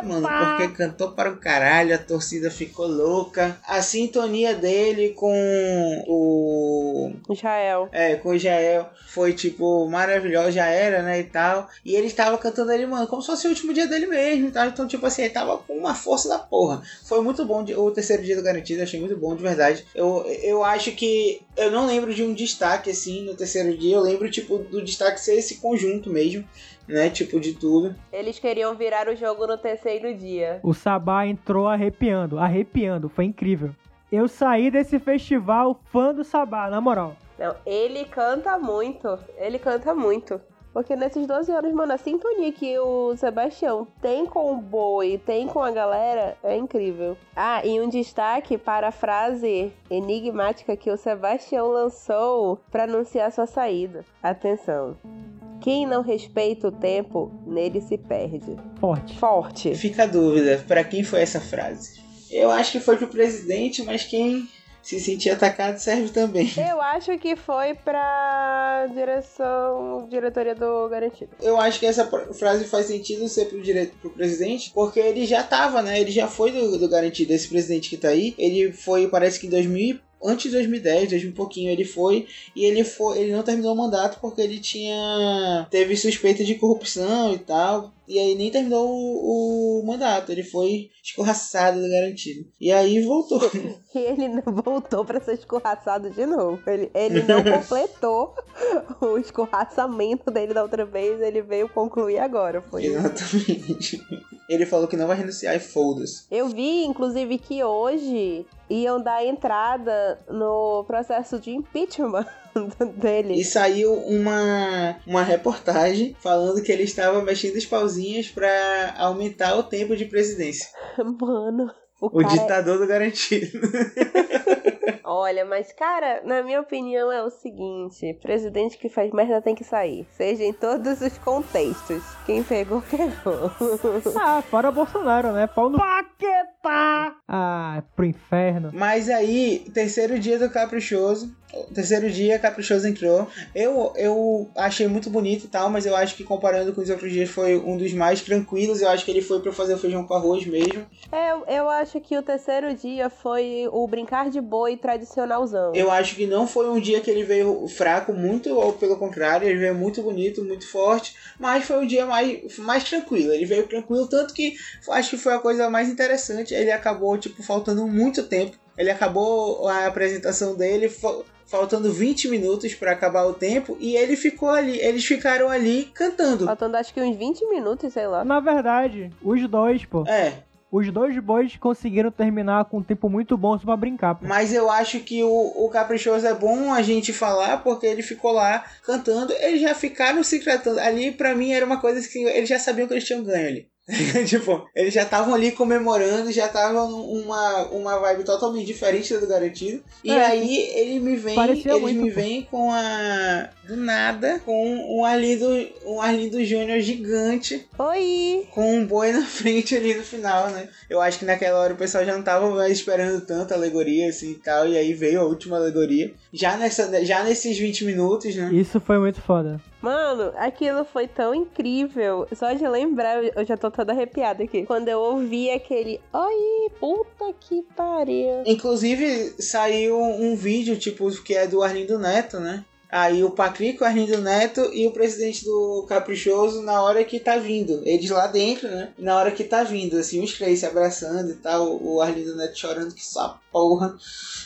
Mano, 0.03 0.28
porque 0.58 0.76
cantou 0.76 1.12
para 1.12 1.32
o 1.32 1.38
caralho, 1.38 1.95
a 1.95 1.97
torcida 1.97 2.51
ficou 2.51 2.88
louca. 2.88 3.58
A 3.68 3.82
sintonia 3.82 4.53
dele 4.53 5.10
com 5.10 6.03
o. 6.08 7.12
Israel. 7.30 7.89
É, 7.91 8.16
com 8.16 8.30
o 8.30 8.38
Jael 8.38 8.89
foi 9.08 9.34
tipo 9.34 9.88
maravilhosa, 9.89 10.51
já 10.51 10.66
era, 10.68 11.01
né? 11.01 11.20
E 11.20 11.24
tal. 11.24 11.68
E 11.84 11.95
ele 11.95 12.08
estava 12.08 12.38
cantando 12.38 12.72
ali, 12.72 12.86
mano, 12.86 13.08
como 13.08 13.22
se 13.22 13.28
fosse 13.28 13.47
o 13.47 13.49
último 13.49 13.74
dia 13.74 13.88
dele 13.88 14.08
mesmo, 14.08 14.51
tá? 14.51 14.68
Então, 14.68 14.88
tipo 14.88 15.06
assim, 15.06 15.24
ele 15.24 15.34
tava 15.34 15.58
com 15.58 15.74
uma 15.74 15.95
força 15.95 16.28
da 16.30 16.39
porra. 16.39 16.82
Foi 17.06 17.22
muito 17.22 17.45
bom 17.45 17.64
de- 17.64 17.76
o 17.76 17.89
terceiro 17.91 18.24
dia 18.24 18.36
do 18.36 18.43
Garantido, 18.43 18.84
achei 18.84 18.99
muito 18.99 19.18
bom, 19.18 19.36
de 19.36 19.41
verdade. 19.43 19.86
Eu, 19.95 20.26
eu 20.43 20.64
acho 20.64 20.91
que. 20.91 21.41
Eu 21.56 21.72
não 21.72 21.86
lembro 21.88 22.14
de 22.14 22.22
um 22.24 22.34
destaque 22.34 22.89
assim 22.91 23.24
no 23.24 23.34
terceiro 23.36 23.78
dia, 23.78 23.95
eu 23.95 24.01
lembro, 24.01 24.30
tipo, 24.30 24.58
do 24.58 24.84
destaque 24.84 25.20
ser 25.22 25.36
esse 25.36 25.56
conjunto 25.56 26.10
mesmo, 26.10 26.45
né? 26.88 27.10
Tipo, 27.10 27.39
de 27.39 27.53
tudo. 27.53 27.95
Eles 28.12 28.38
queriam 28.39 28.76
virar 28.76 29.08
o 29.08 29.16
jogo 29.16 29.45
no 29.48 29.58
terceiro 29.58 30.14
dia. 30.14 30.60
O 30.64 30.74
Sabá 30.74 31.26
entrou 31.26 31.68
arrepiando, 31.68 32.39
arrepiando. 32.39 33.10
Foi 33.10 33.26
incrível. 33.26 33.72
Eu 34.12 34.28
saí 34.28 34.70
desse 34.70 35.00
festival 35.00 35.80
fã 35.86 36.14
do 36.14 36.24
Sabá, 36.24 36.70
na 36.70 36.80
moral. 36.80 37.16
Não, 37.38 37.56
ele 37.66 38.06
canta 38.06 38.58
muito. 38.58 39.20
Ele 39.38 39.60
canta 39.60 39.93
muito. 39.93 40.39
Porque 40.76 40.93
nesses 40.93 41.26
12 41.26 41.54
anos, 41.54 41.72
mano, 41.72 41.93
a 41.93 41.98
sintonia 41.98 42.52
que 42.52 42.78
o 42.78 43.16
Sebastião 43.16 43.88
tem 44.02 44.26
com 44.26 44.52
o 44.52 44.58
boi, 44.58 45.18
tem 45.26 45.48
com 45.48 45.64
a 45.64 45.72
galera, 45.72 46.38
é 46.43 46.58
incrível. 46.58 47.16
Ah, 47.34 47.66
e 47.66 47.80
um 47.80 47.88
destaque 47.88 48.58
para 48.58 48.89
a 48.89 48.91
frase 48.91 49.72
enigmática 49.89 50.76
que 50.76 50.91
o 50.91 50.98
Sebastião 50.98 51.70
lançou 51.70 52.60
para 52.70 52.84
anunciar 52.84 53.32
sua 53.32 53.48
saída. 53.48 54.04
Atenção. 54.22 54.98
Quem 55.66 55.88
não 55.88 56.03
respeita 56.03 56.68
o 56.68 56.72
tempo, 56.72 57.32
nele 57.43 57.82
se 57.82 57.97
perde. 57.97 58.55
Forte. 58.80 59.18
Forte. 59.18 59.74
Fica 59.74 60.03
a 60.03 60.05
dúvida, 60.05 60.63
pra 60.68 60.84
quem 60.84 61.03
foi 61.03 61.22
essa 61.22 61.41
frase? 61.41 61.99
Eu 62.30 62.51
acho 62.51 62.74
que 62.74 62.80
foi 62.80 62.97
pro 62.97 63.07
presidente, 63.07 63.82
mas 63.82 64.03
quem 64.03 64.47
se 64.84 64.99
sentir 64.99 65.32
atacado 65.32 65.80
serve 65.80 66.09
também. 66.09 66.51
Eu 66.55 66.80
acho 66.80 67.18
que 67.18 67.36
foi 67.36 67.74
pra 67.74 68.86
direção, 68.93 70.07
diretoria 70.07 70.53
do 70.53 70.88
Garantido. 70.88 71.32
Eu 71.41 71.59
acho 71.59 71.80
que 71.80 71.88
essa 71.88 72.05
frase 72.36 72.66
faz 72.66 72.86
sentido 72.86 73.28
ser 73.28 73.45
pro, 73.45 73.59
dire... 73.59 73.91
pro 73.99 74.11
presidente, 74.11 74.72
porque 74.72 74.99
ele 74.99 75.26
já 75.26 75.41
tava, 75.41 75.82
né? 75.82 75.99
Ele 75.99 76.11
já 76.11 76.28
foi 76.28 76.51
do, 76.51 76.78
do 76.78 76.88
garantido, 76.88 77.34
esse 77.34 77.47
presidente 77.47 77.89
que 77.89 77.97
tá 77.97 78.09
aí. 78.09 78.36
Ele 78.38 78.72
foi, 78.72 79.07
parece 79.07 79.39
que 79.39 79.47
em 79.47 79.49
2000 79.49 79.95
e- 79.95 79.99
Antes 80.24 80.45
de 80.45 80.51
2010, 80.51 81.09
2000 81.09 81.30
e 81.30 81.34
pouquinho, 81.34 81.72
ele 81.72 81.86
foi 81.86 82.28
e 82.55 82.66
ele 82.66 82.84
foi, 82.84 83.20
ele 83.20 83.32
não 83.32 83.43
terminou 83.43 83.74
o 83.74 83.78
mandato 83.78 84.20
porque 84.20 84.41
ele 84.41 84.59
tinha 84.59 85.68
teve 85.70 85.95
suspeita 85.95 86.43
de 86.43 86.55
corrupção 86.55 87.34
e 87.34 87.39
tal, 87.39 87.93
e 88.08 88.20
aí 88.20 88.36
nem 88.36 88.51
terminou 88.51 88.88
o, 88.88 89.82
o 89.82 89.86
mandato, 89.86 90.32
ele 90.32 90.43
foi 90.43 90.89
escorraçado 91.03 91.82
do 91.82 91.89
garantido. 91.89 92.47
E 92.60 92.72
aí 92.72 93.01
voltou. 93.03 93.39
E 93.95 93.99
ele 93.99 94.28
não 94.28 94.43
voltou 94.62 95.06
pra 95.06 95.22
ser 95.22 95.36
escorraçado 95.36 96.10
de 96.10 96.26
novo. 96.26 96.62
Ele, 96.68 96.91
ele 96.93 97.24
não 97.24 97.41
completou 97.62 98.36
o 98.99 99.18
escorraçamento 99.18 100.30
dele 100.30 100.53
da 100.53 100.64
outra 100.64 100.84
vez, 100.84 101.22
ele 101.22 101.41
veio 101.41 101.70
concluir 101.70 102.18
agora. 102.20 102.62
Foi. 102.62 102.84
Exatamente. 102.84 104.01
Ele 104.47 104.66
falou 104.66 104.88
que 104.88 104.95
não 104.95 105.08
vai 105.08 105.18
renunciar 105.18 105.56
e 105.56 105.60
foda-se. 105.60 106.26
Eu 106.30 106.49
vi, 106.49 106.84
inclusive, 106.86 107.39
que 107.39 107.64
hoje 107.64 108.45
iam 108.70 109.01
dar 109.01 109.26
entrada 109.26 110.20
no 110.30 110.84
processo 110.84 111.39
de 111.39 111.51
impeachment 111.51 112.28
dele. 112.97 113.39
E 113.39 113.43
saiu 113.43 113.93
uma, 113.93 114.97
uma 115.06 115.24
reportagem 115.24 116.16
falando 116.20 116.62
que 116.62 116.72
ele 116.72 116.84
estava 116.84 117.22
mexendo 117.22 117.56
os 117.56 117.66
pauzinhos 117.66 118.30
pra 118.30 118.95
aumentar 118.97 119.56
o 119.56 119.64
tempo 119.64 119.95
de 119.95 120.06
presidência. 120.06 120.70
Mano, 120.97 121.72
o, 121.99 122.08
O 122.08 122.22
cara. 122.22 122.34
ditador 122.34 122.80
do 122.80 122.88
garantido. 122.88 123.60
Olha, 125.08 125.45
mas, 125.45 125.72
cara, 125.72 126.22
na 126.26 126.41
minha 126.41 126.60
opinião 126.60 127.12
é 127.12 127.24
o 127.24 127.30
seguinte: 127.30 128.12
presidente 128.22 128.78
que 128.78 128.89
faz 128.89 129.12
merda 129.12 129.39
tem 129.39 129.53
que 129.53 129.64
sair. 129.64 130.08
Seja 130.12 130.43
em 130.43 130.51
todos 130.51 130.99
os 130.99 131.18
contextos. 131.20 132.03
Quem 132.26 132.43
pegou, 132.43 132.82
pegou. 132.82 133.51
Ah, 134.20 134.41
fora 134.41 134.72
Bolsonaro, 134.72 135.32
né? 135.32 135.45
Pau 135.45 135.70
no 135.70 135.78
Paquetá! 135.78 137.16
Ah, 137.28 137.84
pro 137.95 138.06
inferno. 138.06 138.72
Mas 138.74 139.10
aí, 139.10 139.60
terceiro 139.74 140.18
dia 140.18 140.39
do 140.39 140.49
Caprichoso. 140.49 141.36
Terceiro 141.74 142.10
dia, 142.10 142.38
Caprichoso 142.38 142.88
entrou. 142.88 143.28
Eu, 143.53 143.93
eu 143.95 144.49
achei 144.56 144.88
muito 144.88 145.10
bonito 145.10 145.45
e 145.45 145.47
tal, 145.47 145.70
mas 145.70 145.86
eu 145.86 145.95
acho 145.95 146.16
que 146.16 146.24
comparando 146.24 146.74
com 146.74 146.82
os 146.82 146.89
outros 146.89 147.12
dias 147.12 147.30
foi 147.30 147.56
um 147.58 147.78
dos 147.78 147.93
mais 147.93 148.22
tranquilos. 148.22 148.82
Eu 148.82 148.89
acho 148.89 149.06
que 149.06 149.12
ele 149.12 149.22
foi 149.22 149.39
pra 149.39 149.53
fazer 149.53 149.76
o 149.76 149.78
feijão 149.78 150.06
com 150.06 150.14
arroz 150.14 150.45
mesmo. 150.45 150.86
É, 151.12 151.32
eu, 151.32 151.45
eu 151.47 151.70
acho 151.70 152.01
que 152.01 152.18
o 152.18 152.22
terceiro 152.22 152.74
dia 152.74 153.10
foi 153.10 153.70
o 153.72 153.88
brincar 153.88 154.30
de 154.30 154.41
boi 154.41 154.76
tradicionalzão. 154.96 155.74
Eu 155.76 155.91
acho 155.91 156.16
que 156.16 156.26
não 156.26 156.48
foi 156.48 156.70
um 156.70 156.80
dia 156.80 157.02
que 157.02 157.10
ele 157.12 157.24
veio 157.24 157.68
fraco, 157.68 158.14
muito, 158.14 158.50
ou 158.58 158.74
pelo 158.74 158.98
contrário, 158.98 159.48
ele 159.48 159.60
veio 159.60 159.76
muito 159.76 160.02
bonito, 160.02 160.43
muito 160.43 160.70
forte, 160.70 161.14
mas 161.39 161.66
foi 161.66 161.78
um 161.84 161.88
dia 161.88 162.06
mais, 162.06 162.58
mais 162.58 162.84
tranquilo. 162.84 163.32
Ele 163.34 163.46
veio 163.46 163.68
tranquilo, 163.68 164.08
tanto 164.08 164.34
que 164.34 164.56
acho 164.89 165.12
que 165.12 165.18
foi 165.18 165.34
a 165.34 165.39
coisa 165.39 165.70
mais 165.70 165.89
interessante. 165.89 166.54
Ele 166.54 166.72
acabou, 166.72 167.18
tipo, 167.18 167.43
faltando 167.43 167.88
muito 167.88 168.24
tempo. 168.24 168.58
Ele 168.78 168.89
acabou 168.91 169.68
a 169.68 169.86
apresentação 169.88 170.56
dele 170.56 170.89
fa- 170.89 171.22
faltando 171.46 171.91
20 171.93 172.28
minutos 172.28 172.74
para 172.74 172.91
acabar 172.91 173.24
o 173.26 173.34
tempo 173.34 173.78
e 173.80 173.96
ele 173.96 174.16
ficou 174.16 174.50
ali, 174.50 174.80
eles 174.80 175.06
ficaram 175.06 175.50
ali 175.50 175.86
cantando. 175.93 176.46
Faltando 176.46 176.76
acho 176.76 176.93
que 176.93 177.00
uns 177.02 177.16
20 177.16 177.46
minutos, 177.48 177.93
sei 177.93 178.08
lá. 178.08 178.26
Na 178.26 178.39
verdade, 178.39 179.12
os 179.22 179.48
dois, 179.48 179.86
pô. 179.86 180.04
É, 180.08 180.34
Os 180.76 180.91
dois 180.91 181.17
bois 181.19 181.55
conseguiram 181.55 182.11
terminar 182.11 182.65
com 182.65 182.80
um 182.80 182.84
tempo 182.84 183.09
muito 183.09 183.38
bom 183.38 183.57
só 183.57 183.63
pra 183.63 183.78
brincar, 183.78 184.15
pô. 184.15 184.26
Mas 184.28 184.53
eu 184.53 184.69
acho 184.69 184.99
que 184.99 185.23
o, 185.23 185.53
o 185.55 185.69
Caprichoso 185.69 186.28
é 186.28 186.34
bom 186.34 186.73
a 186.73 186.82
gente 186.82 187.13
falar 187.13 187.63
porque 187.63 187.86
ele 187.86 188.01
ficou 188.01 188.34
lá 188.34 188.65
cantando. 188.84 189.32
Eles 189.39 189.61
já 189.61 189.73
ficaram 189.73 190.21
se 190.21 190.39
tratando. 190.39 190.80
Ali, 190.80 191.11
pra 191.11 191.34
mim, 191.34 191.53
era 191.53 191.65
uma 191.65 191.80
coisa 191.80 192.05
que 192.05 192.19
eles 192.19 192.49
já 192.49 192.59
sabiam 192.59 192.89
que 192.89 192.93
eles 192.93 193.05
tinham 193.05 193.23
ganho 193.23 193.47
ali. 193.47 193.67
tipo, 194.28 194.67
eles 194.76 194.93
já 194.93 195.03
estavam 195.03 195.34
ali 195.36 195.51
comemorando, 195.51 196.32
já 196.32 196.47
estavam 196.47 196.89
uma, 197.05 197.65
uma 197.67 197.99
vibe 197.99 198.23
totalmente 198.23 198.65
diferente 198.65 199.13
da 199.13 199.19
do 199.19 199.28
Garantido. 199.28 199.84
E 200.03 200.11
É. 200.11 200.26
aí 200.26 200.57
ele 200.73 200.99
me 200.99 201.15
vem, 201.15 201.39
eles 201.39 201.63
muito, 201.80 202.01
me 202.01 202.09
pô. 202.09 202.15
vêm 202.15 202.41
com 202.49 202.71
a. 202.71 203.49
Do 203.68 203.76
nada, 203.76 204.39
com 204.45 204.97
um 204.99 205.03
Arlindo, 205.03 205.47
um 205.86 205.99
Arlindo 205.99 206.43
Júnior 206.45 206.80
gigante 206.80 207.68
Oi! 207.80 208.47
com 208.51 208.76
um 208.76 208.86
boi 208.86 209.11
na 209.11 209.24
frente 209.26 209.76
ali 209.76 209.95
no 209.95 210.03
final, 210.03 210.49
né? 210.51 210.70
Eu 210.88 211.01
acho 211.01 211.20
que 211.20 211.26
naquela 211.26 211.59
hora 211.59 211.74
o 211.74 211.78
pessoal 211.78 212.05
já 212.05 212.13
não 212.13 212.22
tava 212.22 212.49
mais 212.51 212.74
esperando 212.74 213.26
tanta 213.26 213.55
alegoria 213.55 214.09
assim 214.09 214.32
e 214.32 214.36
tal, 214.36 214.68
e 214.68 214.78
aí 214.78 214.93
veio 214.93 215.20
a 215.20 215.24
última 215.24 215.57
alegoria. 215.57 216.13
Já, 216.32 216.57
nessa, 216.57 217.03
já 217.03 217.24
nesses 217.24 217.57
20 217.57 217.86
minutos, 217.86 218.36
né? 218.36 218.51
Isso 218.53 218.80
foi 218.80 218.99
muito 218.99 219.20
foda. 219.20 219.59
Mano, 219.82 220.32
aquilo 220.38 220.84
foi 220.86 221.07
tão 221.07 221.34
incrível. 221.34 222.28
Só 222.34 222.53
de 222.53 222.68
lembrar, 222.68 223.24
eu 223.24 223.45
já 223.45 223.55
tô 223.55 223.70
toda 223.70 223.93
arrepiada 223.93 224.43
aqui. 224.43 224.66
Quando 224.66 224.88
eu 224.89 224.99
ouvi 224.99 225.51
aquele. 225.51 226.01
Oi, 226.11 226.72
puta 226.80 227.34
que 227.39 227.63
pariu. 227.76 228.43
Inclusive 228.45 229.36
saiu 229.39 229.99
um 229.99 230.36
vídeo, 230.36 230.76
tipo, 230.76 231.09
que 231.22 231.36
é 231.36 231.47
do 231.47 231.61
Arlindo 231.61 231.99
Neto, 231.99 232.39
né? 232.39 232.66
Aí 232.91 233.23
o 233.23 233.31
Patrick, 233.31 233.81
o 233.81 233.86
Arlindo 233.86 234.19
Neto 234.19 234.69
e 234.73 234.88
o 234.88 234.91
presidente 234.91 235.43
do 235.43 235.86
Caprichoso 235.88 236.61
na 236.61 236.81
hora 236.81 237.03
que 237.03 237.19
tá 237.19 237.38
vindo. 237.38 237.81
Eles 237.86 238.09
lá 238.09 238.27
dentro, 238.27 238.69
né? 238.69 238.93
Na 238.97 239.17
hora 239.17 239.31
que 239.31 239.43
tá 239.43 239.63
vindo, 239.63 239.97
assim, 239.97 240.23
os 240.23 240.33
três 240.33 240.59
se 240.59 240.65
abraçando 240.65 241.31
e 241.31 241.36
tal. 241.36 241.81
O 241.83 242.01
Arlindo 242.01 242.36
Neto 242.36 242.57
chorando 242.57 242.93
que 242.93 243.05
só 243.05 243.39
porra. 243.51 243.95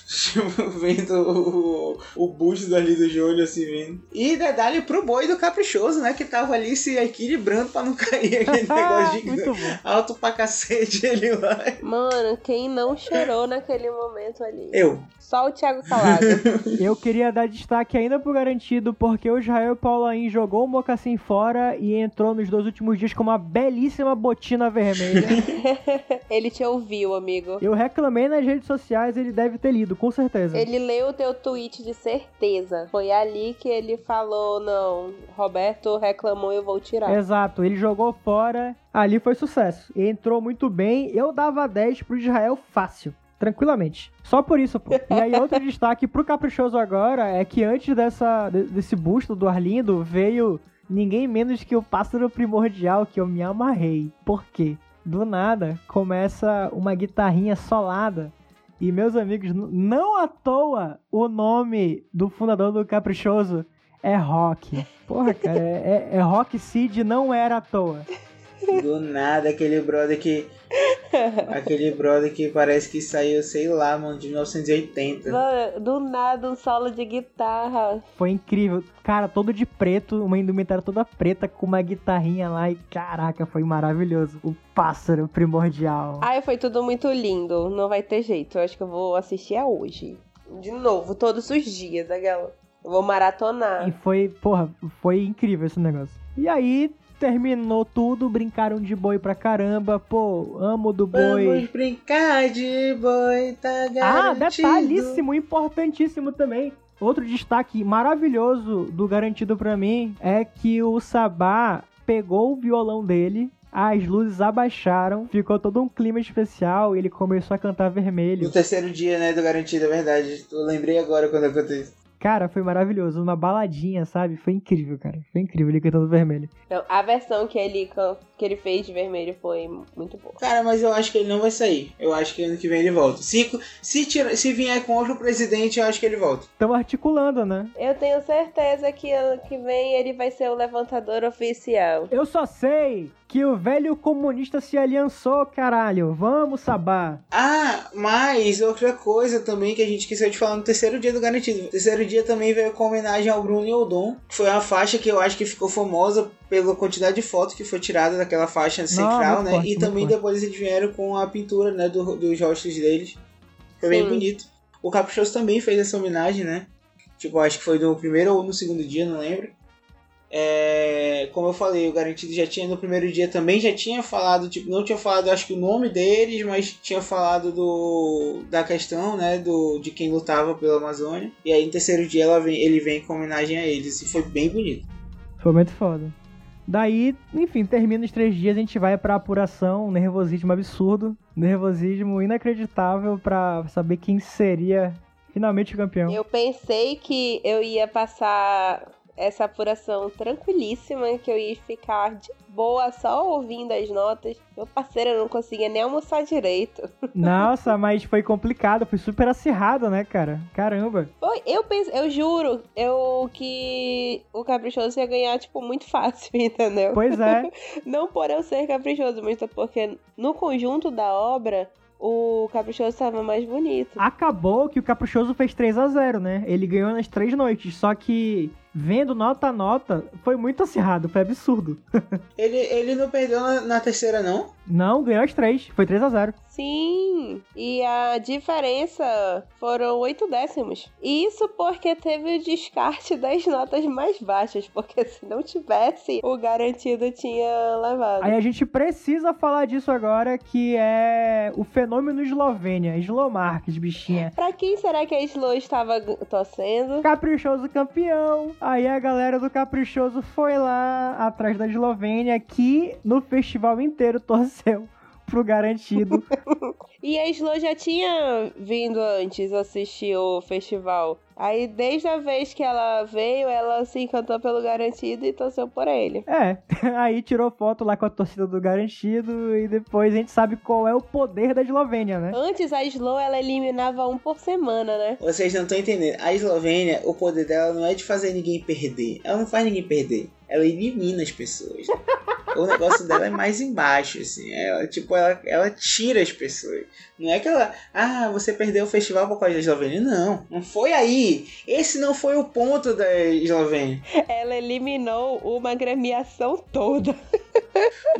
vendo 0.80 1.14
o, 1.14 2.00
o 2.16 2.28
busto 2.28 2.68
do 2.68 2.76
Arlindo 2.76 3.08
Júnior, 3.10 3.44
assim, 3.44 3.66
vendo. 3.66 4.02
E 4.12 4.36
dedalhe 4.36 4.82
pro 4.82 5.06
boi 5.06 5.28
do 5.28 5.38
Caprichoso, 5.38 6.02
né? 6.02 6.14
Que 6.14 6.26
tava 6.26 6.54
ali 6.54 6.76
se 6.76 6.98
equilibrando 6.98 7.70
pra 7.70 7.84
não 7.84 7.94
cair 7.98 8.38
aquele 8.38 8.66
negócio 8.70 9.54
de 9.54 9.80
alto 9.84 10.16
pra 10.16 10.32
cacete. 10.32 11.06
Ele 11.06 11.36
vai. 11.36 11.80
Mano, 11.82 12.38
quem 12.38 12.70
não 12.70 12.98
chorou 12.98 13.48
naquele 13.48 13.90
momento 13.90 14.44
ali? 14.44 14.70
Eu. 14.74 15.00
Só 15.20 15.48
o 15.48 15.52
Thiago 15.52 15.84
Calado. 15.88 16.26
Eu 16.80 16.96
queria 16.96 17.32
dar 17.32 17.48
destaque 17.48 17.96
ainda 17.96 18.20
pro 18.20 18.29
garantido, 18.34 18.94
porque 18.94 19.30
o 19.30 19.38
Israel 19.38 19.76
Paulain 19.76 20.30
jogou 20.30 20.66
o 20.66 20.68
mocassim 20.68 21.18
fora 21.18 21.76
e 21.76 21.96
entrou 21.96 22.34
nos 22.34 22.50
dois 22.50 22.66
últimos 22.66 22.98
dias 22.98 23.14
com 23.14 23.24
uma 23.24 23.38
belíssima 23.38 24.16
botina 24.16 24.70
vermelha. 24.70 25.28
ele 26.30 26.50
te 26.50 26.64
ouviu, 26.64 27.14
amigo. 27.14 27.58
Eu 27.62 27.74
reclamei 27.74 28.28
nas 28.28 28.46
redes 28.46 28.66
sociais, 28.66 29.18
ele 29.18 29.32
deve 29.32 29.58
ter 29.58 29.72
lido, 29.72 29.96
com 29.96 30.12
certeza. 30.12 30.58
Ele 30.58 30.80
leu 30.80 31.10
o 31.10 31.14
teu 31.14 31.34
tweet 31.34 31.84
de 31.84 31.94
certeza. 31.94 32.88
Foi 32.92 33.12
ali 33.12 33.56
que 33.60 33.70
ele 33.70 33.98
falou: 33.98 34.60
não, 34.60 35.14
Roberto 35.36 35.98
reclamou, 35.98 36.52
eu 36.52 36.64
vou 36.64 36.80
tirar. 36.80 37.16
Exato, 37.16 37.64
ele 37.64 37.76
jogou 37.76 38.14
fora, 38.14 38.76
ali 38.94 39.20
foi 39.20 39.36
sucesso. 39.36 39.92
Entrou 39.96 40.42
muito 40.42 40.70
bem, 40.70 41.10
eu 41.16 41.32
dava 41.32 41.68
10 41.68 42.04
pro 42.04 42.18
Israel 42.18 42.58
fácil. 42.72 43.14
Tranquilamente. 43.40 44.12
Só 44.22 44.42
por 44.44 44.60
isso, 44.60 44.80
pô. 44.80 44.94
E 44.94 45.14
aí, 45.14 45.34
outro 45.40 45.60
destaque 45.64 46.06
pro 46.06 46.26
Caprichoso 46.26 46.78
agora 46.78 47.26
é 47.30 47.44
que 47.46 47.64
antes 47.64 47.96
dessa, 47.96 48.50
de- 48.50 48.64
desse 48.64 48.96
busto 48.96 49.34
do 49.36 49.48
Arlindo 49.48 50.04
veio 50.04 50.60
ninguém 50.90 51.26
menos 51.28 51.64
que 51.64 51.76
o 51.76 51.82
pássaro 51.82 52.30
primordial 52.30 53.06
que 53.06 53.20
eu 53.22 53.26
me 53.26 53.42
amarrei. 53.42 54.12
Por 54.26 54.44
quê? 54.52 54.78
Do 55.06 55.24
nada 55.24 55.80
começa 55.88 56.70
uma 56.74 56.94
guitarrinha 56.94 57.56
solada. 57.56 58.32
E 58.82 58.92
meus 58.92 59.16
amigos, 59.16 59.52
não 59.54 60.18
à 60.22 60.28
toa 60.28 61.00
o 61.12 61.28
nome 61.28 62.04
do 62.14 62.30
fundador 62.30 62.72
do 62.72 62.86
Caprichoso 62.86 63.66
é 64.04 64.16
Rock. 64.16 64.86
Porra, 65.08 65.34
cara, 65.34 65.60
é, 65.60 66.10
é, 66.14 66.18
é 66.18 66.22
Rock 66.22 66.58
Seed 66.60 66.98
não 67.00 67.34
era 67.34 67.58
à 67.58 67.62
toa. 67.62 68.02
Do 68.84 69.00
nada, 69.00 69.50
aquele 69.50 69.82
brother 69.82 70.20
que. 70.20 70.48
aquele 71.50 71.92
brother 71.92 72.34
que 72.34 72.50
parece 72.50 72.90
que 72.90 73.02
saiu, 73.02 73.42
sei 73.42 73.68
lá, 73.68 73.98
mano, 73.98 74.20
de 74.20 74.28
1980. 74.28 75.32
Mano, 75.32 75.80
Do 75.80 76.00
nada, 76.00 76.52
um 76.52 76.56
solo 76.56 76.92
de 76.92 77.04
guitarra. 77.06 78.02
Foi 78.16 78.30
incrível. 78.30 78.84
Cara, 79.04 79.28
todo 79.28 79.52
de 79.52 79.66
preto, 79.66 80.24
uma 80.24 80.38
indumentária 80.38 80.84
toda 80.84 81.04
preta 81.04 81.48
com 81.48 81.66
uma 81.66 81.82
guitarrinha 81.82 82.50
lá 82.50 82.70
e 82.70 82.76
caraca, 82.90 83.46
foi 83.46 83.64
maravilhoso. 83.64 84.40
O 84.44 84.54
pássaro 84.76 85.28
primordial. 85.28 86.20
Ai, 86.22 86.42
foi 86.42 86.58
tudo 86.58 86.84
muito 86.84 87.12
lindo. 87.12 87.70
Não 87.70 87.90
vai 87.90 88.04
ter 88.04 88.22
jeito. 88.22 88.58
Eu 88.58 88.64
acho 88.64 88.78
que 88.78 88.84
eu 88.84 88.88
vou 88.88 89.16
assistir 89.16 89.56
a 89.56 89.66
hoje. 89.66 90.18
De 90.62 90.72
novo, 90.72 91.16
todos 91.16 91.50
os 91.50 91.64
dias, 91.66 92.10
aquela. 92.10 92.52
Eu 92.84 92.92
vou 92.92 93.02
maratonar. 93.02 93.88
E 93.88 93.92
foi, 93.92 94.30
porra, 94.30 94.70
foi 95.02 95.24
incrível 95.24 95.68
esse 95.68 95.80
negócio. 95.80 96.16
E 96.38 96.48
aí, 96.48 96.96
terminou 97.20 97.84
tudo, 97.84 98.30
brincaram 98.30 98.80
de 98.80 98.96
boi 98.96 99.20
pra 99.20 99.36
caramba. 99.36 100.00
Pô, 100.00 100.58
amo 100.60 100.94
do 100.94 101.06
boi. 101.06 101.46
Vamos 101.46 101.70
brincar 101.70 102.50
de 102.50 102.96
boi, 103.00 103.54
tá 103.62 103.70
Ah, 104.02 104.34
garantido. 104.34 104.68
detalhíssimo, 104.68 105.34
importantíssimo 105.34 106.32
também. 106.32 106.72
Outro 107.00 107.26
destaque 107.26 107.84
maravilhoso 107.84 108.86
do 108.92 109.08
garantido 109.08 109.56
pra 109.56 109.78
mim 109.78 110.16
é 110.20 110.44
que 110.44 110.82
o 110.84 111.00
Sabá 111.00 111.84
pegou 112.06 112.52
o 112.54 112.56
violão 112.56 113.06
dele, 113.06 113.50
as 113.72 114.06
luzes 114.06 114.42
abaixaram, 114.42 115.28
ficou 115.28 115.60
todo 115.60 115.82
um 115.82 115.88
clima 115.88 116.20
especial 116.20 116.96
e 116.96 117.00
ele 117.00 117.10
começou 117.10 117.54
a 117.56 117.58
cantar 117.58 117.90
No 117.90 117.92
vermelho. 117.96 118.50
terceiro 118.50 118.90
dia, 118.90 119.18
né, 119.20 119.32
do 119.32 119.42
garantido, 119.44 119.86
é 119.86 119.88
verdade. 119.90 120.44
Eu 120.52 120.66
lembrei 120.66 120.98
agora 120.98 121.30
quando 121.30 121.46
aconteceu. 121.46 121.94
Cara, 122.20 122.50
foi 122.50 122.62
maravilhoso, 122.62 123.22
uma 123.22 123.36
baladinha, 123.36 124.06
sabe? 124.06 124.36
Foi 124.36 124.54
incrível, 124.54 125.00
cara. 125.00 125.20
Foi 125.32 125.42
incrível 125.42 125.70
ele 125.70 125.80
cantando 125.80 126.08
vermelho. 126.08 126.50
Não, 126.70 126.84
a 126.90 127.02
versão 127.02 127.48
que 127.48 127.58
ele, 127.58 127.90
que 128.38 128.46
ele 128.46 128.58
fez 128.58 128.86
de 128.86 128.92
vermelho 128.92 129.36
foi 129.42 129.70
muito 129.96 130.18
boa. 130.18 130.36
Cara, 130.40 130.62
mas 130.62 130.84
eu 130.84 130.92
acho 130.92 131.12
que 131.12 131.20
ele 131.20 131.30
não 131.30 131.40
vai 131.40 131.52
sair. 131.52 131.94
Eu 131.98 132.14
acho 132.14 132.36
que 132.36 132.44
ano 132.44 132.58
que 132.58 132.68
vem 132.68 132.82
ele 132.82 132.92
volta. 132.92 133.22
Se, 133.22 133.50
se, 133.82 134.06
tira, 134.06 134.36
se 134.36 134.52
vier 134.52 134.86
com 134.86 134.98
outro 134.98 135.16
presidente, 135.16 135.80
eu 135.80 135.86
acho 135.86 136.00
que 136.00 136.06
ele 136.06 136.18
volta. 136.18 136.44
Estamos 136.44 136.76
articulando, 136.76 137.46
né? 137.46 137.70
Eu 137.78 137.96
tenho 137.96 138.22
certeza 138.22 138.92
que 138.92 139.12
ano 139.12 139.42
que 139.48 139.58
vem 139.58 139.94
ele 139.96 140.14
vai 140.14 140.30
ser 140.30 140.50
o 140.50 140.56
levantador 140.56 141.24
oficial. 141.24 142.08
Eu 142.12 142.26
só 142.26 142.46
sei 142.46 143.12
que 143.30 143.46
o 143.46 143.56
velho 143.56 143.96
comunista 143.96 144.60
se 144.60 144.76
aliançou, 144.76 145.46
caralho. 145.46 146.14
Vamos, 146.14 146.62
Sabá. 146.62 147.20
Ah, 147.32 147.88
mas 147.94 148.60
outra 148.60 148.92
coisa 148.92 149.40
também 149.40 149.76
que 149.76 149.84
a 149.84 149.86
gente 149.86 150.00
esqueceu 150.00 150.30
de 150.32 150.38
falar 150.38 150.58
no 150.58 150.64
terceiro 150.64 151.00
dia 151.00 151.14
do 151.14 151.22
Garantido. 151.22 151.68
Terceiro 151.70 152.04
dia 152.10 152.24
também 152.24 152.54
veio 152.54 152.74
com 152.74 152.88
homenagem 152.88 153.30
ao 153.30 153.42
Bruno 153.42 153.66
Yoldon. 153.66 154.18
Foi 154.28 154.50
uma 154.50 154.60
faixa 154.60 154.98
que 154.98 155.10
eu 155.10 155.20
acho 155.20 155.38
que 155.38 155.46
ficou 155.46 155.70
famosa 155.70 156.32
pela 156.50 156.76
quantidade 156.76 157.16
de 157.16 157.22
fotos 157.22 157.56
que 157.56 157.64
foi 157.64 157.80
tirada 157.80 158.18
daquela 158.18 158.48
faixa 158.48 158.86
central, 158.88 159.44
né? 159.44 159.52
forte, 159.52 159.72
e 159.72 159.78
também 159.78 160.04
forte. 160.04 160.16
depois 160.16 160.44
eles 160.44 160.58
vieram 160.58 160.92
com 160.92 161.16
a 161.16 161.28
pintura, 161.28 161.72
né, 161.72 161.88
do, 161.88 162.18
dos 162.18 162.40
rostos 162.40 162.76
deles. 162.76 163.16
Foi 163.80 163.90
bem 163.90 164.04
Sim. 164.04 164.10
bonito. 164.10 164.46
O 164.82 164.90
Caprichoso 164.90 165.32
também 165.32 165.62
fez 165.62 165.80
essa 165.80 165.98
homenagem, 165.98 166.44
né? 166.44 166.68
Tipo, 167.18 167.40
acho 167.40 167.60
que 167.60 167.64
foi 167.64 167.78
no 167.78 167.96
primeiro 167.96 168.34
ou 168.34 168.44
no 168.44 168.54
segundo 168.54 168.84
dia, 168.84 169.06
não 169.06 169.20
lembro. 169.20 169.52
É, 170.32 171.30
como 171.34 171.48
eu 171.48 171.54
falei, 171.54 171.90
o 171.90 171.94
Garantido 171.94 172.32
já 172.34 172.46
tinha 172.46 172.68
no 172.68 172.78
primeiro 172.78 173.12
dia 173.12 173.28
também, 173.28 173.60
já 173.60 173.74
tinha 173.74 174.04
falado, 174.04 174.48
tipo, 174.48 174.70
não 174.70 174.84
tinha 174.84 174.98
falado, 174.98 175.30
acho 175.30 175.48
que 175.48 175.54
o 175.54 175.60
nome 175.60 175.90
deles, 175.90 176.46
mas 176.46 176.72
tinha 176.72 177.02
falado 177.02 177.52
do 177.52 178.44
da 178.50 178.64
questão, 178.64 179.18
né, 179.18 179.40
do 179.40 179.80
de 179.80 179.90
quem 179.90 180.12
lutava 180.12 180.54
pela 180.54 180.78
Amazônia. 180.78 181.32
E 181.44 181.52
aí 181.52 181.66
no 181.66 181.72
terceiro 181.72 182.08
dia 182.08 182.26
ela 182.26 182.40
vem, 182.40 182.62
ele 182.62 182.80
vem 182.80 183.02
com 183.02 183.14
homenagem 183.16 183.58
a 183.58 183.66
eles 183.66 184.02
e 184.02 184.08
foi 184.08 184.22
bem 184.22 184.50
bonito. 184.50 184.88
Foi 185.40 185.52
muito 185.52 185.72
foda. 185.72 186.14
Daí, 186.68 187.16
enfim, 187.34 187.66
termina 187.66 188.06
os 188.06 188.12
três 188.12 188.36
dias, 188.36 188.56
a 188.56 188.60
gente 188.60 188.78
vai 188.78 188.96
pra 188.96 189.16
apuração, 189.16 189.88
um 189.88 189.92
nervosismo 189.92 190.54
absurdo, 190.54 191.18
nervosismo 191.36 192.22
inacreditável 192.22 193.18
pra 193.18 193.66
saber 193.70 193.98
quem 193.98 194.20
seria 194.20 194.94
finalmente 195.34 195.74
o 195.74 195.78
campeão. 195.78 196.12
Eu 196.12 196.24
pensei 196.24 196.96
que 196.96 197.42
eu 197.44 197.64
ia 197.64 197.88
passar 197.88 198.99
essa 199.20 199.44
apuração 199.44 200.10
tranquilíssima, 200.10 201.18
que 201.18 201.30
eu 201.30 201.38
ia 201.38 201.54
ficar 201.58 202.16
de 202.16 202.32
boa 202.48 202.90
só 202.92 203.30
ouvindo 203.30 203.74
as 203.74 203.90
notas. 203.90 204.38
Meu 204.56 204.66
parceiro 204.66 205.10
eu 205.10 205.20
não 205.20 205.28
conseguia 205.28 205.68
nem 205.68 205.82
almoçar 205.82 206.24
direito. 206.24 206.90
Nossa, 207.14 207.78
mas 207.78 208.04
foi 208.06 208.24
complicado, 208.24 208.86
foi 208.86 208.98
super 208.98 209.28
acirrado, 209.28 209.90
né, 209.90 210.06
cara? 210.06 210.40
Caramba. 210.54 211.10
Foi, 211.20 211.42
eu 211.46 211.66
pensei, 211.66 212.00
eu 212.00 212.10
juro, 212.10 212.64
eu 212.74 213.30
que 213.34 214.24
o 214.32 214.46
caprichoso 214.46 214.98
ia 214.98 215.06
ganhar, 215.06 215.38
tipo, 215.38 215.62
muito 215.62 215.86
fácil, 215.86 216.32
entendeu? 216.34 216.94
Pois 216.94 217.20
é. 217.20 217.52
Não 217.86 218.08
por 218.08 218.30
eu 218.30 218.42
ser 218.42 218.66
caprichoso, 218.68 219.22
mas 219.22 219.38
porque 219.54 219.98
no 220.16 220.34
conjunto 220.34 220.90
da 220.90 221.14
obra, 221.14 221.70
o 222.00 222.50
caprichoso 222.54 222.92
estava 222.92 223.22
mais 223.22 223.44
bonito. 223.44 223.92
Acabou 223.98 224.70
que 224.70 224.80
o 224.80 224.84
Caprichoso 224.84 225.34
fez 225.34 225.54
3 225.54 225.78
a 225.78 225.88
0 225.90 226.20
né? 226.22 226.44
Ele 226.48 226.66
ganhou 226.66 226.92
nas 226.94 227.08
três 227.08 227.34
noites, 227.34 227.76
só 227.76 227.94
que 227.94 228.50
vendo 228.74 229.16
nota 229.16 229.48
a 229.48 229.54
nota, 229.54 230.06
foi 230.24 230.36
muito 230.36 230.64
acirrado, 230.64 231.10
foi 231.10 231.22
absurdo. 231.22 231.78
Ele, 232.38 232.58
ele 232.58 232.96
não 232.96 233.10
perdeu 233.10 233.40
na, 233.40 233.62
na 233.62 233.80
terceira, 233.80 234.22
não? 234.22 234.52
Não, 234.66 235.04
ganhou 235.04 235.24
as 235.24 235.34
três, 235.34 235.68
foi 235.68 235.86
3 235.86 236.04
a 236.04 236.10
0 236.10 236.34
Sim, 236.48 237.42
e 237.56 237.82
a 237.84 238.18
diferença 238.18 239.44
foram 239.60 239.98
oito 240.00 240.30
décimos. 240.30 240.92
Isso 241.02 241.48
porque 241.50 241.96
teve 241.96 242.38
o 242.38 242.44
descarte 242.44 243.16
das 243.16 243.46
notas 243.48 243.84
mais 243.86 244.20
baixas, 244.22 244.68
porque 244.68 245.06
se 245.06 245.26
não 245.26 245.42
tivesse, 245.42 246.20
o 246.24 246.38
garantido 246.38 247.10
tinha 247.12 247.78
levado. 247.78 248.24
Aí 248.24 248.34
a 248.34 248.40
gente 248.42 248.66
precisa 248.66 249.34
falar 249.34 249.66
disso 249.66 249.92
agora, 249.92 250.38
que 250.38 250.76
é 250.78 251.52
o 251.56 251.64
fenômeno 251.64 252.22
Eslovênia, 252.22 252.98
Slomarques, 252.98 253.78
bichinha. 253.78 254.32
Pra 254.36 254.52
quem 254.52 254.78
será 254.78 255.06
que 255.06 255.16
a 255.16 255.24
Slow 255.24 255.54
estava 255.54 256.00
torcendo? 256.30 257.02
Caprichoso 257.02 257.68
campeão. 257.70 258.52
Aí 258.62 258.88
a 258.88 259.00
galera 259.00 259.40
do 259.40 259.50
Caprichoso 259.50 260.22
foi 260.22 260.58
lá 260.58 261.16
atrás 261.18 261.58
da 261.58 261.66
Eslovênia, 261.66 262.40
que 262.40 262.96
no 263.04 263.22
festival 263.22 263.80
inteiro 263.80 264.20
torceu 264.20 264.88
pro 265.30 265.44
garantido. 265.44 266.24
E 267.02 267.18
a 267.18 267.30
Slo 267.30 267.58
já 267.58 267.74
tinha 267.74 268.52
vindo 268.58 269.00
antes 269.00 269.54
assistir 269.54 270.18
o 270.18 270.42
festival. 270.42 271.18
Aí, 271.34 271.66
desde 271.66 272.10
a 272.10 272.18
vez 272.18 272.54
que 272.54 272.62
ela 272.62 273.06
veio, 273.06 273.48
ela 273.48 273.86
se 273.86 274.00
encantou 274.00 274.38
pelo 274.42 274.62
garantido 274.62 275.26
e 275.26 275.32
torceu 275.32 275.66
por 275.66 275.88
ele. 275.88 276.26
É, 276.28 276.58
aí 277.00 277.22
tirou 277.22 277.50
foto 277.50 277.86
lá 277.86 277.96
com 277.96 278.06
a 278.06 278.10
torcida 278.10 278.46
do 278.46 278.60
garantido 278.60 279.56
e 279.56 279.70
depois 279.70 280.14
a 280.14 280.18
gente 280.18 280.30
sabe 280.30 280.58
qual 280.58 280.86
é 280.86 280.94
o 280.94 281.00
poder 281.00 281.54
da 281.54 281.62
Eslovênia, 281.62 282.20
né? 282.20 282.34
Antes, 282.36 282.74
a 282.74 282.84
Slo, 282.84 283.18
ela 283.18 283.40
eliminava 283.40 284.06
um 284.06 284.18
por 284.18 284.38
semana, 284.38 284.98
né? 284.98 285.18
Vocês 285.22 285.54
não 285.54 285.62
estão 285.62 285.78
entendendo. 285.78 286.18
A 286.20 286.34
Eslovênia, 286.34 287.02
o 287.06 287.14
poder 287.14 287.46
dela 287.46 287.74
não 287.74 287.86
é 287.86 287.94
de 287.94 288.04
fazer 288.04 288.34
ninguém 288.34 288.60
perder. 288.62 289.22
Ela 289.24 289.38
não 289.38 289.48
faz 289.48 289.64
ninguém 289.64 289.84
perder. 289.84 290.30
Ela 290.50 290.66
elimina 290.66 291.24
as 291.24 291.32
pessoas. 291.32 291.88
o 292.56 292.66
negócio 292.66 293.06
dela 293.08 293.28
é 293.28 293.30
mais 293.30 293.62
embaixo, 293.62 294.20
assim. 294.20 294.52
Ela, 294.54 294.88
tipo, 294.88 295.16
ela, 295.16 295.42
ela 295.46 295.70
tira 295.70 296.22
as 296.22 296.32
pessoas. 296.32 296.84
Não 297.18 297.32
é 297.32 297.40
que 297.40 297.48
ela. 297.48 297.74
Ah, 297.94 298.30
você 298.32 298.54
perdeu 298.54 298.86
o 298.86 298.88
festival 298.88 299.28
por 299.28 299.40
causa 299.40 299.54
da 299.54 299.60
Eslovênia. 299.60 300.02
Não, 300.02 300.46
não 300.50 300.62
foi 300.62 300.94
aí. 300.94 301.48
Esse 301.68 302.00
não 302.00 302.14
foi 302.14 302.38
o 302.38 302.46
ponto 302.46 302.94
da 302.94 303.14
Eslovênia. 303.26 304.02
Ela 304.28 304.56
eliminou 304.56 305.38
uma 305.40 305.76
gremiação 305.76 306.58
toda. 306.72 307.16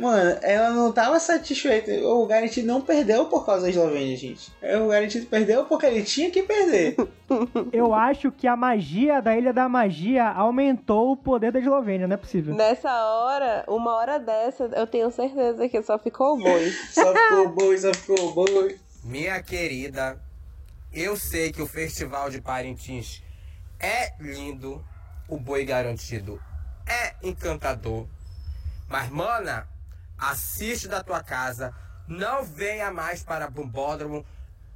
Mano, 0.00 0.38
ela 0.42 0.70
não 0.70 0.92
tava 0.92 1.20
satisfeita. 1.20 1.92
O 2.06 2.26
Garantido 2.26 2.66
não 2.66 2.80
perdeu 2.80 3.26
por 3.26 3.44
causa 3.44 3.62
da 3.62 3.70
Eslovênia, 3.70 4.16
gente. 4.16 4.50
O 4.82 4.88
Garantido 4.88 5.26
perdeu 5.26 5.64
porque 5.66 5.86
ele 5.86 6.02
tinha 6.02 6.30
que 6.30 6.42
perder. 6.42 6.96
Eu 7.72 7.94
acho 7.94 8.32
que 8.32 8.46
a 8.46 8.56
magia 8.56 9.20
da 9.20 9.36
Ilha 9.36 9.52
da 9.52 9.68
Magia 9.68 10.28
aumentou 10.28 11.12
o 11.12 11.16
poder 11.16 11.52
da 11.52 11.60
Eslovênia, 11.60 12.08
não 12.08 12.14
é 12.14 12.16
possível. 12.16 12.54
Nessa 12.54 12.90
hora, 12.90 13.64
uma 13.68 13.94
hora 13.94 14.18
dessa, 14.18 14.64
eu 14.64 14.86
tenho 14.86 15.10
certeza 15.10 15.68
que 15.68 15.80
só 15.82 15.98
ficou 15.98 16.34
o 16.34 16.38
boi. 16.42 16.70
só 16.90 17.12
ficou 17.14 17.44
o 17.44 17.48
boi, 17.50 17.78
só 17.78 17.94
ficou 17.94 18.30
o 18.30 18.32
boi. 18.32 18.76
Minha 19.04 19.40
querida, 19.42 20.20
eu 20.92 21.16
sei 21.16 21.52
que 21.52 21.62
o 21.62 21.66
Festival 21.66 22.30
de 22.30 22.40
Parintins 22.40 23.22
é 23.78 24.12
lindo, 24.18 24.84
o 25.28 25.38
boi 25.38 25.64
garantido 25.64 26.40
é 26.86 27.14
encantador. 27.22 28.06
Mas, 28.90 29.08
mana, 29.08 29.68
assiste 30.18 30.88
da 30.88 31.00
tua 31.04 31.22
casa, 31.22 31.72
não 32.08 32.42
venha 32.42 32.90
mais 32.90 33.22
para 33.22 33.48
Bumbódromo, 33.48 34.26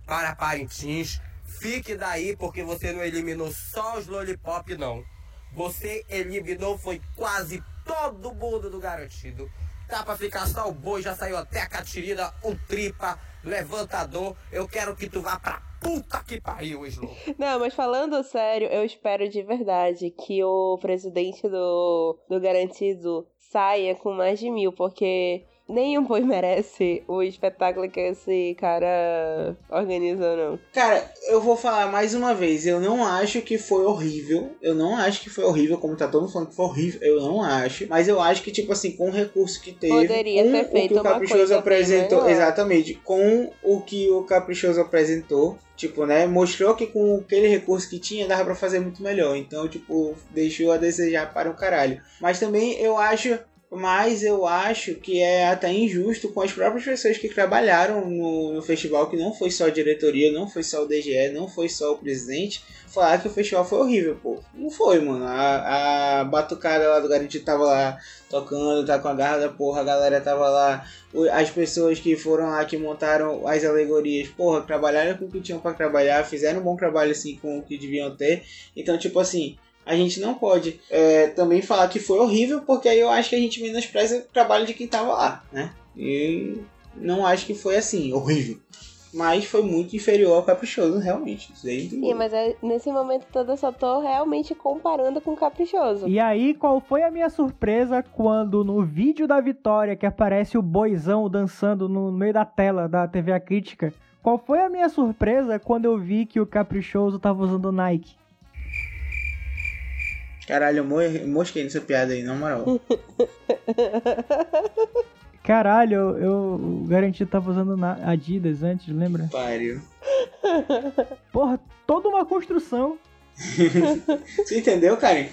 para 0.07 0.37
Parintins. 0.37 1.21
Fique 1.45 1.97
daí 1.97 2.37
porque 2.37 2.63
você 2.63 2.93
não 2.93 3.03
eliminou 3.03 3.53
só 3.53 3.99
os 3.99 4.07
lollipop, 4.07 4.77
não. 4.77 5.05
Você 5.53 6.07
eliminou 6.09 6.79
foi 6.79 7.03
quase 7.17 7.61
todo 7.85 8.33
mundo 8.33 8.71
do 8.71 8.79
garantido. 8.79 9.51
Dá 9.89 10.05
pra 10.05 10.17
ficar 10.17 10.47
só 10.47 10.69
o 10.69 10.73
boi, 10.73 11.03
já 11.03 11.17
saiu 11.17 11.37
até 11.37 11.63
a 11.63 11.69
catirina, 11.69 12.33
o 12.41 12.55
tripa, 12.55 13.19
levantador. 13.43 14.37
Eu 14.53 14.69
quero 14.69 14.95
que 14.95 15.09
tu 15.09 15.21
vá 15.23 15.41
pra 15.41 15.61
puta 15.85 16.25
que 16.25 16.41
pariu, 16.41 16.87
Slow. 16.87 17.15
Não, 17.39 17.61
mas 17.61 17.75
falando 17.75 18.23
sério, 18.25 18.69
eu 18.69 18.85
espero 18.85 19.29
de 19.29 19.43
verdade 19.43 20.11
que 20.11 20.43
o 20.43 20.79
presidente 20.79 21.47
do, 21.49 22.19
do 22.29 22.41
Garantido 22.41 23.27
saia 23.39 23.95
com 23.95 24.13
mais 24.13 24.41
de 24.41 24.51
mil, 24.51 24.73
porque 24.73 25.45
nenhum 25.69 26.05
boi 26.05 26.21
merece 26.21 27.03
o 27.09 27.23
espetáculo 27.23 27.89
que 27.91 28.01
esse 28.01 28.57
cara 28.59 29.57
organizou, 29.71 30.37
não. 30.37 30.59
Cara, 30.73 31.11
eu 31.29 31.41
vou 31.41 31.57
falar 31.57 31.91
mais 31.91 32.15
uma 32.15 32.35
vez, 32.35 32.67
eu 32.67 32.81
não 32.81 33.05
acho 33.05 33.41
que 33.43 33.59
foi 33.59 33.85
horrível. 33.85 34.51
Eu 34.61 34.75
não 34.75 34.97
acho 34.97 35.23
que 35.23 35.31
foi 35.31 35.45
horrível, 35.45 35.79
como 35.79 35.97
tá 35.97 36.07
todo 36.09 36.23
mundo 36.23 36.33
falando 36.33 36.49
que 36.49 36.57
foi 36.57 36.65
horrível. 36.67 37.01
Eu 37.03 37.21
não 37.21 37.43
acho. 37.43 37.87
Mas 37.89 38.09
eu 38.09 38.21
acho 38.21 38.43
que, 38.43 38.51
tipo 38.51 38.73
assim, 38.73 38.93
com 38.93 39.09
o 39.09 39.13
recurso 39.13 39.61
que 39.61 39.73
teve. 39.73 39.93
Poderia 39.93 40.45
com 40.45 40.53
ter 40.53 40.71
feito 40.71 40.91
o 40.93 40.95
que 40.95 41.01
o 41.01 41.03
Caprichoso 41.03 41.55
apresentou. 41.55 42.19
melhor. 42.23 42.31
Exatamente. 42.31 42.95
Com 42.95 43.53
o 43.63 43.81
que 43.81 44.11
o 44.11 44.23
Caprichoso 44.25 44.81
apresentou. 44.81 45.59
Tipo, 45.77 46.07
né? 46.07 46.27
Mostrou 46.27 46.77
que 46.77 46.87
com 46.87 47.17
aquele 47.17 47.49
recurso 47.49 47.91
que 47.91 47.99
tinha 47.99 48.29
dava 48.29 48.45
pra 48.45 48.55
fazer 48.55 48.79
muito 48.79 49.03
melhor. 49.03 49.37
Então, 49.37 49.69
tipo, 49.69 50.15
deixou 50.31 50.71
a 50.71 50.77
desejar 50.77 51.33
para 51.35 51.51
o 51.51 51.55
caralho. 51.55 52.01
Mas 52.21 52.39
também 52.39 52.79
eu 52.81 52.97
acho 52.97 53.39
mas 53.77 54.23
eu 54.23 54.47
acho 54.47 54.95
que 54.95 55.21
é 55.21 55.49
até 55.49 55.73
injusto 55.73 56.29
com 56.29 56.43
as 56.43 56.53
próprias 56.53 56.85
pessoas 56.85 57.19
que 57.19 57.29
trabalharam 57.29 58.09
no, 58.09 58.55
no, 58.55 58.63
festival, 58.63 59.09
que 59.09 59.17
não 59.17 59.35
foi 59.35 59.51
só 59.51 59.67
a 59.67 59.71
diretoria, 59.71 60.33
não 60.33 60.49
foi 60.49 60.63
só 60.63 60.85
o 60.85 60.87
DGE, 60.87 61.31
não 61.33 61.49
foi 61.49 61.69
só 61.69 61.93
o 61.93 61.99
presidente, 61.99 62.63
falar 62.87 63.21
que 63.21 63.27
o 63.27 63.31
festival 63.31 63.65
foi 63.65 63.79
horrível, 63.79 64.19
pô. 64.23 64.39
Não 64.55 64.71
foi, 64.71 65.01
mano. 65.01 65.25
A, 65.25 66.21
a 66.21 66.25
batucada 66.25 66.89
lá 66.89 67.01
do 67.01 67.09
Garantido 67.09 67.45
tava 67.45 67.65
lá 67.65 67.99
tocando, 68.31 68.87
tá 68.87 68.99
com 68.99 69.09
a 69.09 69.15
garra 69.15 69.39
da 69.39 69.49
porra, 69.49 69.81
a 69.81 69.85
galera 69.85 70.21
tava 70.21 70.49
lá. 70.49 70.87
As 71.33 71.51
pessoas 71.51 71.99
que 71.99 72.17
foram 72.17 72.51
lá, 72.51 72.65
que 72.65 72.77
montaram 72.77 73.47
as 73.47 73.65
alegorias, 73.65 74.29
porra, 74.29 74.63
trabalharam 74.63 75.17
com 75.17 75.25
o 75.25 75.31
que 75.31 75.41
tinham 75.41 75.61
para 75.61 75.75
trabalhar, 75.75 76.25
fizeram 76.25 76.61
um 76.61 76.65
bom 76.65 76.77
trabalho 76.77 77.11
assim 77.11 77.37
com 77.37 77.59
o 77.59 77.63
que 77.63 77.77
deviam 77.77 78.15
ter. 78.15 78.45
Então, 78.77 78.97
tipo 78.97 79.19
assim, 79.19 79.57
a 79.87 79.97
gente 79.97 80.21
não 80.21 80.35
pode 80.35 80.81
é, 80.91 81.29
também 81.29 81.63
falar 81.63 81.89
que 81.89 81.99
foi 81.99 82.19
horrível, 82.19 82.63
porque 82.63 82.89
aí 82.89 83.01
eu 83.01 83.11
acho 83.11 83.31
que 83.31 83.37
a 83.37 83.41
gente 83.41 83.63
menospreza 83.63 84.19
o 84.19 84.33
trabalho 84.33 84.67
de 84.67 84.75
quem 84.75 84.87
tava 84.87 85.13
lá, 85.13 85.45
né? 85.53 85.73
E 85.97 86.59
não 86.97 87.27
acho 87.27 87.47
que 87.47 87.55
foi 87.55 87.77
assim, 87.77 88.13
horrível. 88.13 88.59
Mas 89.13 89.45
foi 89.45 89.63
muito 89.63 89.95
inferior 89.95 90.35
ao 90.35 90.43
Caprichoso, 90.43 90.99
realmente. 90.99 91.53
Isso 91.53 91.69
Sim, 91.69 92.15
mas 92.15 92.33
é- 92.33 92.57
nesse 92.61 92.91
momento 92.91 93.25
todo 93.33 93.53
eu 93.53 93.57
só 93.57 93.71
tô 93.71 94.01
realmente 94.01 94.57
comparando 94.57 95.21
com 95.21 95.33
o 95.33 95.37
Caprichoso. 95.37 96.09
E 96.09 96.19
aí, 96.19 96.53
qual 96.53 96.81
foi 96.81 97.05
a 97.05 97.13
minha 97.13 97.31
surpresa 97.31 98.03
quando 98.03 98.65
no 98.65 98.83
vídeo 98.83 99.29
da 99.29 99.41
vitória 99.41 99.95
que 99.95 100.05
aparece 100.05 100.59
o 100.59 100.63
boizão 100.63 101.31
dançando 101.31 101.89
no 101.89 102.11
meio 102.11 102.33
da 102.33 102.45
tela 102.45 102.89
da 102.89 103.07
TV 103.07 103.31
A 103.31 103.39
Crítica? 103.39 103.95
Qual 104.21 104.37
foi 104.37 104.61
a 104.61 104.69
minha 104.69 104.89
surpresa 104.89 105.61
quando 105.61 105.85
eu 105.85 105.97
vi 105.97 106.27
que 106.27 106.41
o 106.41 106.47
Caprichoso 106.47 107.19
tava 107.19 107.45
usando 107.45 107.71
Nike? 107.71 108.17
Caralho, 110.47 110.79
eu 110.79 110.85
mo- 110.85 111.27
mosquei 111.33 111.65
nessa 111.65 111.81
piada 111.81 112.13
aí, 112.13 112.23
na 112.23 112.35
moral. 112.35 112.65
Caralho, 115.43 115.95
eu, 115.95 116.19
eu 116.19 116.85
garanti 116.89 117.25
que 117.25 117.31
tava 117.31 117.51
usando 117.51 117.77
na- 117.77 117.99
Adidas 118.11 118.63
antes, 118.63 118.89
lembra? 118.95 119.29
Pariu. 119.31 119.81
Porra, 121.33 121.61
toda 121.87 122.09
uma 122.09 122.25
construção. 122.25 122.99
Você 124.39 124.59
entendeu, 124.59 124.97
Karen? 124.97 125.27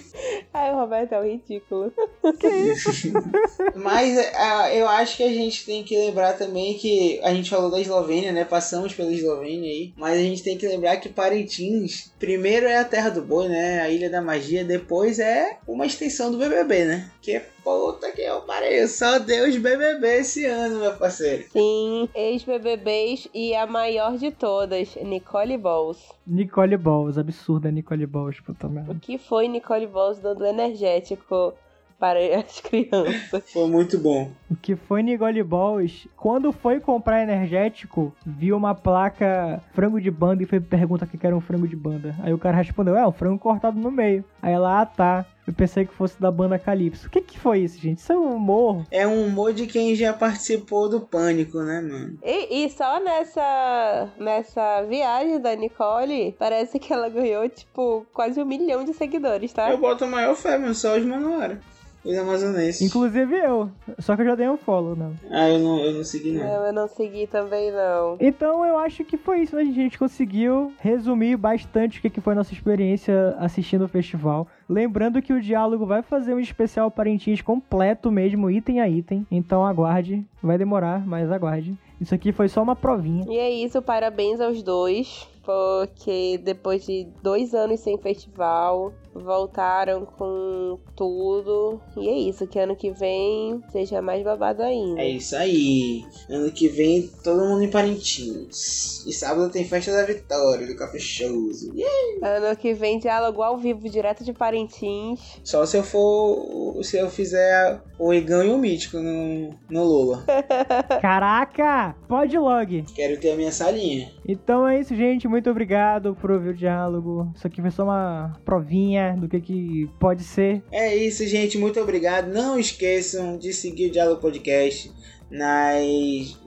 Ai, 0.52 0.72
o 0.72 0.76
Roberto 0.76 1.12
é 1.12 1.20
um 1.20 1.24
ridículo. 1.24 1.92
Mas 3.74 4.18
ah, 4.34 4.74
eu 4.74 4.88
acho 4.88 5.16
que 5.16 5.22
a 5.22 5.32
gente 5.32 5.64
tem 5.64 5.82
que 5.82 5.96
lembrar 5.96 6.34
também 6.34 6.74
que 6.74 7.20
a 7.22 7.32
gente 7.32 7.48
falou 7.48 7.70
da 7.70 7.80
Eslovênia, 7.80 8.32
né? 8.32 8.44
Passamos 8.44 8.92
pela 8.92 9.12
Eslovênia 9.12 9.70
aí. 9.70 9.92
Mas 9.96 10.18
a 10.18 10.22
gente 10.22 10.42
tem 10.42 10.58
que 10.58 10.66
lembrar 10.66 10.96
que 10.98 11.08
Parintins, 11.08 12.12
primeiro 12.18 12.66
é 12.66 12.78
a 12.78 12.84
terra 12.84 13.08
do 13.08 13.22
boi, 13.22 13.48
né? 13.48 13.80
A 13.80 13.88
Ilha 13.88 14.10
da 14.10 14.20
Magia. 14.20 14.64
Depois 14.64 15.18
é 15.18 15.58
uma 15.66 15.86
extensão 15.86 16.30
do 16.30 16.38
BBB, 16.38 16.84
né? 16.84 17.10
Que 17.20 17.36
é 17.36 17.46
puta 17.62 18.10
que 18.12 18.20
eu 18.22 18.40
parei. 18.42 18.86
Só 18.86 19.18
Deus 19.18 19.56
BBB 19.56 20.18
esse 20.18 20.44
ano, 20.46 20.80
meu 20.80 20.94
parceiro. 20.94 21.44
Sim, 21.50 22.08
ex-BBBs 22.14 23.28
e 23.32 23.54
a 23.54 23.66
maior 23.66 24.16
de 24.16 24.30
todas, 24.30 24.94
Nicole 24.96 25.56
Balls. 25.56 25.98
Nicole 26.26 26.76
Balls, 26.76 27.18
absurda 27.18 27.70
Nicole 27.70 28.06
Balls, 28.06 28.40
puta 28.40 28.66
O 28.66 28.70
merda. 28.70 28.96
que 29.00 29.18
foi 29.18 29.48
Nicole 29.48 29.86
Balls 29.86 30.18
dando 30.18 30.44
energético 30.44 31.54
para 32.02 32.18
as 32.36 32.60
crianças? 32.60 33.44
Foi 33.52 33.68
muito 33.68 33.96
bom. 33.96 34.32
O 34.50 34.56
que 34.56 34.74
foi 34.74 35.04
Nicole 35.04 35.40
Balls, 35.44 36.08
quando 36.16 36.50
foi 36.50 36.80
comprar 36.80 37.22
energético, 37.22 38.12
viu 38.26 38.56
uma 38.56 38.74
placa 38.74 39.62
frango 39.72 40.00
de 40.00 40.10
banda 40.10 40.42
e 40.42 40.46
foi 40.46 40.58
perguntar 40.58 41.06
o 41.06 41.08
que 41.08 41.16
que 41.16 41.24
era 41.24 41.36
um 41.36 41.40
frango 41.40 41.68
de 41.68 41.76
banda. 41.76 42.16
Aí 42.24 42.34
o 42.34 42.38
cara 42.38 42.56
respondeu, 42.56 42.96
é, 42.96 43.06
um 43.06 43.12
frango 43.12 43.38
cortado 43.38 43.78
no 43.78 43.92
meio. 43.92 44.24
Aí 44.42 44.52
ela, 44.52 44.80
ah 44.80 44.86
tá, 44.86 45.24
eu 45.46 45.52
pensei 45.52 45.84
que 45.84 45.94
fosse 45.94 46.20
da 46.20 46.30
banda 46.30 46.58
Calypso. 46.58 47.06
O 47.06 47.10
que 47.10 47.20
que 47.20 47.38
foi 47.38 47.60
isso, 47.60 47.78
gente? 47.78 47.98
Isso 47.98 48.12
é 48.12 48.16
um 48.16 48.34
humor. 48.34 48.84
É 48.90 49.06
um 49.06 49.26
humor 49.26 49.52
de 49.52 49.66
quem 49.66 49.94
já 49.94 50.12
participou 50.12 50.88
do 50.88 51.00
Pânico, 51.00 51.58
né, 51.58 51.80
mano? 51.80 52.18
E, 52.22 52.64
e 52.64 52.70
só 52.70 53.00
nessa, 53.00 54.08
nessa 54.18 54.82
viagem 54.82 55.40
da 55.40 55.54
Nicole, 55.54 56.34
parece 56.38 56.78
que 56.78 56.92
ela 56.92 57.08
ganhou, 57.08 57.48
tipo, 57.48 58.04
quase 58.12 58.40
um 58.40 58.44
milhão 58.44 58.84
de 58.84 58.92
seguidores, 58.92 59.52
tá? 59.52 59.70
Eu 59.70 59.78
boto 59.78 60.04
a 60.04 60.08
maior 60.08 60.34
fé, 60.34 60.58
mano. 60.58 60.74
Só 60.74 60.96
os 60.96 61.04
Manoara. 61.04 61.60
Os 62.04 62.18
amazonenses. 62.18 62.82
Inclusive 62.82 63.36
eu. 63.36 63.70
Só 63.98 64.16
que 64.16 64.22
eu 64.22 64.26
já 64.26 64.34
dei 64.34 64.48
um 64.48 64.56
follow, 64.56 64.96
não. 64.96 65.12
Ah, 65.30 65.48
eu 65.48 65.58
não, 65.60 65.78
eu 65.78 65.92
não 65.92 66.04
segui, 66.04 66.32
não. 66.32 66.44
Não, 66.44 66.66
eu 66.66 66.72
não 66.72 66.88
segui 66.88 67.26
também, 67.26 67.70
não. 67.70 68.16
Então 68.20 68.64
eu 68.64 68.76
acho 68.78 69.04
que 69.04 69.16
foi 69.16 69.42
isso, 69.42 69.54
né, 69.54 69.64
gente? 69.64 69.78
A 69.78 69.82
gente 69.82 69.98
conseguiu 69.98 70.72
resumir 70.80 71.36
bastante 71.36 71.98
o 71.98 72.10
que 72.10 72.20
foi 72.20 72.32
a 72.32 72.36
nossa 72.36 72.52
experiência 72.52 73.36
assistindo 73.38 73.84
o 73.84 73.88
festival. 73.88 74.48
Lembrando 74.68 75.22
que 75.22 75.32
o 75.32 75.40
Diálogo 75.40 75.86
vai 75.86 76.02
fazer 76.02 76.34
um 76.34 76.40
especial 76.40 76.90
Parintins 76.90 77.40
completo 77.40 78.10
mesmo, 78.10 78.50
item 78.50 78.80
a 78.80 78.88
item. 78.88 79.26
Então 79.30 79.64
aguarde. 79.64 80.24
Vai 80.42 80.58
demorar, 80.58 81.06
mas 81.06 81.30
aguarde. 81.30 81.76
Isso 82.00 82.14
aqui 82.14 82.32
foi 82.32 82.48
só 82.48 82.62
uma 82.62 82.74
provinha. 82.74 83.24
E 83.28 83.38
é 83.38 83.48
isso, 83.48 83.80
parabéns 83.80 84.40
aos 84.40 84.60
dois. 84.60 85.28
Porque 85.44 86.38
depois 86.42 86.86
de 86.86 87.06
dois 87.22 87.54
anos 87.54 87.80
sem 87.80 87.98
festival, 87.98 88.92
voltaram 89.14 90.06
com 90.06 90.78
tudo. 90.96 91.80
E 91.96 92.08
é 92.08 92.12
isso, 92.12 92.46
que 92.46 92.58
ano 92.58 92.76
que 92.76 92.90
vem 92.90 93.62
seja 93.70 94.00
mais 94.00 94.22
babado 94.22 94.62
ainda. 94.62 95.00
É 95.00 95.08
isso 95.08 95.36
aí. 95.36 96.04
Ano 96.28 96.50
que 96.50 96.68
vem 96.68 97.10
todo 97.22 97.44
mundo 97.44 97.62
em 97.62 97.70
Parintins. 97.70 99.04
E 99.06 99.12
sábado 99.12 99.50
tem 99.50 99.64
festa 99.64 99.92
da 99.92 100.04
Vitória, 100.04 100.66
do 100.66 100.76
Caprichoso. 100.76 101.72
Yeah. 101.74 102.46
Ano 102.46 102.56
que 102.56 102.72
vem 102.72 102.98
diálogo 102.98 103.42
ao 103.42 103.58
vivo, 103.58 103.88
direto 103.88 104.24
de 104.24 104.32
Parintins. 104.32 105.40
Só 105.44 105.66
se 105.66 105.76
eu 105.76 105.82
for. 105.82 106.82
Se 106.82 106.98
eu 106.98 107.10
fizer 107.10 107.80
o 107.98 108.12
Igão 108.12 108.44
e 108.44 108.50
o 108.50 108.58
Mítico 108.58 108.98
no, 108.98 109.50
no 109.70 109.84
Lula. 109.84 110.24
Caraca! 111.00 111.94
Pode 112.08 112.36
log. 112.36 112.84
Quero 112.94 113.18
ter 113.20 113.32
a 113.32 113.36
minha 113.36 113.52
salinha. 113.52 114.10
Então 114.26 114.66
é 114.66 114.80
isso, 114.80 114.94
gente. 114.94 115.28
Muito 115.32 115.48
obrigado 115.48 116.14
por 116.14 116.30
ouvir 116.30 116.50
o 116.50 116.54
diálogo. 116.54 117.32
Isso 117.34 117.46
aqui 117.46 117.62
foi 117.62 117.70
só 117.70 117.84
uma 117.84 118.38
provinha 118.44 119.16
do 119.18 119.26
que, 119.26 119.40
que 119.40 119.88
pode 119.98 120.24
ser. 120.24 120.62
É 120.70 120.94
isso, 120.94 121.26
gente. 121.26 121.56
Muito 121.56 121.80
obrigado. 121.80 122.30
Não 122.30 122.58
esqueçam 122.58 123.38
de 123.38 123.50
seguir 123.50 123.86
o 123.86 123.90
Diálogo 123.90 124.20
Podcast 124.20 124.92
nas, 125.30 126.38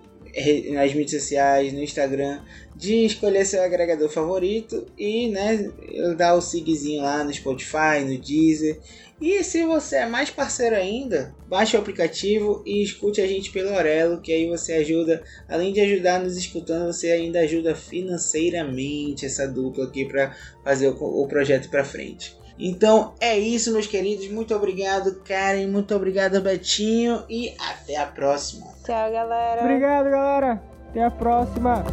nas 0.72 0.94
mídias 0.94 1.24
sociais, 1.24 1.74
no 1.74 1.82
Instagram, 1.82 2.42
de 2.76 3.08
escolher 3.08 3.44
seu 3.46 3.64
agregador 3.64 4.08
favorito 4.08 4.86
e 4.96 5.30
né, 5.30 5.68
dar 6.16 6.36
o 6.36 6.42
sigzinho 6.42 7.02
lá 7.02 7.24
no 7.24 7.34
Spotify, 7.34 8.02
no 8.06 8.16
Deezer. 8.20 8.80
E 9.20 9.41
se 9.43 9.63
você 9.63 9.97
é 9.97 10.05
mais 10.05 10.30
parceiro 10.30 10.76
ainda, 10.76 11.34
baixe 11.47 11.78
o 11.78 11.80
aplicativo 11.80 12.61
e 12.66 12.84
escute 12.84 13.22
a 13.22 13.28
gente 13.28 13.49
pelo 13.49 13.74
Orelo, 13.74 14.20
que 14.20 14.34
aí 14.34 14.47
você 14.47 14.74
ajuda, 14.74 15.24
além 15.47 15.72
de 15.72 15.80
ajudar 15.80 16.20
nos 16.20 16.36
escutando, 16.36 16.91
você 16.91 17.11
ainda 17.11 17.39
ajuda 17.39 17.74
financeiramente 17.74 19.26
essa 19.26 19.47
dupla 19.47 19.86
aqui 19.86 20.05
para 20.05 20.36
fazer 20.63 20.89
o, 20.89 21.24
o 21.24 21.28
projeto 21.28 21.70
para 21.70 21.86
frente. 21.86 22.38
Então 22.59 23.13
é 23.20 23.38
isso, 23.38 23.72
meus 23.72 23.88
queridos. 23.88 24.30
Muito 24.30 24.55
obrigado, 24.55 25.22
Karen. 25.24 25.68
Muito 25.68 25.93
obrigado, 25.95 26.41
Betinho. 26.41 27.24
E 27.30 27.53
até 27.59 27.97
a 27.97 28.05
próxima. 28.05 28.68
Tchau, 28.86 29.11
galera. 29.11 29.61
Obrigado, 29.61 30.09
galera. 30.09 30.63
Até 30.89 31.03
a 31.03 31.11
próxima. 31.11 31.84